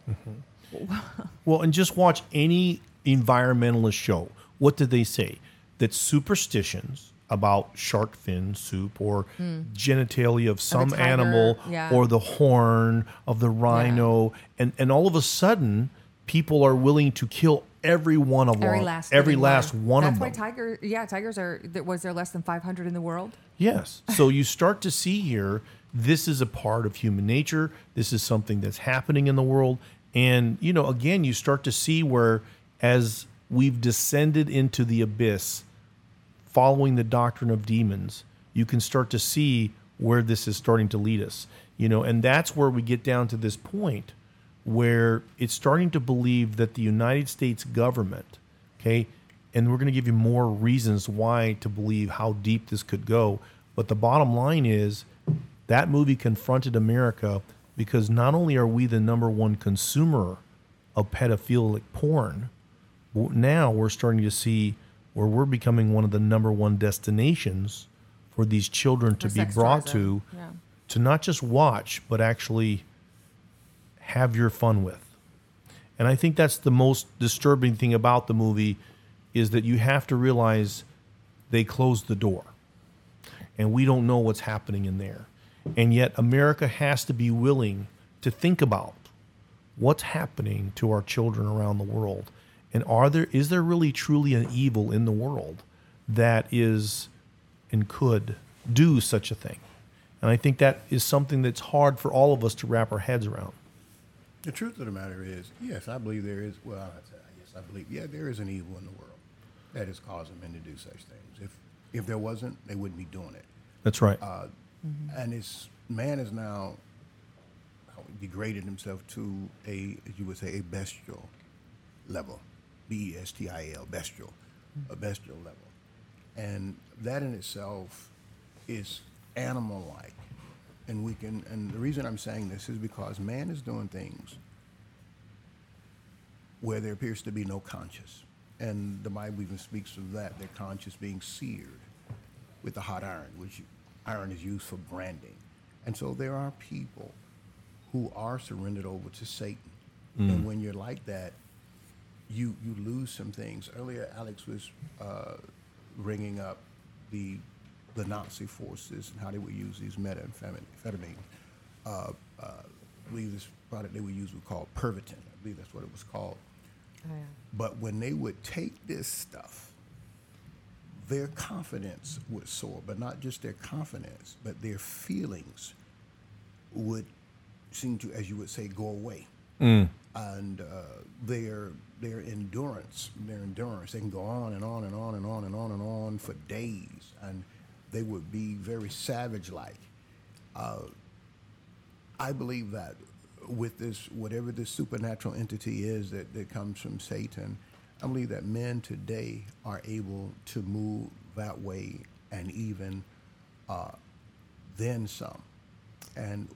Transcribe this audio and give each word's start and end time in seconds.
Well, 1.44 1.62
and 1.62 1.72
just 1.72 1.96
watch 1.96 2.22
any 2.32 2.80
environmentalist 3.07 3.92
show. 3.92 4.28
What 4.59 4.76
did 4.76 4.90
they 4.90 5.05
say? 5.05 5.38
That 5.78 5.92
superstitions 5.92 7.12
about 7.31 7.70
shark 7.75 8.16
fin 8.16 8.55
soup 8.55 9.01
or 9.01 9.27
hmm. 9.37 9.62
genitalia 9.72 10.51
of 10.51 10.61
some 10.61 10.91
tiger, 10.91 11.03
animal 11.03 11.59
yeah. 11.68 11.91
or 11.93 12.07
the 12.07 12.18
horn 12.18 13.07
of 13.27 13.41
the 13.41 13.49
rhino, 13.49 14.33
and, 14.59 14.72
and 14.79 14.93
all 14.93 15.07
of 15.07 15.14
a 15.14 15.22
sudden, 15.22 15.91
people 16.27 16.62
are 16.62 16.75
willing 16.75 17.12
to 17.12 17.27
kill 17.27 17.64
every 17.83 18.16
one 18.16 18.49
of 18.49 18.62
Every 18.62 18.79
them. 18.79 18.85
last, 18.87 19.12
every 19.12 19.37
last 19.37 19.75
one. 19.75 20.05
That's 20.05 20.16
of 20.16 20.20
why 20.20 20.31
them. 20.31 20.37
tiger. 20.39 20.79
Yeah, 20.83 21.05
tigers 21.07 21.39
are. 21.39 21.61
There, 21.62 21.83
was 21.83 22.03
there 22.03 22.12
less 22.12 22.31
than 22.31 22.43
500 22.43 22.87
in 22.87 22.95
the 22.95 23.01
world? 23.01 23.33
Yes. 23.59 24.03
So 24.14 24.29
you 24.29 24.45
start 24.45 24.81
to 24.83 24.91
see 24.91 25.20
here, 25.20 25.61
this 25.93 26.27
is 26.29 26.41
a 26.41 26.47
part 26.47 26.87
of 26.87 26.97
human 26.97 27.27
nature. 27.27 27.72
This 27.95 28.12
is 28.12 28.22
something 28.22 28.61
that's 28.61 28.79
happening 28.79 29.27
in 29.27 29.37
the 29.37 29.43
world. 29.43 29.79
And, 30.14 30.57
you 30.61 30.72
know, 30.72 30.87
again, 30.87 31.25
you 31.25 31.33
start 31.33 31.64
to 31.64 31.72
see 31.72 32.03
where 32.03 32.43
as 32.81 33.27
we've 33.51 33.81
descended 33.81 34.49
into 34.49 34.85
the 34.85 35.01
abyss, 35.01 35.64
following 36.55 36.94
the 36.94 37.05
doctrine 37.05 37.50
of 37.50 37.66
demons, 37.66 38.24
you 38.55 38.64
can 38.64 38.80
start 38.80 39.11
to 39.11 39.18
see 39.18 39.72
where 39.98 40.22
this 40.22 40.48
is 40.48 40.57
starting 40.57 40.88
to 40.88 40.96
lead 40.96 41.20
us. 41.20 41.46
You 41.76 41.88
know, 41.88 42.05
and 42.05 42.22
that's 42.22 42.57
where 42.57 42.70
we 42.70 42.80
get 42.80 43.02
down 43.02 43.28
to 43.28 43.36
this 43.36 43.57
point 43.57 44.12
where 44.62 45.22
it's 45.38 45.52
starting 45.52 45.90
to 45.90 46.00
believe 46.00 46.57
that 46.57 46.74
the 46.74 46.82
United 46.82 47.28
States 47.28 47.64
government, 47.64 48.38
okay, 48.80 49.07
and 49.52 49.70
we're 49.70 49.76
going 49.76 49.86
to 49.86 49.92
give 49.92 50.07
you 50.07 50.12
more 50.12 50.48
reasons 50.48 51.09
why 51.09 51.57
to 51.61 51.68
believe 51.68 52.11
how 52.11 52.32
deep 52.34 52.70
this 52.70 52.82
could 52.82 53.05
go. 53.05 53.40
But 53.74 53.88
the 53.88 53.94
bottom 53.94 54.34
line 54.34 54.64
is 54.64 55.05
that 55.66 55.90
movie 55.90 56.16
confronted 56.16 56.76
America 56.76 57.42
because 57.76 58.09
not 58.09 58.34
only 58.34 58.57
are 58.57 58.66
we 58.66 58.86
the 58.86 59.00
number 59.00 59.28
one 59.28 59.57
consumer 59.57 60.38
of 60.96 61.11
pedophilic 61.11 61.82
porn, 61.92 62.50
now 63.14 63.70
we're 63.70 63.88
starting 63.88 64.22
to 64.22 64.30
see 64.30 64.76
where 65.15 65.27
we're 65.27 65.47
becoming 65.47 65.95
one 65.95 66.05
of 66.05 66.11
the 66.11 66.21
number 66.21 66.53
one 66.53 66.77
destinations 66.77 67.87
for 68.35 68.45
these 68.45 68.69
children 68.69 69.17
to 69.17 69.31
be 69.31 69.45
brought 69.45 69.87
tourism, 69.87 70.23
to 70.31 70.37
yeah. 70.37 70.49
to 70.89 70.99
not 70.99 71.23
just 71.23 71.43
watch 71.43 72.03
but 72.09 72.21
actually 72.21 72.85
have 74.01 74.37
your 74.37 74.51
fun 74.51 74.85
with. 74.85 75.01
And 75.99 76.09
i 76.09 76.15
think 76.15 76.37
that's 76.37 76.59
the 76.59 76.71
most 76.71 77.07
disturbing 77.19 77.77
thing 77.77 77.95
about 77.95 78.27
the 78.27 78.35
movie 78.35 78.77
is 79.33 79.51
that 79.51 79.65
you 79.65 79.79
have 79.79 80.07
to 80.09 80.17
realize 80.17 80.85
they 81.51 81.65
closed 81.65 82.09
the 82.09 82.17
door. 82.17 82.45
And 83.57 83.73
we 83.73 83.85
don't 83.85 84.07
know 84.07 84.19
what's 84.19 84.41
happening 84.41 84.85
in 84.85 84.99
there. 84.99 85.27
And 85.77 85.95
yet 85.95 86.12
america 86.19 86.67
has 86.67 87.05
to 87.05 87.15
be 87.15 87.31
willing 87.31 87.87
to 88.21 88.31
think 88.31 88.61
about 88.61 88.95
what's 89.77 90.03
happening 90.03 90.73
to 90.77 90.91
our 90.91 91.03
children 91.03 91.47
around 91.47 91.79
the 91.79 91.85
world 91.85 92.31
and 92.75 92.83
are 92.85 93.09
there 93.09 93.29
is 93.33 93.49
there 93.49 93.62
really 93.62 93.93
truly 93.93 94.35
an 94.35 94.47
evil 94.53 94.91
in 94.93 95.05
the 95.07 95.12
world 95.12 95.62
that 96.09 96.47
is 96.51 97.09
and 97.72 97.89
could 97.89 98.37
do 98.70 99.01
such 99.01 99.31
a 99.31 99.35
thing 99.35 99.59
and 100.20 100.31
i 100.31 100.37
think 100.37 100.59
that 100.59 100.81
is 100.91 101.03
something 101.05 101.41
that's 101.43 101.61
hard 101.61 101.99
for 101.99 102.12
all 102.12 102.33
of 102.35 102.45
us 102.45 102.55
to 102.55 102.66
wrap 102.66 102.93
our 102.93 102.99
heads 102.99 103.27
around 103.27 103.53
The 104.43 104.53
truth 104.53 104.79
of 104.79 104.85
the 104.87 104.93
matter 104.93 105.25
is, 105.25 105.51
yes, 105.62 105.89
I 105.89 105.97
believe 105.97 106.22
there 106.25 106.43
is. 106.43 106.55
Well, 106.66 106.93
yes, 107.41 107.51
I 107.57 107.61
believe. 107.62 107.87
Yeah, 107.91 108.05
there 108.07 108.29
is 108.29 108.41
an 108.41 108.51
evil 108.51 108.77
in 108.77 108.85
the 108.85 108.97
world 109.01 109.18
that 109.72 109.89
is 109.89 109.99
causing 110.01 110.37
men 110.43 110.53
to 110.53 110.59
do 110.70 110.77
such 110.77 111.01
things. 111.12 111.35
If 111.41 111.51
if 111.99 112.05
there 112.05 112.18
wasn't, 112.18 112.55
they 112.68 112.75
wouldn't 112.75 112.99
be 112.99 113.07
doing 113.18 113.35
it. 113.35 113.45
that's 113.85 114.03
right 114.03 114.18
Uh, 114.20 114.49
And 115.16 115.33
it's 115.33 115.70
man 115.89 116.18
is 116.18 116.31
now 116.31 116.75
degraded 118.20 118.64
himself 118.64 119.01
to 119.16 119.22
a, 119.66 119.97
as 120.09 120.18
you 120.18 120.25
would 120.27 120.37
say, 120.39 120.59
a 120.59 120.62
bestial 120.62 121.29
level, 122.09 122.39
B 122.89 123.14
E 123.14 123.20
S 123.20 123.32
T 123.32 123.49
I 123.49 123.72
L, 123.74 123.87
bestial, 123.91 124.32
a 124.91 124.97
bestial 124.97 125.37
level, 125.39 125.68
and 126.37 126.76
that 127.03 127.22
in 127.22 127.35
itself 127.35 128.11
is 128.68 129.01
animal-like. 129.37 130.14
And 130.87 131.03
we 131.03 131.14
can, 131.14 131.45
and 131.51 131.70
the 131.70 131.78
reason 131.78 132.05
I'm 132.05 132.18
saying 132.18 132.51
this 132.51 132.68
is 132.68 132.76
because 132.76 133.18
man 133.18 133.49
is 133.49 133.62
doing 133.62 133.89
things 133.89 134.37
where 136.61 136.80
there 136.80 136.93
appears 136.93 137.22
to 137.22 137.32
be 137.32 137.45
no 137.45 137.61
conscience. 137.61 138.22
And 138.61 139.03
the 139.03 139.11
Bible 139.11 139.43
even 139.43 139.59
speaks 139.59 139.97
of 139.97 140.12
that, 140.12 140.39
their 140.39 140.49
conscience 140.55 140.97
being 140.97 141.20
seared 141.20 141.80
with 142.62 142.74
the 142.74 142.80
hot 142.80 143.03
iron, 143.03 143.30
which 143.37 143.62
iron 144.07 144.30
is 144.30 144.45
used 144.45 144.64
for 144.64 144.76
branding. 144.76 145.37
And 145.87 145.97
so 145.97 146.14
there 146.14 146.35
are 146.35 146.53
people 146.59 147.11
who 147.93 148.12
are 148.14 148.39
surrendered 148.39 148.87
over 148.87 149.09
to 149.09 149.24
Satan. 149.26 149.59
And 150.18 150.41
mm. 150.41 150.45
when 150.45 150.61
you're 150.61 150.72
like 150.74 151.05
that, 151.07 151.32
you, 152.35 152.55
you 152.64 152.74
lose 152.85 153.11
some 153.11 153.32
things. 153.32 153.70
Earlier, 153.78 154.11
Alex 154.16 154.47
was 154.47 154.70
uh, 155.01 155.35
bringing 155.99 156.41
up 156.41 156.59
the, 157.12 157.37
the 157.95 158.05
Nazi 158.07 158.47
forces 158.47 159.11
and 159.12 159.20
how 159.20 159.30
they 159.30 159.39
would 159.39 159.55
use 159.55 159.78
these 159.78 159.97
methamphetamine. 159.97 161.14
Uh, 161.87 161.89
uh, 162.43 162.47
I 162.47 163.11
believe 163.11 163.32
this 163.32 163.49
product 163.70 163.95
they 163.95 164.01
would 164.01 164.14
use 164.14 164.32
was 164.32 164.43
called 164.49 164.66
Pervitin. 164.74 165.12
I 165.12 165.37
believe 165.43 165.57
that's 165.59 165.72
what 165.74 165.85
it 165.85 165.93
was 165.93 166.03
called. 166.03 166.37
But 167.53 167.78
when 167.78 168.01
they 168.01 168.12
would 168.14 168.43
take 168.43 168.74
this 168.87 169.07
stuff, 169.07 169.70
their 171.09 171.28
confidence 171.28 172.18
would 172.30 172.49
soar, 172.49 172.80
but 172.87 172.99
not 172.99 173.20
just 173.20 173.43
their 173.43 173.53
confidence, 173.53 174.37
but 174.43 174.61
their 174.62 174.78
feelings 174.78 175.74
would 176.72 177.05
seem 177.72 177.99
to, 177.99 178.12
as 178.12 178.28
you 178.30 178.37
would 178.37 178.49
say, 178.51 178.68
go 178.68 178.87
away. 178.87 179.26
And 180.15 180.61
uh, 180.61 180.65
their 181.25 181.73
their 182.01 182.21
endurance, 182.21 183.11
their 183.27 183.39
endurance, 183.39 183.93
they 183.93 184.01
can 184.01 184.11
go 184.11 184.23
on 184.23 184.53
and 184.55 184.65
on 184.65 184.85
and 184.85 184.95
on 184.95 185.15
and 185.15 185.27
on 185.27 185.45
and 185.45 185.55
on 185.55 185.73
and 185.73 185.83
on 185.83 186.19
for 186.19 186.35
days, 186.49 187.12
and 187.23 187.45
they 187.93 188.03
would 188.03 188.31
be 188.33 188.55
very 188.55 188.91
savage-like. 188.91 189.79
I 192.21 192.33
believe 192.33 192.71
that 192.73 192.95
with 193.49 193.79
this, 193.79 194.09
whatever 194.12 194.53
this 194.53 194.71
supernatural 194.71 195.35
entity 195.35 195.89
is 195.89 196.11
that, 196.12 196.33
that 196.35 196.49
comes 196.51 196.81
from 196.81 197.01
Satan, 197.01 197.59
I 198.03 198.07
believe 198.07 198.31
that 198.31 198.45
men 198.45 198.81
today 198.81 199.45
are 199.65 199.83
able 199.87 200.33
to 200.47 200.62
move 200.62 201.09
that 201.37 201.61
way 201.61 202.01
and 202.33 202.51
even 202.53 203.05
uh, 203.69 203.91
then 204.77 205.07
some. 205.07 205.43
And 206.17 206.49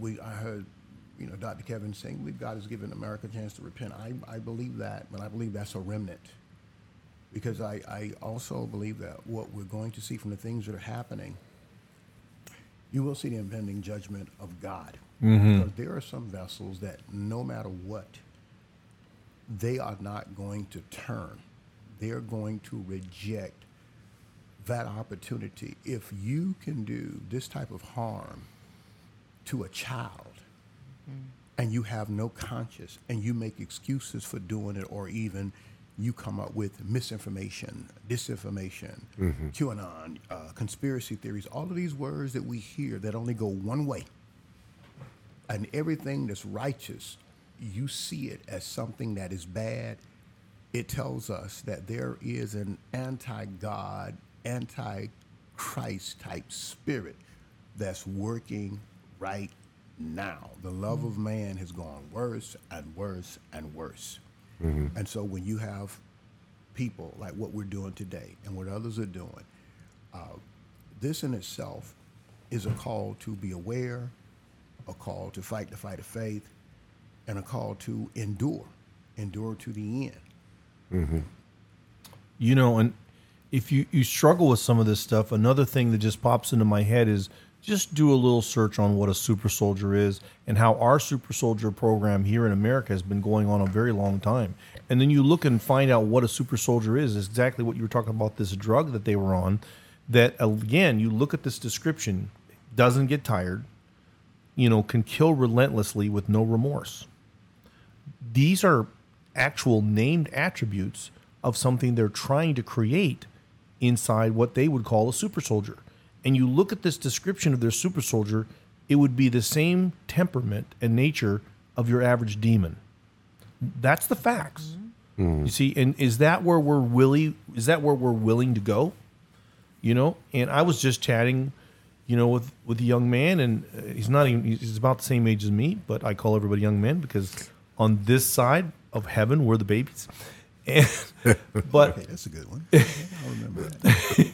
we, 0.00 0.20
I 0.20 0.30
heard, 0.30 0.64
you 1.18 1.26
know, 1.26 1.36
Dr. 1.36 1.64
Kevan 1.64 1.94
saying, 1.94 2.18
believe 2.18 2.38
God 2.38 2.56
has 2.56 2.66
given 2.66 2.92
America 2.92 3.26
a 3.26 3.34
chance 3.34 3.52
to 3.54 3.62
repent. 3.62 3.92
I, 3.92 4.14
I 4.28 4.38
believe 4.38 4.78
that, 4.78 5.06
but 5.12 5.20
I 5.20 5.28
believe 5.28 5.52
that's 5.52 5.74
a 5.74 5.80
remnant. 5.80 6.20
Because 7.32 7.60
I, 7.60 7.80
I 7.88 8.12
also 8.22 8.66
believe 8.66 8.98
that 8.98 9.26
what 9.26 9.52
we're 9.52 9.64
going 9.64 9.90
to 9.92 10.00
see 10.00 10.16
from 10.16 10.30
the 10.30 10.36
things 10.36 10.66
that 10.66 10.74
are 10.74 10.78
happening 10.78 11.36
you 12.94 13.02
will 13.02 13.16
see 13.16 13.28
the 13.28 13.36
impending 13.36 13.82
judgment 13.82 14.28
of 14.38 14.60
God. 14.62 14.96
Mm-hmm. 15.20 15.58
Because 15.58 15.72
there 15.72 15.96
are 15.96 16.00
some 16.00 16.28
vessels 16.28 16.78
that 16.78 17.00
no 17.12 17.42
matter 17.42 17.68
what, 17.68 18.06
they 19.58 19.80
are 19.80 19.96
not 20.00 20.36
going 20.36 20.66
to 20.66 20.80
turn. 20.92 21.40
They're 21.98 22.20
going 22.20 22.60
to 22.60 22.84
reject 22.86 23.64
that 24.66 24.86
opportunity. 24.86 25.76
If 25.84 26.12
you 26.22 26.54
can 26.62 26.84
do 26.84 27.20
this 27.30 27.48
type 27.48 27.72
of 27.72 27.82
harm 27.82 28.42
to 29.46 29.64
a 29.64 29.68
child 29.68 30.23
and 31.58 31.72
you 31.72 31.82
have 31.82 32.08
no 32.10 32.28
conscience 32.28 32.98
and 33.08 33.22
you 33.22 33.34
make 33.34 33.60
excuses 33.60 34.24
for 34.24 34.38
doing 34.40 34.76
it 34.76 34.86
or 34.90 35.08
even 35.08 35.52
you 35.98 36.12
come 36.12 36.40
up 36.40 36.54
with 36.56 36.84
misinformation, 36.84 37.88
disinformation, 38.08 39.00
QAnon, 39.52 40.18
uh, 40.30 40.48
conspiracy 40.54 41.14
theories, 41.14 41.46
all 41.46 41.62
of 41.64 41.76
these 41.76 41.94
words 41.94 42.32
that 42.32 42.44
we 42.44 42.58
hear 42.58 42.98
that 42.98 43.14
only 43.14 43.34
go 43.34 43.46
one 43.46 43.86
way. 43.86 44.04
And 45.48 45.68
everything 45.72 46.26
that's 46.26 46.44
righteous, 46.44 47.16
you 47.60 47.86
see 47.86 48.26
it 48.28 48.40
as 48.48 48.64
something 48.64 49.14
that 49.14 49.32
is 49.32 49.44
bad. 49.44 49.98
It 50.72 50.88
tells 50.88 51.30
us 51.30 51.60
that 51.62 51.86
there 51.86 52.16
is 52.20 52.56
an 52.56 52.78
anti 52.92 53.44
God, 53.44 54.16
anti 54.44 55.06
Christ 55.56 56.18
type 56.18 56.50
spirit 56.50 57.14
that's 57.76 58.04
working 58.06 58.80
right 59.20 59.50
now. 59.98 60.50
The 60.62 60.70
love 60.70 61.04
of 61.04 61.18
man 61.18 61.56
has 61.58 61.72
gone 61.72 62.02
worse 62.12 62.56
and 62.70 62.94
worse 62.96 63.38
and 63.52 63.74
worse. 63.74 64.18
And 64.96 65.06
so 65.08 65.22
when 65.22 65.44
you 65.44 65.58
have 65.58 65.98
people 66.74 67.14
like 67.18 67.32
what 67.34 67.52
we're 67.52 67.64
doing 67.64 67.92
today 67.92 68.36
and 68.44 68.56
what 68.56 68.68
others 68.68 68.98
are 68.98 69.06
doing, 69.06 69.44
uh, 70.14 70.36
this 71.00 71.22
in 71.22 71.34
itself 71.34 71.94
is 72.50 72.66
a 72.66 72.70
call 72.70 73.16
to 73.20 73.32
be 73.36 73.50
aware, 73.52 74.08
a 74.88 74.94
call 74.94 75.30
to 75.30 75.42
fight 75.42 75.70
the 75.70 75.76
fight 75.76 75.98
of 75.98 76.06
faith, 76.06 76.48
and 77.26 77.38
a 77.38 77.42
call 77.42 77.74
to 77.76 78.08
endure, 78.14 78.64
endure 79.16 79.54
to 79.56 79.72
the 79.72 80.06
end. 80.06 80.16
You 82.38 82.54
know, 82.54 82.78
and 82.78 82.94
if 83.52 83.70
you, 83.72 83.86
you 83.90 84.04
struggle 84.04 84.48
with 84.48 84.60
some 84.60 84.78
of 84.78 84.86
this 84.86 85.00
stuff, 85.00 85.30
another 85.32 85.64
thing 85.64 85.90
that 85.92 85.98
just 85.98 86.22
pops 86.22 86.52
into 86.52 86.64
my 86.64 86.82
head 86.82 87.08
is 87.08 87.28
just 87.64 87.94
do 87.94 88.12
a 88.12 88.14
little 88.14 88.42
search 88.42 88.78
on 88.78 88.96
what 88.96 89.08
a 89.08 89.14
super 89.14 89.48
soldier 89.48 89.94
is 89.94 90.20
and 90.46 90.58
how 90.58 90.74
our 90.74 91.00
super 91.00 91.32
soldier 91.32 91.70
program 91.70 92.24
here 92.24 92.46
in 92.46 92.52
America 92.52 92.92
has 92.92 93.02
been 93.02 93.20
going 93.20 93.48
on 93.48 93.60
a 93.60 93.66
very 93.66 93.92
long 93.92 94.20
time. 94.20 94.54
And 94.90 95.00
then 95.00 95.10
you 95.10 95.22
look 95.22 95.44
and 95.44 95.60
find 95.60 95.90
out 95.90 96.04
what 96.04 96.24
a 96.24 96.28
super 96.28 96.56
soldier 96.56 96.96
is, 96.96 97.16
is 97.16 97.26
exactly 97.26 97.64
what 97.64 97.76
you 97.76 97.82
were 97.82 97.88
talking 97.88 98.10
about 98.10 98.36
this 98.36 98.52
drug 98.52 98.92
that 98.92 99.04
they 99.04 99.16
were 99.16 99.34
on. 99.34 99.60
That 100.08 100.36
again, 100.38 101.00
you 101.00 101.10
look 101.10 101.32
at 101.32 101.42
this 101.42 101.58
description, 101.58 102.30
doesn't 102.76 103.06
get 103.06 103.24
tired, 103.24 103.64
you 104.54 104.68
know, 104.68 104.82
can 104.82 105.02
kill 105.02 105.32
relentlessly 105.32 106.08
with 106.10 106.28
no 106.28 106.42
remorse 106.42 107.06
these 108.32 108.64
are 108.64 108.86
actual 109.34 109.82
named 109.82 110.28
attributes 110.32 111.10
of 111.42 111.56
something 111.56 111.94
they're 111.94 112.08
trying 112.08 112.54
to 112.54 112.62
create 112.62 113.26
inside 113.80 114.32
what 114.32 114.54
they 114.54 114.68
would 114.68 114.84
call 114.84 115.08
a 115.08 115.12
super 115.12 115.40
soldier. 115.40 115.78
And 116.24 116.36
you 116.36 116.48
look 116.48 116.72
at 116.72 116.82
this 116.82 116.96
description 116.96 117.52
of 117.52 117.60
their 117.60 117.70
super 117.70 118.00
soldier, 118.00 118.46
it 118.88 118.96
would 118.96 119.14
be 119.16 119.28
the 119.28 119.42
same 119.42 119.92
temperament 120.08 120.74
and 120.80 120.96
nature 120.96 121.42
of 121.76 121.88
your 121.88 122.02
average 122.02 122.40
demon. 122.40 122.76
That's 123.60 124.06
the 124.06 124.16
facts. 124.16 124.76
You 125.16 125.46
see, 125.46 125.72
and 125.76 125.94
is 125.96 126.18
that 126.18 126.42
where 126.42 126.58
we're 126.58 126.80
willing 126.80 127.36
is 127.54 127.66
that 127.66 127.80
where 127.82 127.94
we're 127.94 128.10
willing 128.10 128.52
to 128.54 128.60
go? 128.60 128.92
You 129.80 129.94
know, 129.94 130.16
and 130.32 130.50
I 130.50 130.62
was 130.62 130.82
just 130.82 131.00
chatting, 131.00 131.52
you 132.08 132.16
know, 132.16 132.26
with 132.26 132.50
with 132.66 132.80
a 132.80 132.82
young 132.82 133.08
man, 133.10 133.38
and 133.38 133.64
uh, 133.78 133.82
he's 133.94 134.10
not 134.10 134.26
even 134.26 134.42
he's 134.42 134.76
about 134.76 134.98
the 134.98 135.04
same 135.04 135.28
age 135.28 135.44
as 135.44 135.52
me, 135.52 135.78
but 135.86 136.02
I 136.02 136.14
call 136.14 136.34
everybody 136.34 136.62
young 136.62 136.80
men 136.80 136.98
because 136.98 137.48
on 137.78 138.00
this 138.06 138.26
side 138.26 138.72
of 138.92 139.06
heaven 139.06 139.44
we're 139.46 139.56
the 139.56 139.64
babies. 139.64 140.08
And 140.66 140.88
but 141.70 141.94
Hey, 141.96 142.06
that's 142.08 142.24
a 142.24 142.30
good 142.30 142.50
one. 142.50 142.66
I 142.72 142.84
remember 143.28 143.62
that. 143.68 144.32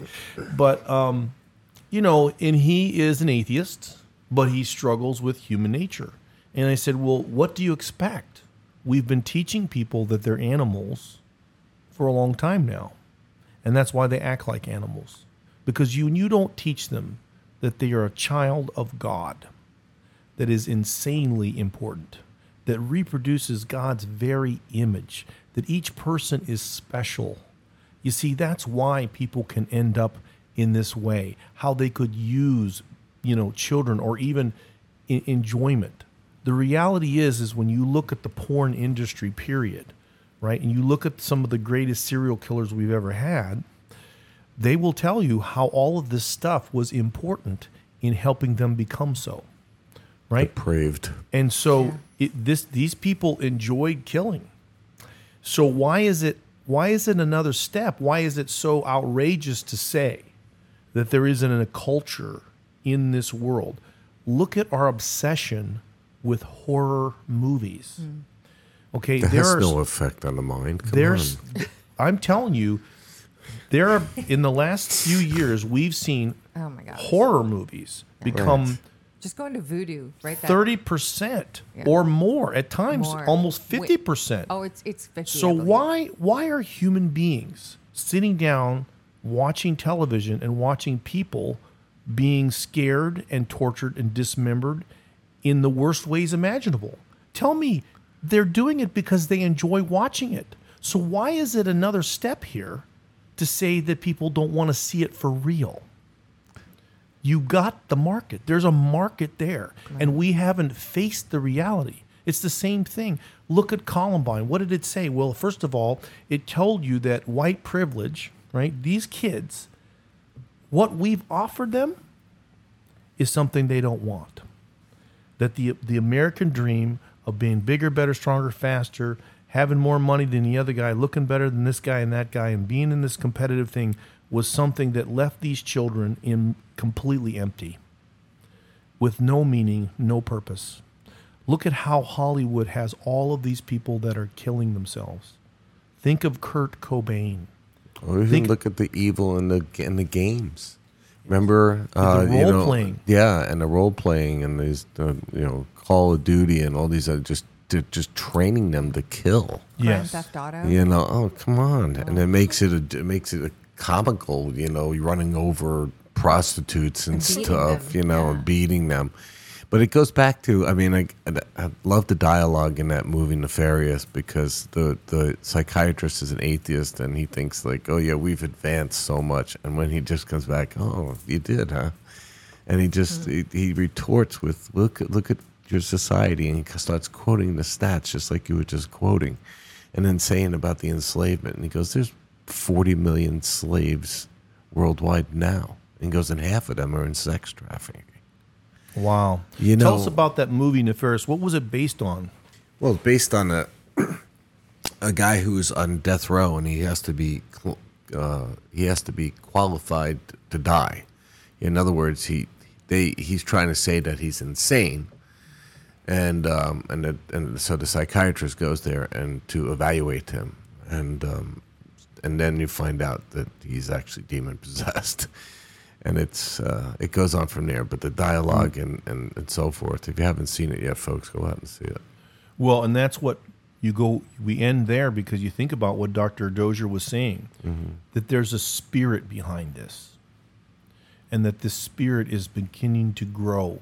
but 0.56 0.88
um, 0.88 1.34
you 1.90 2.00
know, 2.00 2.32
and 2.40 2.56
he 2.56 3.00
is 3.00 3.20
an 3.20 3.28
atheist, 3.28 3.98
but 4.30 4.50
he 4.50 4.62
struggles 4.62 5.20
with 5.20 5.38
human 5.38 5.72
nature. 5.72 6.12
And 6.54 6.68
I 6.68 6.76
said, 6.76 6.96
"Well, 6.96 7.22
what 7.22 7.54
do 7.54 7.62
you 7.62 7.72
expect? 7.72 8.42
We've 8.84 9.06
been 9.06 9.22
teaching 9.22 9.68
people 9.68 10.04
that 10.06 10.22
they're 10.22 10.38
animals 10.38 11.18
for 11.90 12.06
a 12.06 12.12
long 12.12 12.34
time 12.34 12.64
now, 12.64 12.92
and 13.64 13.76
that's 13.76 13.92
why 13.92 14.06
they 14.06 14.20
act 14.20 14.48
like 14.48 14.66
animals. 14.66 15.24
Because 15.64 15.96
you 15.96 16.08
you 16.08 16.28
don't 16.28 16.56
teach 16.56 16.88
them 16.88 17.18
that 17.60 17.78
they 17.78 17.92
are 17.92 18.04
a 18.04 18.10
child 18.10 18.70
of 18.74 18.98
God, 18.98 19.48
that 20.36 20.48
is 20.48 20.66
insanely 20.66 21.58
important, 21.58 22.18
that 22.64 22.80
reproduces 22.80 23.64
God's 23.64 24.04
very 24.04 24.60
image, 24.72 25.26
that 25.54 25.68
each 25.68 25.94
person 25.94 26.42
is 26.46 26.62
special." 26.62 27.38
You 28.02 28.10
see, 28.10 28.32
that's 28.32 28.66
why 28.66 29.06
people 29.12 29.44
can 29.44 29.66
end 29.70 29.98
up 29.98 30.16
in 30.60 30.72
this 30.72 30.96
way. 30.96 31.36
How 31.54 31.74
they 31.74 31.90
could 31.90 32.14
use, 32.14 32.82
you 33.22 33.34
know, 33.34 33.52
children 33.52 33.98
or 33.98 34.18
even 34.18 34.52
in 35.08 35.22
enjoyment. 35.26 36.04
The 36.44 36.52
reality 36.52 37.18
is, 37.18 37.40
is 37.40 37.54
when 37.54 37.68
you 37.68 37.84
look 37.84 38.12
at 38.12 38.22
the 38.22 38.28
porn 38.28 38.72
industry, 38.72 39.30
period, 39.30 39.92
right, 40.40 40.60
and 40.60 40.72
you 40.72 40.82
look 40.82 41.04
at 41.04 41.20
some 41.20 41.44
of 41.44 41.50
the 41.50 41.58
greatest 41.58 42.04
serial 42.04 42.36
killers 42.36 42.72
we've 42.72 42.90
ever 42.90 43.12
had, 43.12 43.62
they 44.56 44.76
will 44.76 44.92
tell 44.92 45.22
you 45.22 45.40
how 45.40 45.66
all 45.66 45.98
of 45.98 46.08
this 46.10 46.24
stuff 46.24 46.72
was 46.72 46.92
important 46.92 47.68
in 48.00 48.14
helping 48.14 48.56
them 48.56 48.74
become 48.74 49.14
so, 49.14 49.42
right? 50.28 50.54
Depraved. 50.54 51.10
And 51.32 51.52
so 51.52 51.98
it, 52.18 52.44
this 52.44 52.64
these 52.64 52.94
people 52.94 53.38
enjoyed 53.40 54.04
killing. 54.04 54.48
So 55.42 55.64
why 55.64 56.00
is 56.00 56.22
it 56.22 56.38
why 56.66 56.88
is 56.88 57.08
it 57.08 57.18
another 57.18 57.52
step? 57.52 58.00
Why 58.00 58.20
is 58.20 58.38
it 58.38 58.48
so 58.48 58.84
outrageous 58.84 59.62
to 59.64 59.76
say 59.76 60.22
that 60.92 61.10
there 61.10 61.26
isn't 61.26 61.60
a 61.60 61.66
culture 61.66 62.42
in 62.84 63.12
this 63.12 63.32
world? 63.34 63.80
Look 64.26 64.56
at 64.56 64.72
our 64.72 64.86
obsession 64.88 65.80
with 66.22 66.42
horror 66.42 67.14
movies. 67.26 67.98
Mm. 68.02 68.20
Okay, 68.94 69.20
That 69.20 69.30
there 69.30 69.40
has 69.42 69.54
are 69.54 69.60
no 69.60 69.78
effect 69.78 70.24
on 70.24 70.36
the 70.36 70.42
mind. 70.42 70.82
Come 70.82 70.90
there's 70.92 71.36
on. 71.36 71.64
I'm 71.98 72.18
telling 72.18 72.54
you 72.54 72.80
there 73.70 73.88
are 73.90 74.02
in 74.28 74.42
the 74.42 74.50
last 74.50 74.90
few 75.06 75.18
years 75.18 75.64
we've 75.64 75.94
seen 75.94 76.34
Oh 76.56 76.68
my 76.70 76.82
god. 76.82 76.96
horror 76.96 77.44
movies 77.44 78.04
become 78.22 78.64
Right. 78.64 78.78
Just 79.20 79.36
going 79.36 79.52
to 79.52 79.60
voodoo, 79.60 80.12
right? 80.22 80.40
That- 80.40 80.48
thirty 80.48 80.76
percent 80.78 81.60
Yeah. 81.76 81.84
or 81.86 82.04
more 82.04 82.54
at 82.54 82.70
times, 82.70 83.06
More. 83.08 83.26
almost 83.26 83.60
fifty 83.60 83.98
percent. 83.98 84.46
Oh, 84.48 84.62
it's 84.62 84.82
it's 84.86 85.08
50. 85.08 85.38
So 85.38 85.50
why 85.50 86.06
why 86.16 86.46
are 86.46 86.62
human 86.62 87.08
beings 87.08 87.76
sitting 87.92 88.38
down 88.38 88.86
watching 89.22 89.76
television 89.76 90.42
and 90.42 90.58
watching 90.58 90.98
people 90.98 91.58
being 92.12 92.50
scared 92.50 93.24
and 93.30 93.48
tortured 93.48 93.96
and 93.96 94.14
dismembered 94.14 94.84
in 95.42 95.62
the 95.62 95.70
worst 95.70 96.06
ways 96.06 96.32
imaginable? 96.32 96.98
Tell 97.34 97.54
me 97.54 97.82
they're 98.22 98.44
doing 98.44 98.80
it 98.80 98.94
because 98.94 99.26
they 99.26 99.40
enjoy 99.40 99.82
watching 99.82 100.32
it. 100.32 100.56
So 100.80 100.98
why 100.98 101.30
is 101.30 101.54
it 101.54 101.66
another 101.68 102.02
step 102.02 102.44
here 102.44 102.84
to 103.36 103.46
say 103.46 103.80
that 103.80 104.00
people 104.00 104.30
don't 104.30 104.52
want 104.52 104.68
to 104.68 104.74
see 104.74 105.02
it 105.02 105.14
for 105.14 105.30
real? 105.30 105.82
You 107.22 107.40
got 107.40 107.88
the 107.88 107.96
market. 107.96 108.42
There's 108.46 108.64
a 108.64 108.72
market 108.72 109.38
there. 109.38 109.74
And 109.98 110.16
we 110.16 110.32
haven't 110.32 110.74
faced 110.74 111.30
the 111.30 111.40
reality. 111.40 112.02
It's 112.24 112.40
the 112.40 112.50
same 112.50 112.84
thing. 112.84 113.18
Look 113.48 113.72
at 113.72 113.84
Columbine. 113.84 114.48
What 114.48 114.58
did 114.58 114.72
it 114.72 114.84
say? 114.84 115.08
Well, 115.08 115.32
first 115.32 115.64
of 115.64 115.74
all, 115.74 116.00
it 116.28 116.46
told 116.46 116.84
you 116.84 116.98
that 117.00 117.28
white 117.28 117.62
privilege, 117.62 118.30
right? 118.52 118.82
These 118.82 119.06
kids, 119.06 119.68
what 120.70 120.94
we've 120.94 121.22
offered 121.30 121.72
them 121.72 121.96
is 123.18 123.30
something 123.30 123.66
they 123.68 123.80
don't 123.80 124.02
want. 124.02 124.40
That 125.38 125.54
the 125.54 125.76
the 125.82 125.96
American 125.96 126.50
dream 126.50 126.98
of 127.26 127.38
being 127.38 127.60
bigger, 127.60 127.90
better, 127.90 128.14
stronger, 128.14 128.50
faster, 128.50 129.18
having 129.48 129.78
more 129.78 129.98
money 129.98 130.24
than 130.24 130.42
the 130.42 130.58
other 130.58 130.72
guy, 130.72 130.92
looking 130.92 131.26
better 131.26 131.50
than 131.50 131.64
this 131.64 131.80
guy 131.80 132.00
and 132.00 132.12
that 132.12 132.30
guy, 132.30 132.50
and 132.50 132.68
being 132.68 132.92
in 132.92 133.02
this 133.02 133.16
competitive 133.16 133.70
thing 133.70 133.96
was 134.30 134.46
something 134.46 134.92
that 134.92 135.12
left 135.12 135.40
these 135.40 135.60
children 135.60 136.16
in 136.22 136.54
completely 136.76 137.36
empty, 137.36 137.78
with 138.98 139.20
no 139.20 139.44
meaning, 139.44 139.90
no 139.98 140.20
purpose. 140.20 140.82
Look 141.46 141.66
at 141.66 141.72
how 141.72 142.02
Hollywood 142.02 142.68
has 142.68 142.94
all 143.04 143.34
of 143.34 143.42
these 143.42 143.60
people 143.60 143.98
that 144.00 144.16
are 144.16 144.30
killing 144.36 144.72
themselves. 144.72 145.32
Think 146.00 146.22
of 146.22 146.40
Kurt 146.40 146.80
Cobain. 146.80 147.46
Or 148.06 148.16
even 148.18 148.28
Think- 148.30 148.48
look 148.48 148.66
at 148.66 148.76
the 148.76 148.90
evil 148.94 149.36
in 149.38 149.48
the 149.48 149.64
in 149.78 149.96
the 149.96 150.04
games. 150.04 150.76
Remember 151.26 151.86
uh, 151.94 152.24
the 152.24 152.32
you 152.34 152.40
know, 152.44 152.52
role-playing. 152.58 153.00
Yeah, 153.06 153.50
and 153.50 153.60
the 153.60 153.66
role 153.66 153.92
playing 153.92 154.42
and 154.42 154.58
these 154.58 154.86
uh, 154.98 155.12
you 155.32 155.40
know 155.42 155.66
Call 155.76 156.12
of 156.14 156.24
Duty 156.24 156.60
and 156.60 156.74
all 156.76 156.88
these 156.88 157.08
other 157.08 157.20
just 157.20 157.44
just 157.92 158.12
training 158.16 158.72
them 158.72 158.90
to 158.92 159.02
kill. 159.02 159.60
Grand 159.80 160.10
Theft 160.10 160.34
Auto. 160.36 160.66
You 160.66 160.84
know, 160.84 161.06
oh 161.08 161.30
come 161.38 161.58
on, 161.58 161.96
and 161.96 162.18
it 162.18 162.26
makes 162.26 162.62
it 162.62 162.72
a, 162.72 162.98
it 162.98 163.04
makes 163.04 163.32
it 163.32 163.44
a 163.44 163.50
comical. 163.76 164.52
You 164.54 164.68
know, 164.70 164.90
you're 164.92 165.04
running 165.04 165.36
over 165.36 165.88
prostitutes 166.14 167.06
and, 167.06 167.14
And 167.16 167.22
stuff. 167.22 167.88
them, 167.92 167.96
You 167.96 168.02
know, 168.08 168.24
yeah. 168.24 168.30
and 168.36 168.44
beating 168.44 168.88
them. 168.88 169.10
But 169.70 169.82
it 169.82 169.92
goes 169.92 170.10
back 170.10 170.42
to 170.42 170.66
I 170.66 170.74
mean 170.74 170.94
I, 170.94 171.06
I 171.56 171.70
love 171.84 172.08
the 172.08 172.16
dialogue 172.16 172.80
in 172.80 172.88
that 172.88 173.06
movie 173.06 173.36
Nefarious 173.36 174.04
because 174.04 174.66
the 174.72 174.98
the 175.06 175.36
psychiatrist 175.42 176.22
is 176.22 176.32
an 176.32 176.42
atheist 176.42 176.98
and 176.98 177.16
he 177.16 177.26
thinks 177.26 177.64
like 177.64 177.88
oh 177.88 177.96
yeah 177.96 178.14
we've 178.14 178.42
advanced 178.42 179.02
so 179.02 179.22
much. 179.22 179.56
And 179.62 179.76
when 179.76 179.90
he 179.90 180.00
just 180.00 180.26
comes 180.26 180.44
back 180.44 180.74
oh 180.78 181.16
you 181.26 181.38
did 181.38 181.70
huh? 181.70 181.90
And 182.66 182.80
he 182.80 182.88
just 182.88 183.24
hmm. 183.26 183.30
he, 183.30 183.44
he 183.52 183.72
retorts 183.72 184.42
with 184.42 184.70
look 184.74 185.00
look 185.02 185.30
at 185.30 185.38
your 185.68 185.80
society 185.80 186.48
and 186.48 186.66
he 186.66 186.78
starts 186.78 187.06
quoting 187.06 187.54
the 187.54 187.62
stats 187.62 188.10
just 188.10 188.32
like 188.32 188.48
you 188.48 188.56
were 188.56 188.64
just 188.64 188.90
quoting 188.90 189.38
and 189.94 190.04
then 190.04 190.18
saying 190.18 190.52
about 190.52 190.80
the 190.80 190.88
enslavement. 190.88 191.54
And 191.54 191.64
he 191.64 191.70
goes 191.70 191.92
there's 191.92 192.12
40 192.46 192.96
million 192.96 193.40
slaves 193.42 194.26
worldwide 194.72 195.32
now. 195.32 195.76
And 196.00 196.06
he 196.06 196.10
goes 196.10 196.28
and 196.28 196.40
half 196.40 196.68
of 196.70 196.74
them 196.74 196.96
are 196.96 197.04
in 197.04 197.14
sex 197.14 197.52
trafficking 197.52 198.02
Wow. 198.96 199.42
You 199.58 199.76
Tell 199.76 199.94
us 199.94 200.06
about 200.06 200.36
that 200.36 200.50
movie, 200.50 200.82
Nefarious. 200.82 201.28
What 201.28 201.40
was 201.40 201.54
it 201.54 201.70
based 201.70 202.02
on? 202.02 202.30
Well, 202.80 202.94
it's 202.94 203.02
based 203.02 203.34
on 203.34 203.50
a 203.50 203.66
a 205.00 205.12
guy 205.12 205.40
who's 205.40 205.70
on 205.70 205.98
death 205.98 206.30
row, 206.30 206.56
and 206.56 206.66
he 206.66 206.80
has 206.80 207.00
to 207.02 207.12
be 207.12 207.42
uh, 208.14 208.46
he 208.72 208.84
has 208.86 209.02
to 209.02 209.12
be 209.12 209.30
qualified 209.30 210.18
to 210.50 210.58
die. 210.58 211.04
In 211.60 211.76
other 211.76 211.92
words, 211.92 212.24
he 212.24 212.48
they 212.88 213.14
he's 213.18 213.42
trying 213.42 213.68
to 213.68 213.74
say 213.74 214.00
that 214.00 214.18
he's 214.18 214.40
insane, 214.40 215.08
and 216.06 216.46
um, 216.46 216.84
and 216.88 217.04
the, 217.04 217.16
and 217.32 217.60
so 217.60 217.76
the 217.76 217.86
psychiatrist 217.86 218.58
goes 218.58 218.80
there 218.82 219.08
and 219.12 219.46
to 219.48 219.72
evaluate 219.72 220.30
him, 220.30 220.56
and 220.88 221.24
um, 221.24 221.62
and 222.24 222.40
then 222.40 222.58
you 222.58 222.66
find 222.66 223.00
out 223.00 223.22
that 223.30 223.48
he's 223.64 223.90
actually 223.90 224.24
demon 224.24 224.58
possessed. 224.58 225.28
And 226.02 226.16
it's 226.16 226.60
uh, 226.60 226.94
it 226.98 227.12
goes 227.12 227.34
on 227.34 227.46
from 227.46 227.66
there, 227.66 227.84
but 227.84 228.00
the 228.00 228.10
dialogue 228.10 228.74
mm. 228.74 228.82
and, 228.82 229.02
and, 229.06 229.36
and 229.36 229.50
so 229.50 229.70
forth. 229.70 230.08
If 230.08 230.18
you 230.18 230.24
haven't 230.24 230.46
seen 230.46 230.72
it 230.72 230.82
yet, 230.82 230.96
folks, 230.96 231.28
go 231.28 231.44
out 231.44 231.58
and 231.58 231.68
see 231.68 231.84
it. 231.84 232.00
Well, 232.56 232.82
and 232.84 232.96
that's 232.96 233.20
what 233.20 233.38
you 233.80 233.92
go. 233.92 234.22
We 234.42 234.60
end 234.60 234.86
there 234.86 235.10
because 235.10 235.42
you 235.42 235.50
think 235.50 235.72
about 235.72 235.96
what 235.96 236.12
Dr. 236.12 236.48
Dozier 236.50 236.88
was 236.88 237.04
saying 237.04 237.48
mm-hmm. 237.64 237.92
that 238.14 238.28
there's 238.28 238.52
a 238.52 238.58
spirit 238.58 239.28
behind 239.28 239.74
this, 239.74 240.16
and 241.30 241.44
that 241.44 241.60
this 241.60 241.74
spirit 241.74 242.28
is 242.28 242.48
beginning 242.48 243.12
to 243.14 243.24
grow, 243.24 243.80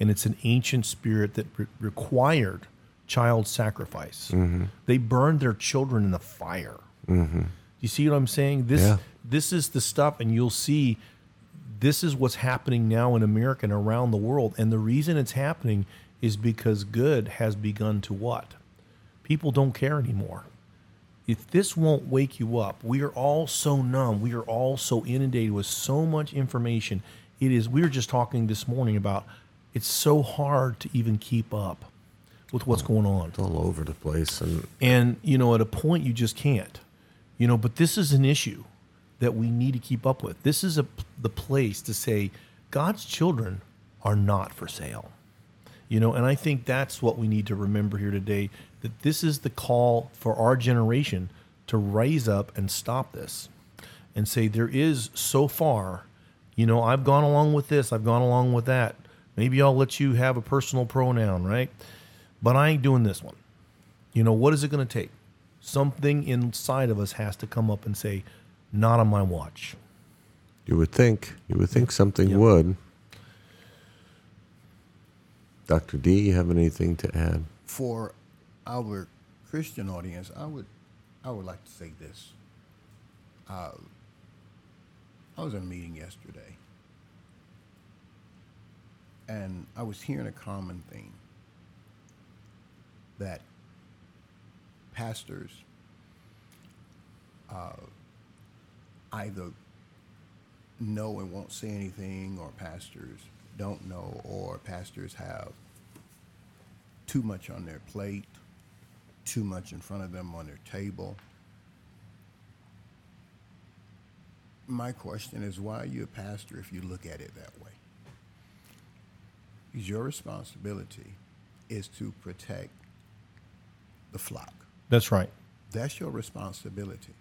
and 0.00 0.10
it's 0.10 0.26
an 0.26 0.36
ancient 0.42 0.86
spirit 0.86 1.34
that 1.34 1.46
re- 1.56 1.66
required 1.80 2.66
child 3.06 3.46
sacrifice. 3.46 4.30
Mm-hmm. 4.32 4.64
They 4.86 4.98
burned 4.98 5.40
their 5.40 5.54
children 5.54 6.04
in 6.04 6.10
the 6.10 6.18
fire. 6.18 6.80
Do 7.06 7.46
you 7.80 7.88
see 7.88 8.08
what 8.08 8.16
I'm 8.16 8.26
saying? 8.26 8.66
This 8.66 8.80
Yeah. 8.80 8.98
this 9.24 9.52
is 9.52 9.70
the 9.70 9.80
stuff, 9.80 10.20
and 10.20 10.32
you'll 10.32 10.50
see 10.50 10.98
this 11.82 12.04
is 12.04 12.14
what's 12.14 12.36
happening 12.36 12.88
now 12.88 13.16
in 13.16 13.24
America 13.24 13.66
and 13.66 13.72
around 13.72 14.12
the 14.12 14.16
world. 14.16 14.54
And 14.56 14.72
the 14.72 14.78
reason 14.78 15.16
it's 15.16 15.32
happening 15.32 15.84
is 16.20 16.36
because 16.36 16.84
good 16.84 17.26
has 17.26 17.56
begun 17.56 18.00
to 18.02 18.14
what? 18.14 18.54
People 19.24 19.50
don't 19.50 19.72
care 19.72 19.98
anymore. 19.98 20.44
If 21.26 21.50
this 21.50 21.76
won't 21.76 22.06
wake 22.06 22.38
you 22.38 22.58
up, 22.58 22.82
we 22.84 23.02
are 23.02 23.10
all 23.10 23.48
so 23.48 23.82
numb. 23.82 24.20
We 24.20 24.32
are 24.32 24.42
all 24.42 24.76
so 24.76 25.04
inundated 25.04 25.50
with 25.50 25.66
so 25.66 26.06
much 26.06 26.32
information. 26.32 27.02
It 27.40 27.50
is, 27.50 27.68
we 27.68 27.82
were 27.82 27.88
just 27.88 28.08
talking 28.08 28.46
this 28.46 28.68
morning 28.68 28.96
about 28.96 29.26
it's 29.74 29.88
so 29.88 30.22
hard 30.22 30.78
to 30.80 30.88
even 30.92 31.18
keep 31.18 31.52
up 31.52 31.84
with 32.52 32.64
what's 32.64 32.82
going 32.82 33.06
on. 33.06 33.30
It's 33.30 33.40
all 33.40 33.58
over 33.58 33.82
the 33.82 33.94
place, 33.94 34.40
and 34.40 34.68
And, 34.80 35.16
you 35.22 35.36
know, 35.36 35.52
at 35.56 35.60
a 35.60 35.66
point 35.66 36.04
you 36.04 36.12
just 36.12 36.36
can't. 36.36 36.78
You 37.38 37.48
know, 37.48 37.56
but 37.56 37.74
this 37.74 37.98
is 37.98 38.12
an 38.12 38.24
issue 38.24 38.62
that 39.22 39.36
we 39.36 39.52
need 39.52 39.72
to 39.72 39.78
keep 39.78 40.04
up 40.04 40.24
with. 40.24 40.42
This 40.42 40.64
is 40.64 40.78
a, 40.78 40.86
the 41.16 41.28
place 41.28 41.80
to 41.82 41.94
say 41.94 42.32
God's 42.72 43.04
children 43.04 43.60
are 44.02 44.16
not 44.16 44.52
for 44.52 44.66
sale. 44.66 45.12
You 45.88 46.00
know, 46.00 46.12
and 46.12 46.26
I 46.26 46.34
think 46.34 46.64
that's 46.64 47.00
what 47.00 47.16
we 47.16 47.28
need 47.28 47.46
to 47.46 47.54
remember 47.54 47.98
here 47.98 48.10
today 48.10 48.50
that 48.80 49.02
this 49.02 49.22
is 49.22 49.38
the 49.38 49.50
call 49.50 50.10
for 50.12 50.34
our 50.34 50.56
generation 50.56 51.30
to 51.68 51.76
raise 51.76 52.28
up 52.28 52.50
and 52.58 52.68
stop 52.68 53.12
this 53.12 53.48
and 54.16 54.26
say 54.26 54.48
there 54.48 54.66
is 54.66 55.10
so 55.14 55.46
far, 55.46 56.02
you 56.56 56.66
know, 56.66 56.82
I've 56.82 57.04
gone 57.04 57.22
along 57.22 57.52
with 57.52 57.68
this, 57.68 57.92
I've 57.92 58.04
gone 58.04 58.22
along 58.22 58.52
with 58.52 58.64
that. 58.64 58.96
Maybe 59.36 59.62
I'll 59.62 59.76
let 59.76 60.00
you 60.00 60.14
have 60.14 60.36
a 60.36 60.42
personal 60.42 60.84
pronoun, 60.84 61.44
right? 61.44 61.70
But 62.42 62.56
I 62.56 62.70
ain't 62.70 62.82
doing 62.82 63.04
this 63.04 63.22
one. 63.22 63.36
You 64.14 64.24
know, 64.24 64.32
what 64.32 64.52
is 64.52 64.64
it 64.64 64.72
going 64.72 64.84
to 64.84 64.92
take? 64.92 65.10
Something 65.60 66.26
inside 66.26 66.90
of 66.90 66.98
us 66.98 67.12
has 67.12 67.36
to 67.36 67.46
come 67.46 67.70
up 67.70 67.86
and 67.86 67.96
say, 67.96 68.24
not 68.72 68.98
on 69.00 69.08
my 69.08 69.22
watch. 69.22 69.76
you 70.66 70.76
would 70.76 70.92
think 70.92 71.34
you 71.48 71.56
would 71.58 71.68
think 71.70 71.90
something 71.90 72.28
Yep. 72.30 72.38
would. 72.38 72.76
Doctor 75.66 75.96
D, 75.98 76.20
you 76.28 76.34
have 76.34 76.50
anything 76.50 76.96
to 76.96 77.16
add? 77.16 77.44
For 77.66 78.12
our 78.66 79.08
Christian 79.50 79.88
audience, 79.88 80.30
I 80.36 80.46
would, 80.46 80.66
I 81.24 81.30
would 81.30 81.44
like 81.46 81.64
to 81.64 81.70
say 81.70 81.92
this. 82.00 82.32
Uh, 83.48 83.72
I 85.36 85.42
was 85.44 85.54
in 85.54 85.62
a 85.62 85.66
meeting 85.66 85.96
yesterday, 85.96 86.56
and 89.28 89.66
I 89.76 89.82
was 89.82 90.02
hearing 90.02 90.26
a 90.26 90.32
common 90.32 90.82
theme 90.90 91.12
that 93.18 93.40
pastors 94.94 95.50
uh, 97.50 97.72
either 99.12 99.50
know 100.80 101.20
and 101.20 101.30
won't 101.30 101.52
say 101.52 101.68
anything, 101.68 102.38
or 102.40 102.50
pastors 102.58 103.20
don't 103.58 103.88
know, 103.88 104.20
or 104.24 104.58
pastors 104.58 105.14
have 105.14 105.52
too 107.06 107.22
much 107.22 107.50
on 107.50 107.66
their 107.66 107.80
plate, 107.90 108.24
too 109.24 109.44
much 109.44 109.72
in 109.72 109.80
front 109.80 110.02
of 110.02 110.12
them 110.12 110.34
on 110.34 110.46
their 110.46 110.58
table. 110.70 111.16
My 114.66 114.92
question 114.92 115.42
is 115.42 115.60
why 115.60 115.80
are 115.80 115.86
you 115.86 116.04
a 116.04 116.06
pastor 116.06 116.58
if 116.58 116.72
you 116.72 116.80
look 116.80 117.04
at 117.04 117.20
it 117.20 117.34
that 117.34 117.52
way? 117.62 117.70
Because 119.70 119.88
your 119.88 120.02
responsibility 120.02 121.14
is 121.68 121.88
to 121.88 122.12
protect 122.22 122.70
the 124.12 124.18
flock. 124.18 124.52
That's 124.88 125.10
right. 125.10 125.30
That's 125.72 125.98
your 126.00 126.10
responsibility. 126.10 127.14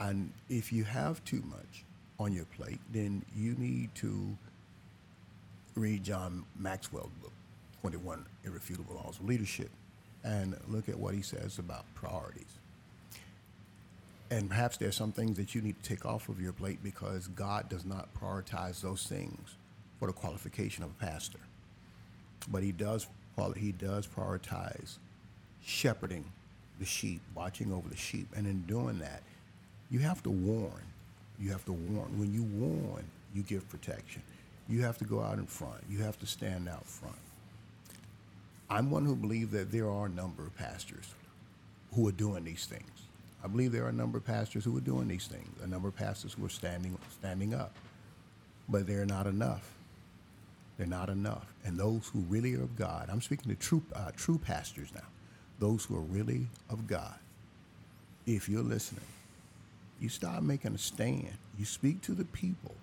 And 0.00 0.32
if 0.48 0.72
you 0.72 0.84
have 0.84 1.24
too 1.24 1.42
much 1.46 1.84
on 2.18 2.32
your 2.32 2.44
plate, 2.46 2.80
then 2.92 3.24
you 3.36 3.54
need 3.54 3.94
to 3.96 4.36
read 5.74 6.04
John 6.04 6.44
Maxwell's 6.58 7.12
book, 7.20 7.32
21 7.80 8.24
Irrefutable 8.44 8.96
Laws 8.96 9.18
of 9.18 9.26
Leadership, 9.26 9.70
and 10.22 10.56
look 10.68 10.88
at 10.88 10.98
what 10.98 11.14
he 11.14 11.22
says 11.22 11.58
about 11.58 11.84
priorities. 11.94 12.58
And 14.30 14.48
perhaps 14.48 14.76
there's 14.76 14.96
some 14.96 15.12
things 15.12 15.36
that 15.36 15.54
you 15.54 15.60
need 15.60 15.80
to 15.82 15.88
take 15.88 16.06
off 16.06 16.28
of 16.28 16.40
your 16.40 16.52
plate 16.52 16.82
because 16.82 17.28
God 17.28 17.68
does 17.68 17.84
not 17.84 18.08
prioritize 18.14 18.80
those 18.80 19.06
things 19.06 19.54
for 19.98 20.06
the 20.06 20.12
qualification 20.12 20.82
of 20.82 20.90
a 20.90 21.04
pastor. 21.04 21.38
But 22.48 22.62
he 22.62 22.72
does 22.72 23.06
he 23.56 23.72
does 23.72 24.06
prioritize 24.06 24.98
shepherding 25.64 26.24
the 26.78 26.84
sheep, 26.84 27.20
watching 27.34 27.72
over 27.72 27.88
the 27.88 27.96
sheep, 27.96 28.28
and 28.36 28.46
in 28.46 28.62
doing 28.62 28.98
that, 29.00 29.22
you 29.94 30.00
have 30.00 30.24
to 30.24 30.30
warn. 30.30 30.82
You 31.38 31.52
have 31.52 31.64
to 31.66 31.72
warn. 31.72 32.18
When 32.18 32.34
you 32.34 32.42
warn, 32.42 33.04
you 33.32 33.42
give 33.42 33.68
protection. 33.68 34.22
You 34.68 34.82
have 34.82 34.98
to 34.98 35.04
go 35.04 35.20
out 35.20 35.38
in 35.38 35.46
front. 35.46 35.84
You 35.88 35.98
have 35.98 36.18
to 36.18 36.26
stand 36.26 36.68
out 36.68 36.84
front. 36.84 37.14
I'm 38.68 38.90
one 38.90 39.04
who 39.04 39.14
believes 39.14 39.52
that 39.52 39.70
there 39.70 39.88
are 39.88 40.06
a 40.06 40.08
number 40.08 40.42
of 40.42 40.56
pastors 40.56 41.14
who 41.94 42.08
are 42.08 42.12
doing 42.12 42.42
these 42.42 42.66
things. 42.66 42.90
I 43.44 43.46
believe 43.46 43.70
there 43.70 43.84
are 43.84 43.90
a 43.90 43.92
number 43.92 44.18
of 44.18 44.26
pastors 44.26 44.64
who 44.64 44.76
are 44.76 44.80
doing 44.80 45.06
these 45.06 45.28
things, 45.28 45.46
a 45.62 45.66
number 45.68 45.86
of 45.86 45.94
pastors 45.94 46.32
who 46.32 46.44
are 46.44 46.48
standing 46.48 46.98
standing 47.20 47.54
up. 47.54 47.70
But 48.68 48.88
they're 48.88 49.06
not 49.06 49.28
enough. 49.28 49.70
They're 50.76 50.88
not 50.88 51.08
enough. 51.08 51.46
And 51.64 51.78
those 51.78 52.10
who 52.12 52.18
really 52.28 52.56
are 52.56 52.64
of 52.64 52.74
God, 52.74 53.10
I'm 53.12 53.20
speaking 53.20 53.54
to 53.54 53.60
true 53.60 53.82
uh, 53.94 54.10
true 54.16 54.38
pastors 54.38 54.88
now. 54.92 55.06
Those 55.60 55.84
who 55.84 55.94
are 55.94 56.00
really 56.00 56.48
of 56.68 56.88
God. 56.88 57.14
If 58.26 58.48
you're 58.48 58.62
listening, 58.62 59.04
you 60.00 60.08
start 60.08 60.42
making 60.42 60.74
a 60.74 60.78
stand. 60.78 61.32
You 61.58 61.64
speak 61.64 62.00
to 62.02 62.12
the 62.12 62.24
people 62.26 62.74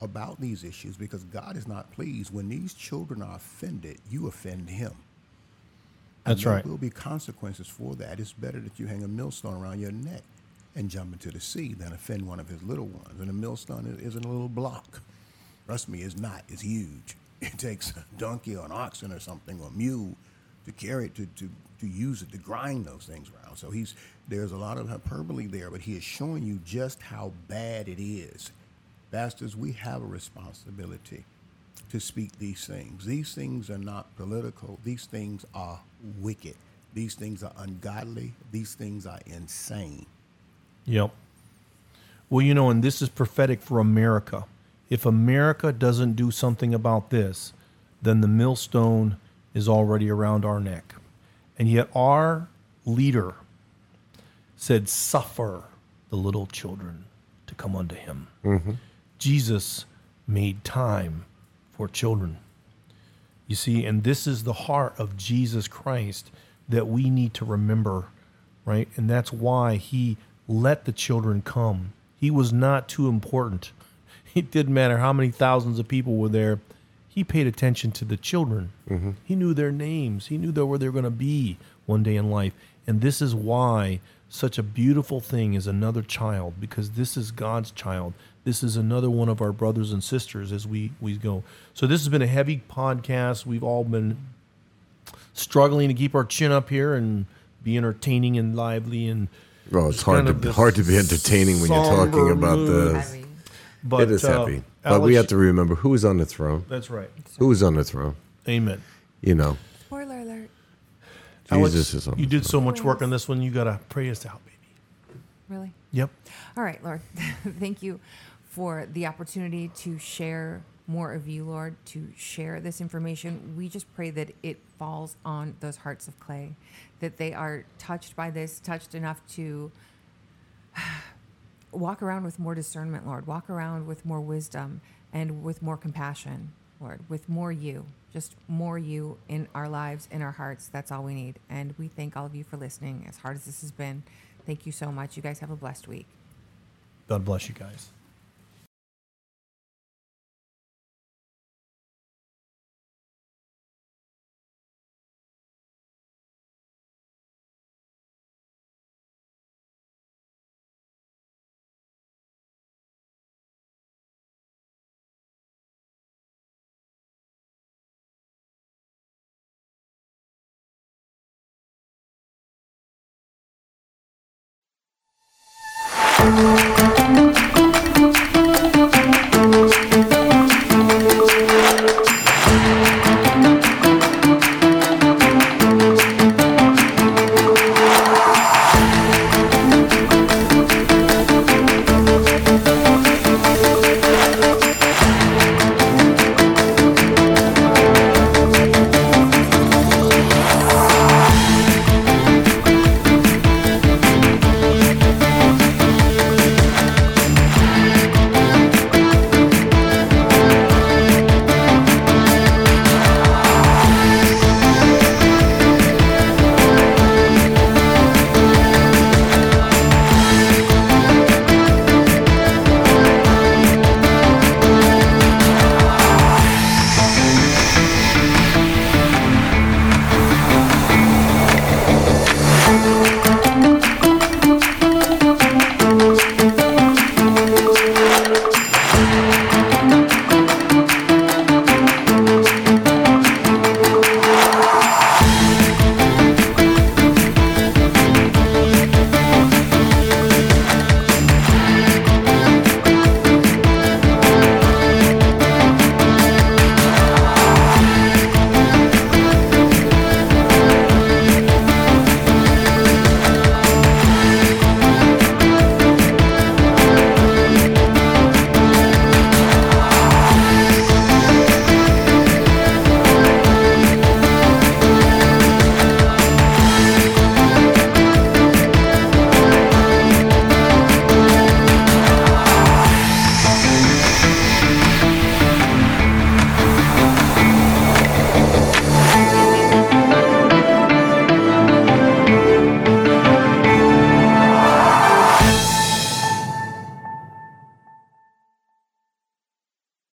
about 0.00 0.40
these 0.40 0.64
issues 0.64 0.96
because 0.96 1.24
God 1.24 1.56
is 1.56 1.68
not 1.68 1.92
pleased 1.92 2.32
when 2.32 2.48
these 2.48 2.74
children 2.74 3.22
are 3.22 3.36
offended. 3.36 3.98
You 4.10 4.28
offend 4.28 4.70
Him. 4.70 4.92
And 6.24 6.32
That's 6.36 6.44
there 6.44 6.54
right. 6.54 6.66
will 6.66 6.76
be 6.78 6.90
consequences 6.90 7.66
for 7.66 7.94
that. 7.96 8.20
It's 8.20 8.32
better 8.32 8.60
that 8.60 8.78
you 8.78 8.86
hang 8.86 9.02
a 9.02 9.08
millstone 9.08 9.54
around 9.54 9.80
your 9.80 9.92
neck 9.92 10.22
and 10.76 10.88
jump 10.90 11.12
into 11.14 11.30
the 11.30 11.40
sea 11.40 11.74
than 11.74 11.92
offend 11.92 12.26
one 12.26 12.38
of 12.38 12.48
his 12.48 12.62
little 12.62 12.86
ones. 12.86 13.20
And 13.20 13.28
a 13.30 13.32
millstone 13.32 13.86
is- 13.86 14.00
isn't 14.08 14.24
a 14.24 14.28
little 14.28 14.48
block. 14.48 15.00
Trust 15.66 15.88
me, 15.88 16.02
it's 16.02 16.16
not. 16.16 16.44
It's 16.48 16.62
huge. 16.62 17.16
It 17.42 17.56
takes 17.56 17.92
a 17.92 18.04
donkey 18.18 18.54
or 18.54 18.66
an 18.66 18.72
oxen 18.72 19.10
or 19.12 19.18
something 19.18 19.58
or 19.62 19.68
a 19.68 19.70
mule 19.70 20.14
to 20.66 20.72
carry 20.72 21.06
it 21.06 21.14
to, 21.16 21.26
to, 21.36 21.48
to 21.80 21.86
use 21.86 22.22
it 22.22 22.30
to 22.32 22.38
grind 22.38 22.84
those 22.84 23.04
things 23.04 23.30
around. 23.30 23.56
So 23.56 23.70
he's 23.70 23.94
there's 24.28 24.52
a 24.52 24.56
lot 24.56 24.78
of 24.78 24.88
hyperbole 24.88 25.46
there, 25.46 25.70
but 25.70 25.80
he 25.80 25.96
is 25.96 26.04
showing 26.04 26.44
you 26.44 26.60
just 26.64 27.02
how 27.02 27.32
bad 27.48 27.88
it 27.88 28.00
is. 28.00 28.52
Pastors, 29.10 29.56
we 29.56 29.72
have 29.72 30.02
a 30.02 30.06
responsibility 30.06 31.24
to 31.90 31.98
speak 31.98 32.38
these 32.38 32.64
things. 32.64 33.04
These 33.04 33.34
things 33.34 33.70
are 33.70 33.78
not 33.78 34.14
political. 34.16 34.78
These 34.84 35.06
things 35.06 35.44
are 35.52 35.80
wicked. 36.20 36.54
These 36.94 37.14
things 37.14 37.42
are 37.42 37.52
ungodly. 37.58 38.32
These 38.52 38.74
things 38.74 39.06
are 39.06 39.18
insane. 39.26 40.06
Yep. 40.86 41.10
Well, 42.28 42.42
you 42.42 42.54
know, 42.54 42.70
and 42.70 42.84
this 42.84 43.02
is 43.02 43.08
prophetic 43.08 43.60
for 43.60 43.80
America. 43.80 44.44
If 44.88 45.04
America 45.04 45.72
doesn't 45.72 46.14
do 46.14 46.30
something 46.30 46.72
about 46.72 47.10
this, 47.10 47.52
then 48.00 48.20
the 48.20 48.28
millstone 48.28 49.16
is 49.54 49.68
already 49.68 50.10
around 50.10 50.44
our 50.44 50.60
neck. 50.60 50.94
And 51.58 51.68
yet 51.68 51.88
our 51.94 52.48
leader 52.84 53.34
said, 54.56 54.88
Suffer 54.88 55.64
the 56.08 56.16
little 56.16 56.46
children 56.46 57.04
to 57.46 57.54
come 57.54 57.76
unto 57.76 57.94
him. 57.94 58.28
Mm-hmm. 58.44 58.72
Jesus 59.18 59.84
made 60.26 60.64
time 60.64 61.24
for 61.72 61.88
children. 61.88 62.38
You 63.46 63.56
see, 63.56 63.84
and 63.84 64.04
this 64.04 64.26
is 64.26 64.44
the 64.44 64.52
heart 64.52 64.94
of 64.96 65.16
Jesus 65.16 65.66
Christ 65.66 66.30
that 66.68 66.86
we 66.86 67.10
need 67.10 67.34
to 67.34 67.44
remember, 67.44 68.06
right? 68.64 68.88
And 68.96 69.10
that's 69.10 69.32
why 69.32 69.76
he 69.76 70.16
let 70.46 70.84
the 70.84 70.92
children 70.92 71.42
come. 71.42 71.92
He 72.16 72.30
was 72.30 72.52
not 72.52 72.88
too 72.88 73.08
important. 73.08 73.72
It 74.32 74.52
didn't 74.52 74.74
matter 74.74 74.98
how 74.98 75.12
many 75.12 75.32
thousands 75.32 75.80
of 75.80 75.88
people 75.88 76.14
were 76.14 76.28
there. 76.28 76.60
He 77.20 77.24
paid 77.24 77.46
attention 77.46 77.92
to 77.92 78.06
the 78.06 78.16
children. 78.16 78.72
He 79.24 79.36
knew 79.36 79.52
their 79.52 79.70
names. 79.70 80.28
He 80.28 80.38
knew 80.38 80.52
where 80.64 80.78
they 80.78 80.86
were 80.86 80.92
going 80.92 81.04
to 81.04 81.10
be 81.10 81.58
one 81.84 82.02
day 82.02 82.16
in 82.16 82.30
life. 82.30 82.54
And 82.86 83.02
this 83.02 83.20
is 83.20 83.34
why 83.34 84.00
such 84.30 84.56
a 84.56 84.62
beautiful 84.62 85.20
thing 85.20 85.52
is 85.52 85.66
another 85.66 86.00
child, 86.00 86.54
because 86.58 86.92
this 86.92 87.18
is 87.18 87.30
God's 87.30 87.72
child. 87.72 88.14
This 88.44 88.62
is 88.62 88.74
another 88.78 89.10
one 89.10 89.28
of 89.28 89.42
our 89.42 89.52
brothers 89.52 89.92
and 89.92 90.02
sisters 90.02 90.50
as 90.50 90.66
we, 90.66 90.92
we 90.98 91.18
go. 91.18 91.42
So 91.74 91.86
this 91.86 92.00
has 92.00 92.08
been 92.08 92.22
a 92.22 92.26
heavy 92.26 92.62
podcast. 92.70 93.44
We've 93.44 93.62
all 93.62 93.84
been 93.84 94.16
struggling 95.34 95.88
to 95.88 95.94
keep 95.94 96.14
our 96.14 96.24
chin 96.24 96.50
up 96.50 96.70
here 96.70 96.94
and 96.94 97.26
be 97.62 97.76
entertaining 97.76 98.38
and 98.38 98.56
lively 98.56 99.08
and 99.08 99.28
Well, 99.70 99.90
it's 99.90 100.00
hard 100.00 100.24
to 100.42 100.52
hard 100.52 100.74
to 100.76 100.82
be 100.82 100.96
entertaining 100.96 101.60
when 101.60 101.70
you're 101.70 101.84
talking 101.84 102.30
about 102.30 102.56
mood. 102.60 102.94
the. 102.94 103.00
Heavy. 103.02 103.26
But 103.84 104.02
it 104.04 104.10
is 104.10 104.24
uh, 104.24 104.40
heavy, 104.40 104.62
but 104.82 105.02
we 105.02 105.14
have 105.14 105.26
to 105.28 105.36
remember 105.36 105.74
who 105.76 105.94
is 105.94 106.04
on 106.04 106.16
the 106.18 106.26
throne. 106.26 106.64
That's 106.68 106.90
right. 106.90 107.10
Who 107.38 107.50
is 107.50 107.62
on 107.62 107.74
the 107.74 107.84
throne? 107.84 108.16
Amen. 108.48 108.82
You 109.20 109.34
know, 109.34 109.58
Spoiler 109.86 110.20
alert. 110.20 110.50
Alex, 111.50 111.72
Jesus 111.72 111.94
is 111.94 112.08
on. 112.08 112.18
you 112.18 112.24
the 112.26 112.30
did 112.30 112.42
throne. 112.42 112.50
so 112.50 112.60
much 112.60 112.82
work 112.82 113.02
on 113.02 113.10
this 113.10 113.28
one. 113.28 113.42
You 113.42 113.50
gotta 113.50 113.80
pray 113.88 114.08
us 114.10 114.24
out, 114.24 114.40
baby. 114.44 115.18
Really? 115.48 115.72
Yep. 115.92 116.10
All 116.56 116.62
right, 116.64 116.82
Lord. 116.82 117.00
Thank 117.58 117.82
you 117.82 118.00
for 118.48 118.86
the 118.92 119.06
opportunity 119.06 119.68
to 119.76 119.98
share 119.98 120.62
more 120.86 121.12
of 121.12 121.28
you, 121.28 121.44
Lord, 121.44 121.76
to 121.86 122.08
share 122.16 122.60
this 122.60 122.80
information. 122.80 123.54
We 123.56 123.68
just 123.68 123.92
pray 123.94 124.10
that 124.10 124.34
it 124.42 124.58
falls 124.78 125.16
on 125.24 125.54
those 125.60 125.76
hearts 125.76 126.08
of 126.08 126.18
clay, 126.18 126.54
that 127.00 127.16
they 127.16 127.32
are 127.32 127.64
touched 127.78 128.16
by 128.16 128.30
this, 128.30 128.58
touched 128.58 128.94
enough 128.94 129.20
to 129.34 129.70
walk 131.72 132.02
around 132.02 132.24
with 132.24 132.38
more 132.38 132.54
discernment, 132.54 133.06
Lord, 133.06 133.26
walk 133.26 133.48
around 133.50 133.86
with 133.86 134.04
more 134.04 134.20
wisdom 134.20 134.80
and 135.12 135.42
with 135.42 135.62
more 135.62 135.76
compassion, 135.76 136.52
Lord, 136.80 137.00
with 137.08 137.28
more 137.28 137.52
you, 137.52 137.86
just 138.12 138.34
more 138.48 138.78
you 138.78 139.18
in 139.28 139.48
our 139.54 139.68
lives, 139.68 140.08
in 140.10 140.22
our 140.22 140.32
hearts. 140.32 140.68
That's 140.68 140.90
all 140.90 141.02
we 141.02 141.14
need. 141.14 141.38
And 141.48 141.74
we 141.78 141.88
thank 141.88 142.16
all 142.16 142.26
of 142.26 142.34
you 142.34 142.44
for 142.44 142.56
listening, 142.56 143.04
as 143.08 143.18
hard 143.18 143.36
as 143.36 143.44
this 143.44 143.60
has 143.60 143.70
been. 143.70 144.02
Thank 144.46 144.66
you 144.66 144.72
so 144.72 144.90
much. 144.90 145.16
You 145.16 145.22
guys 145.22 145.40
have 145.40 145.50
a 145.50 145.56
blessed 145.56 145.88
week. 145.88 146.06
God 147.08 147.24
bless 147.24 147.48
you 147.48 147.54
guys. 147.54 147.90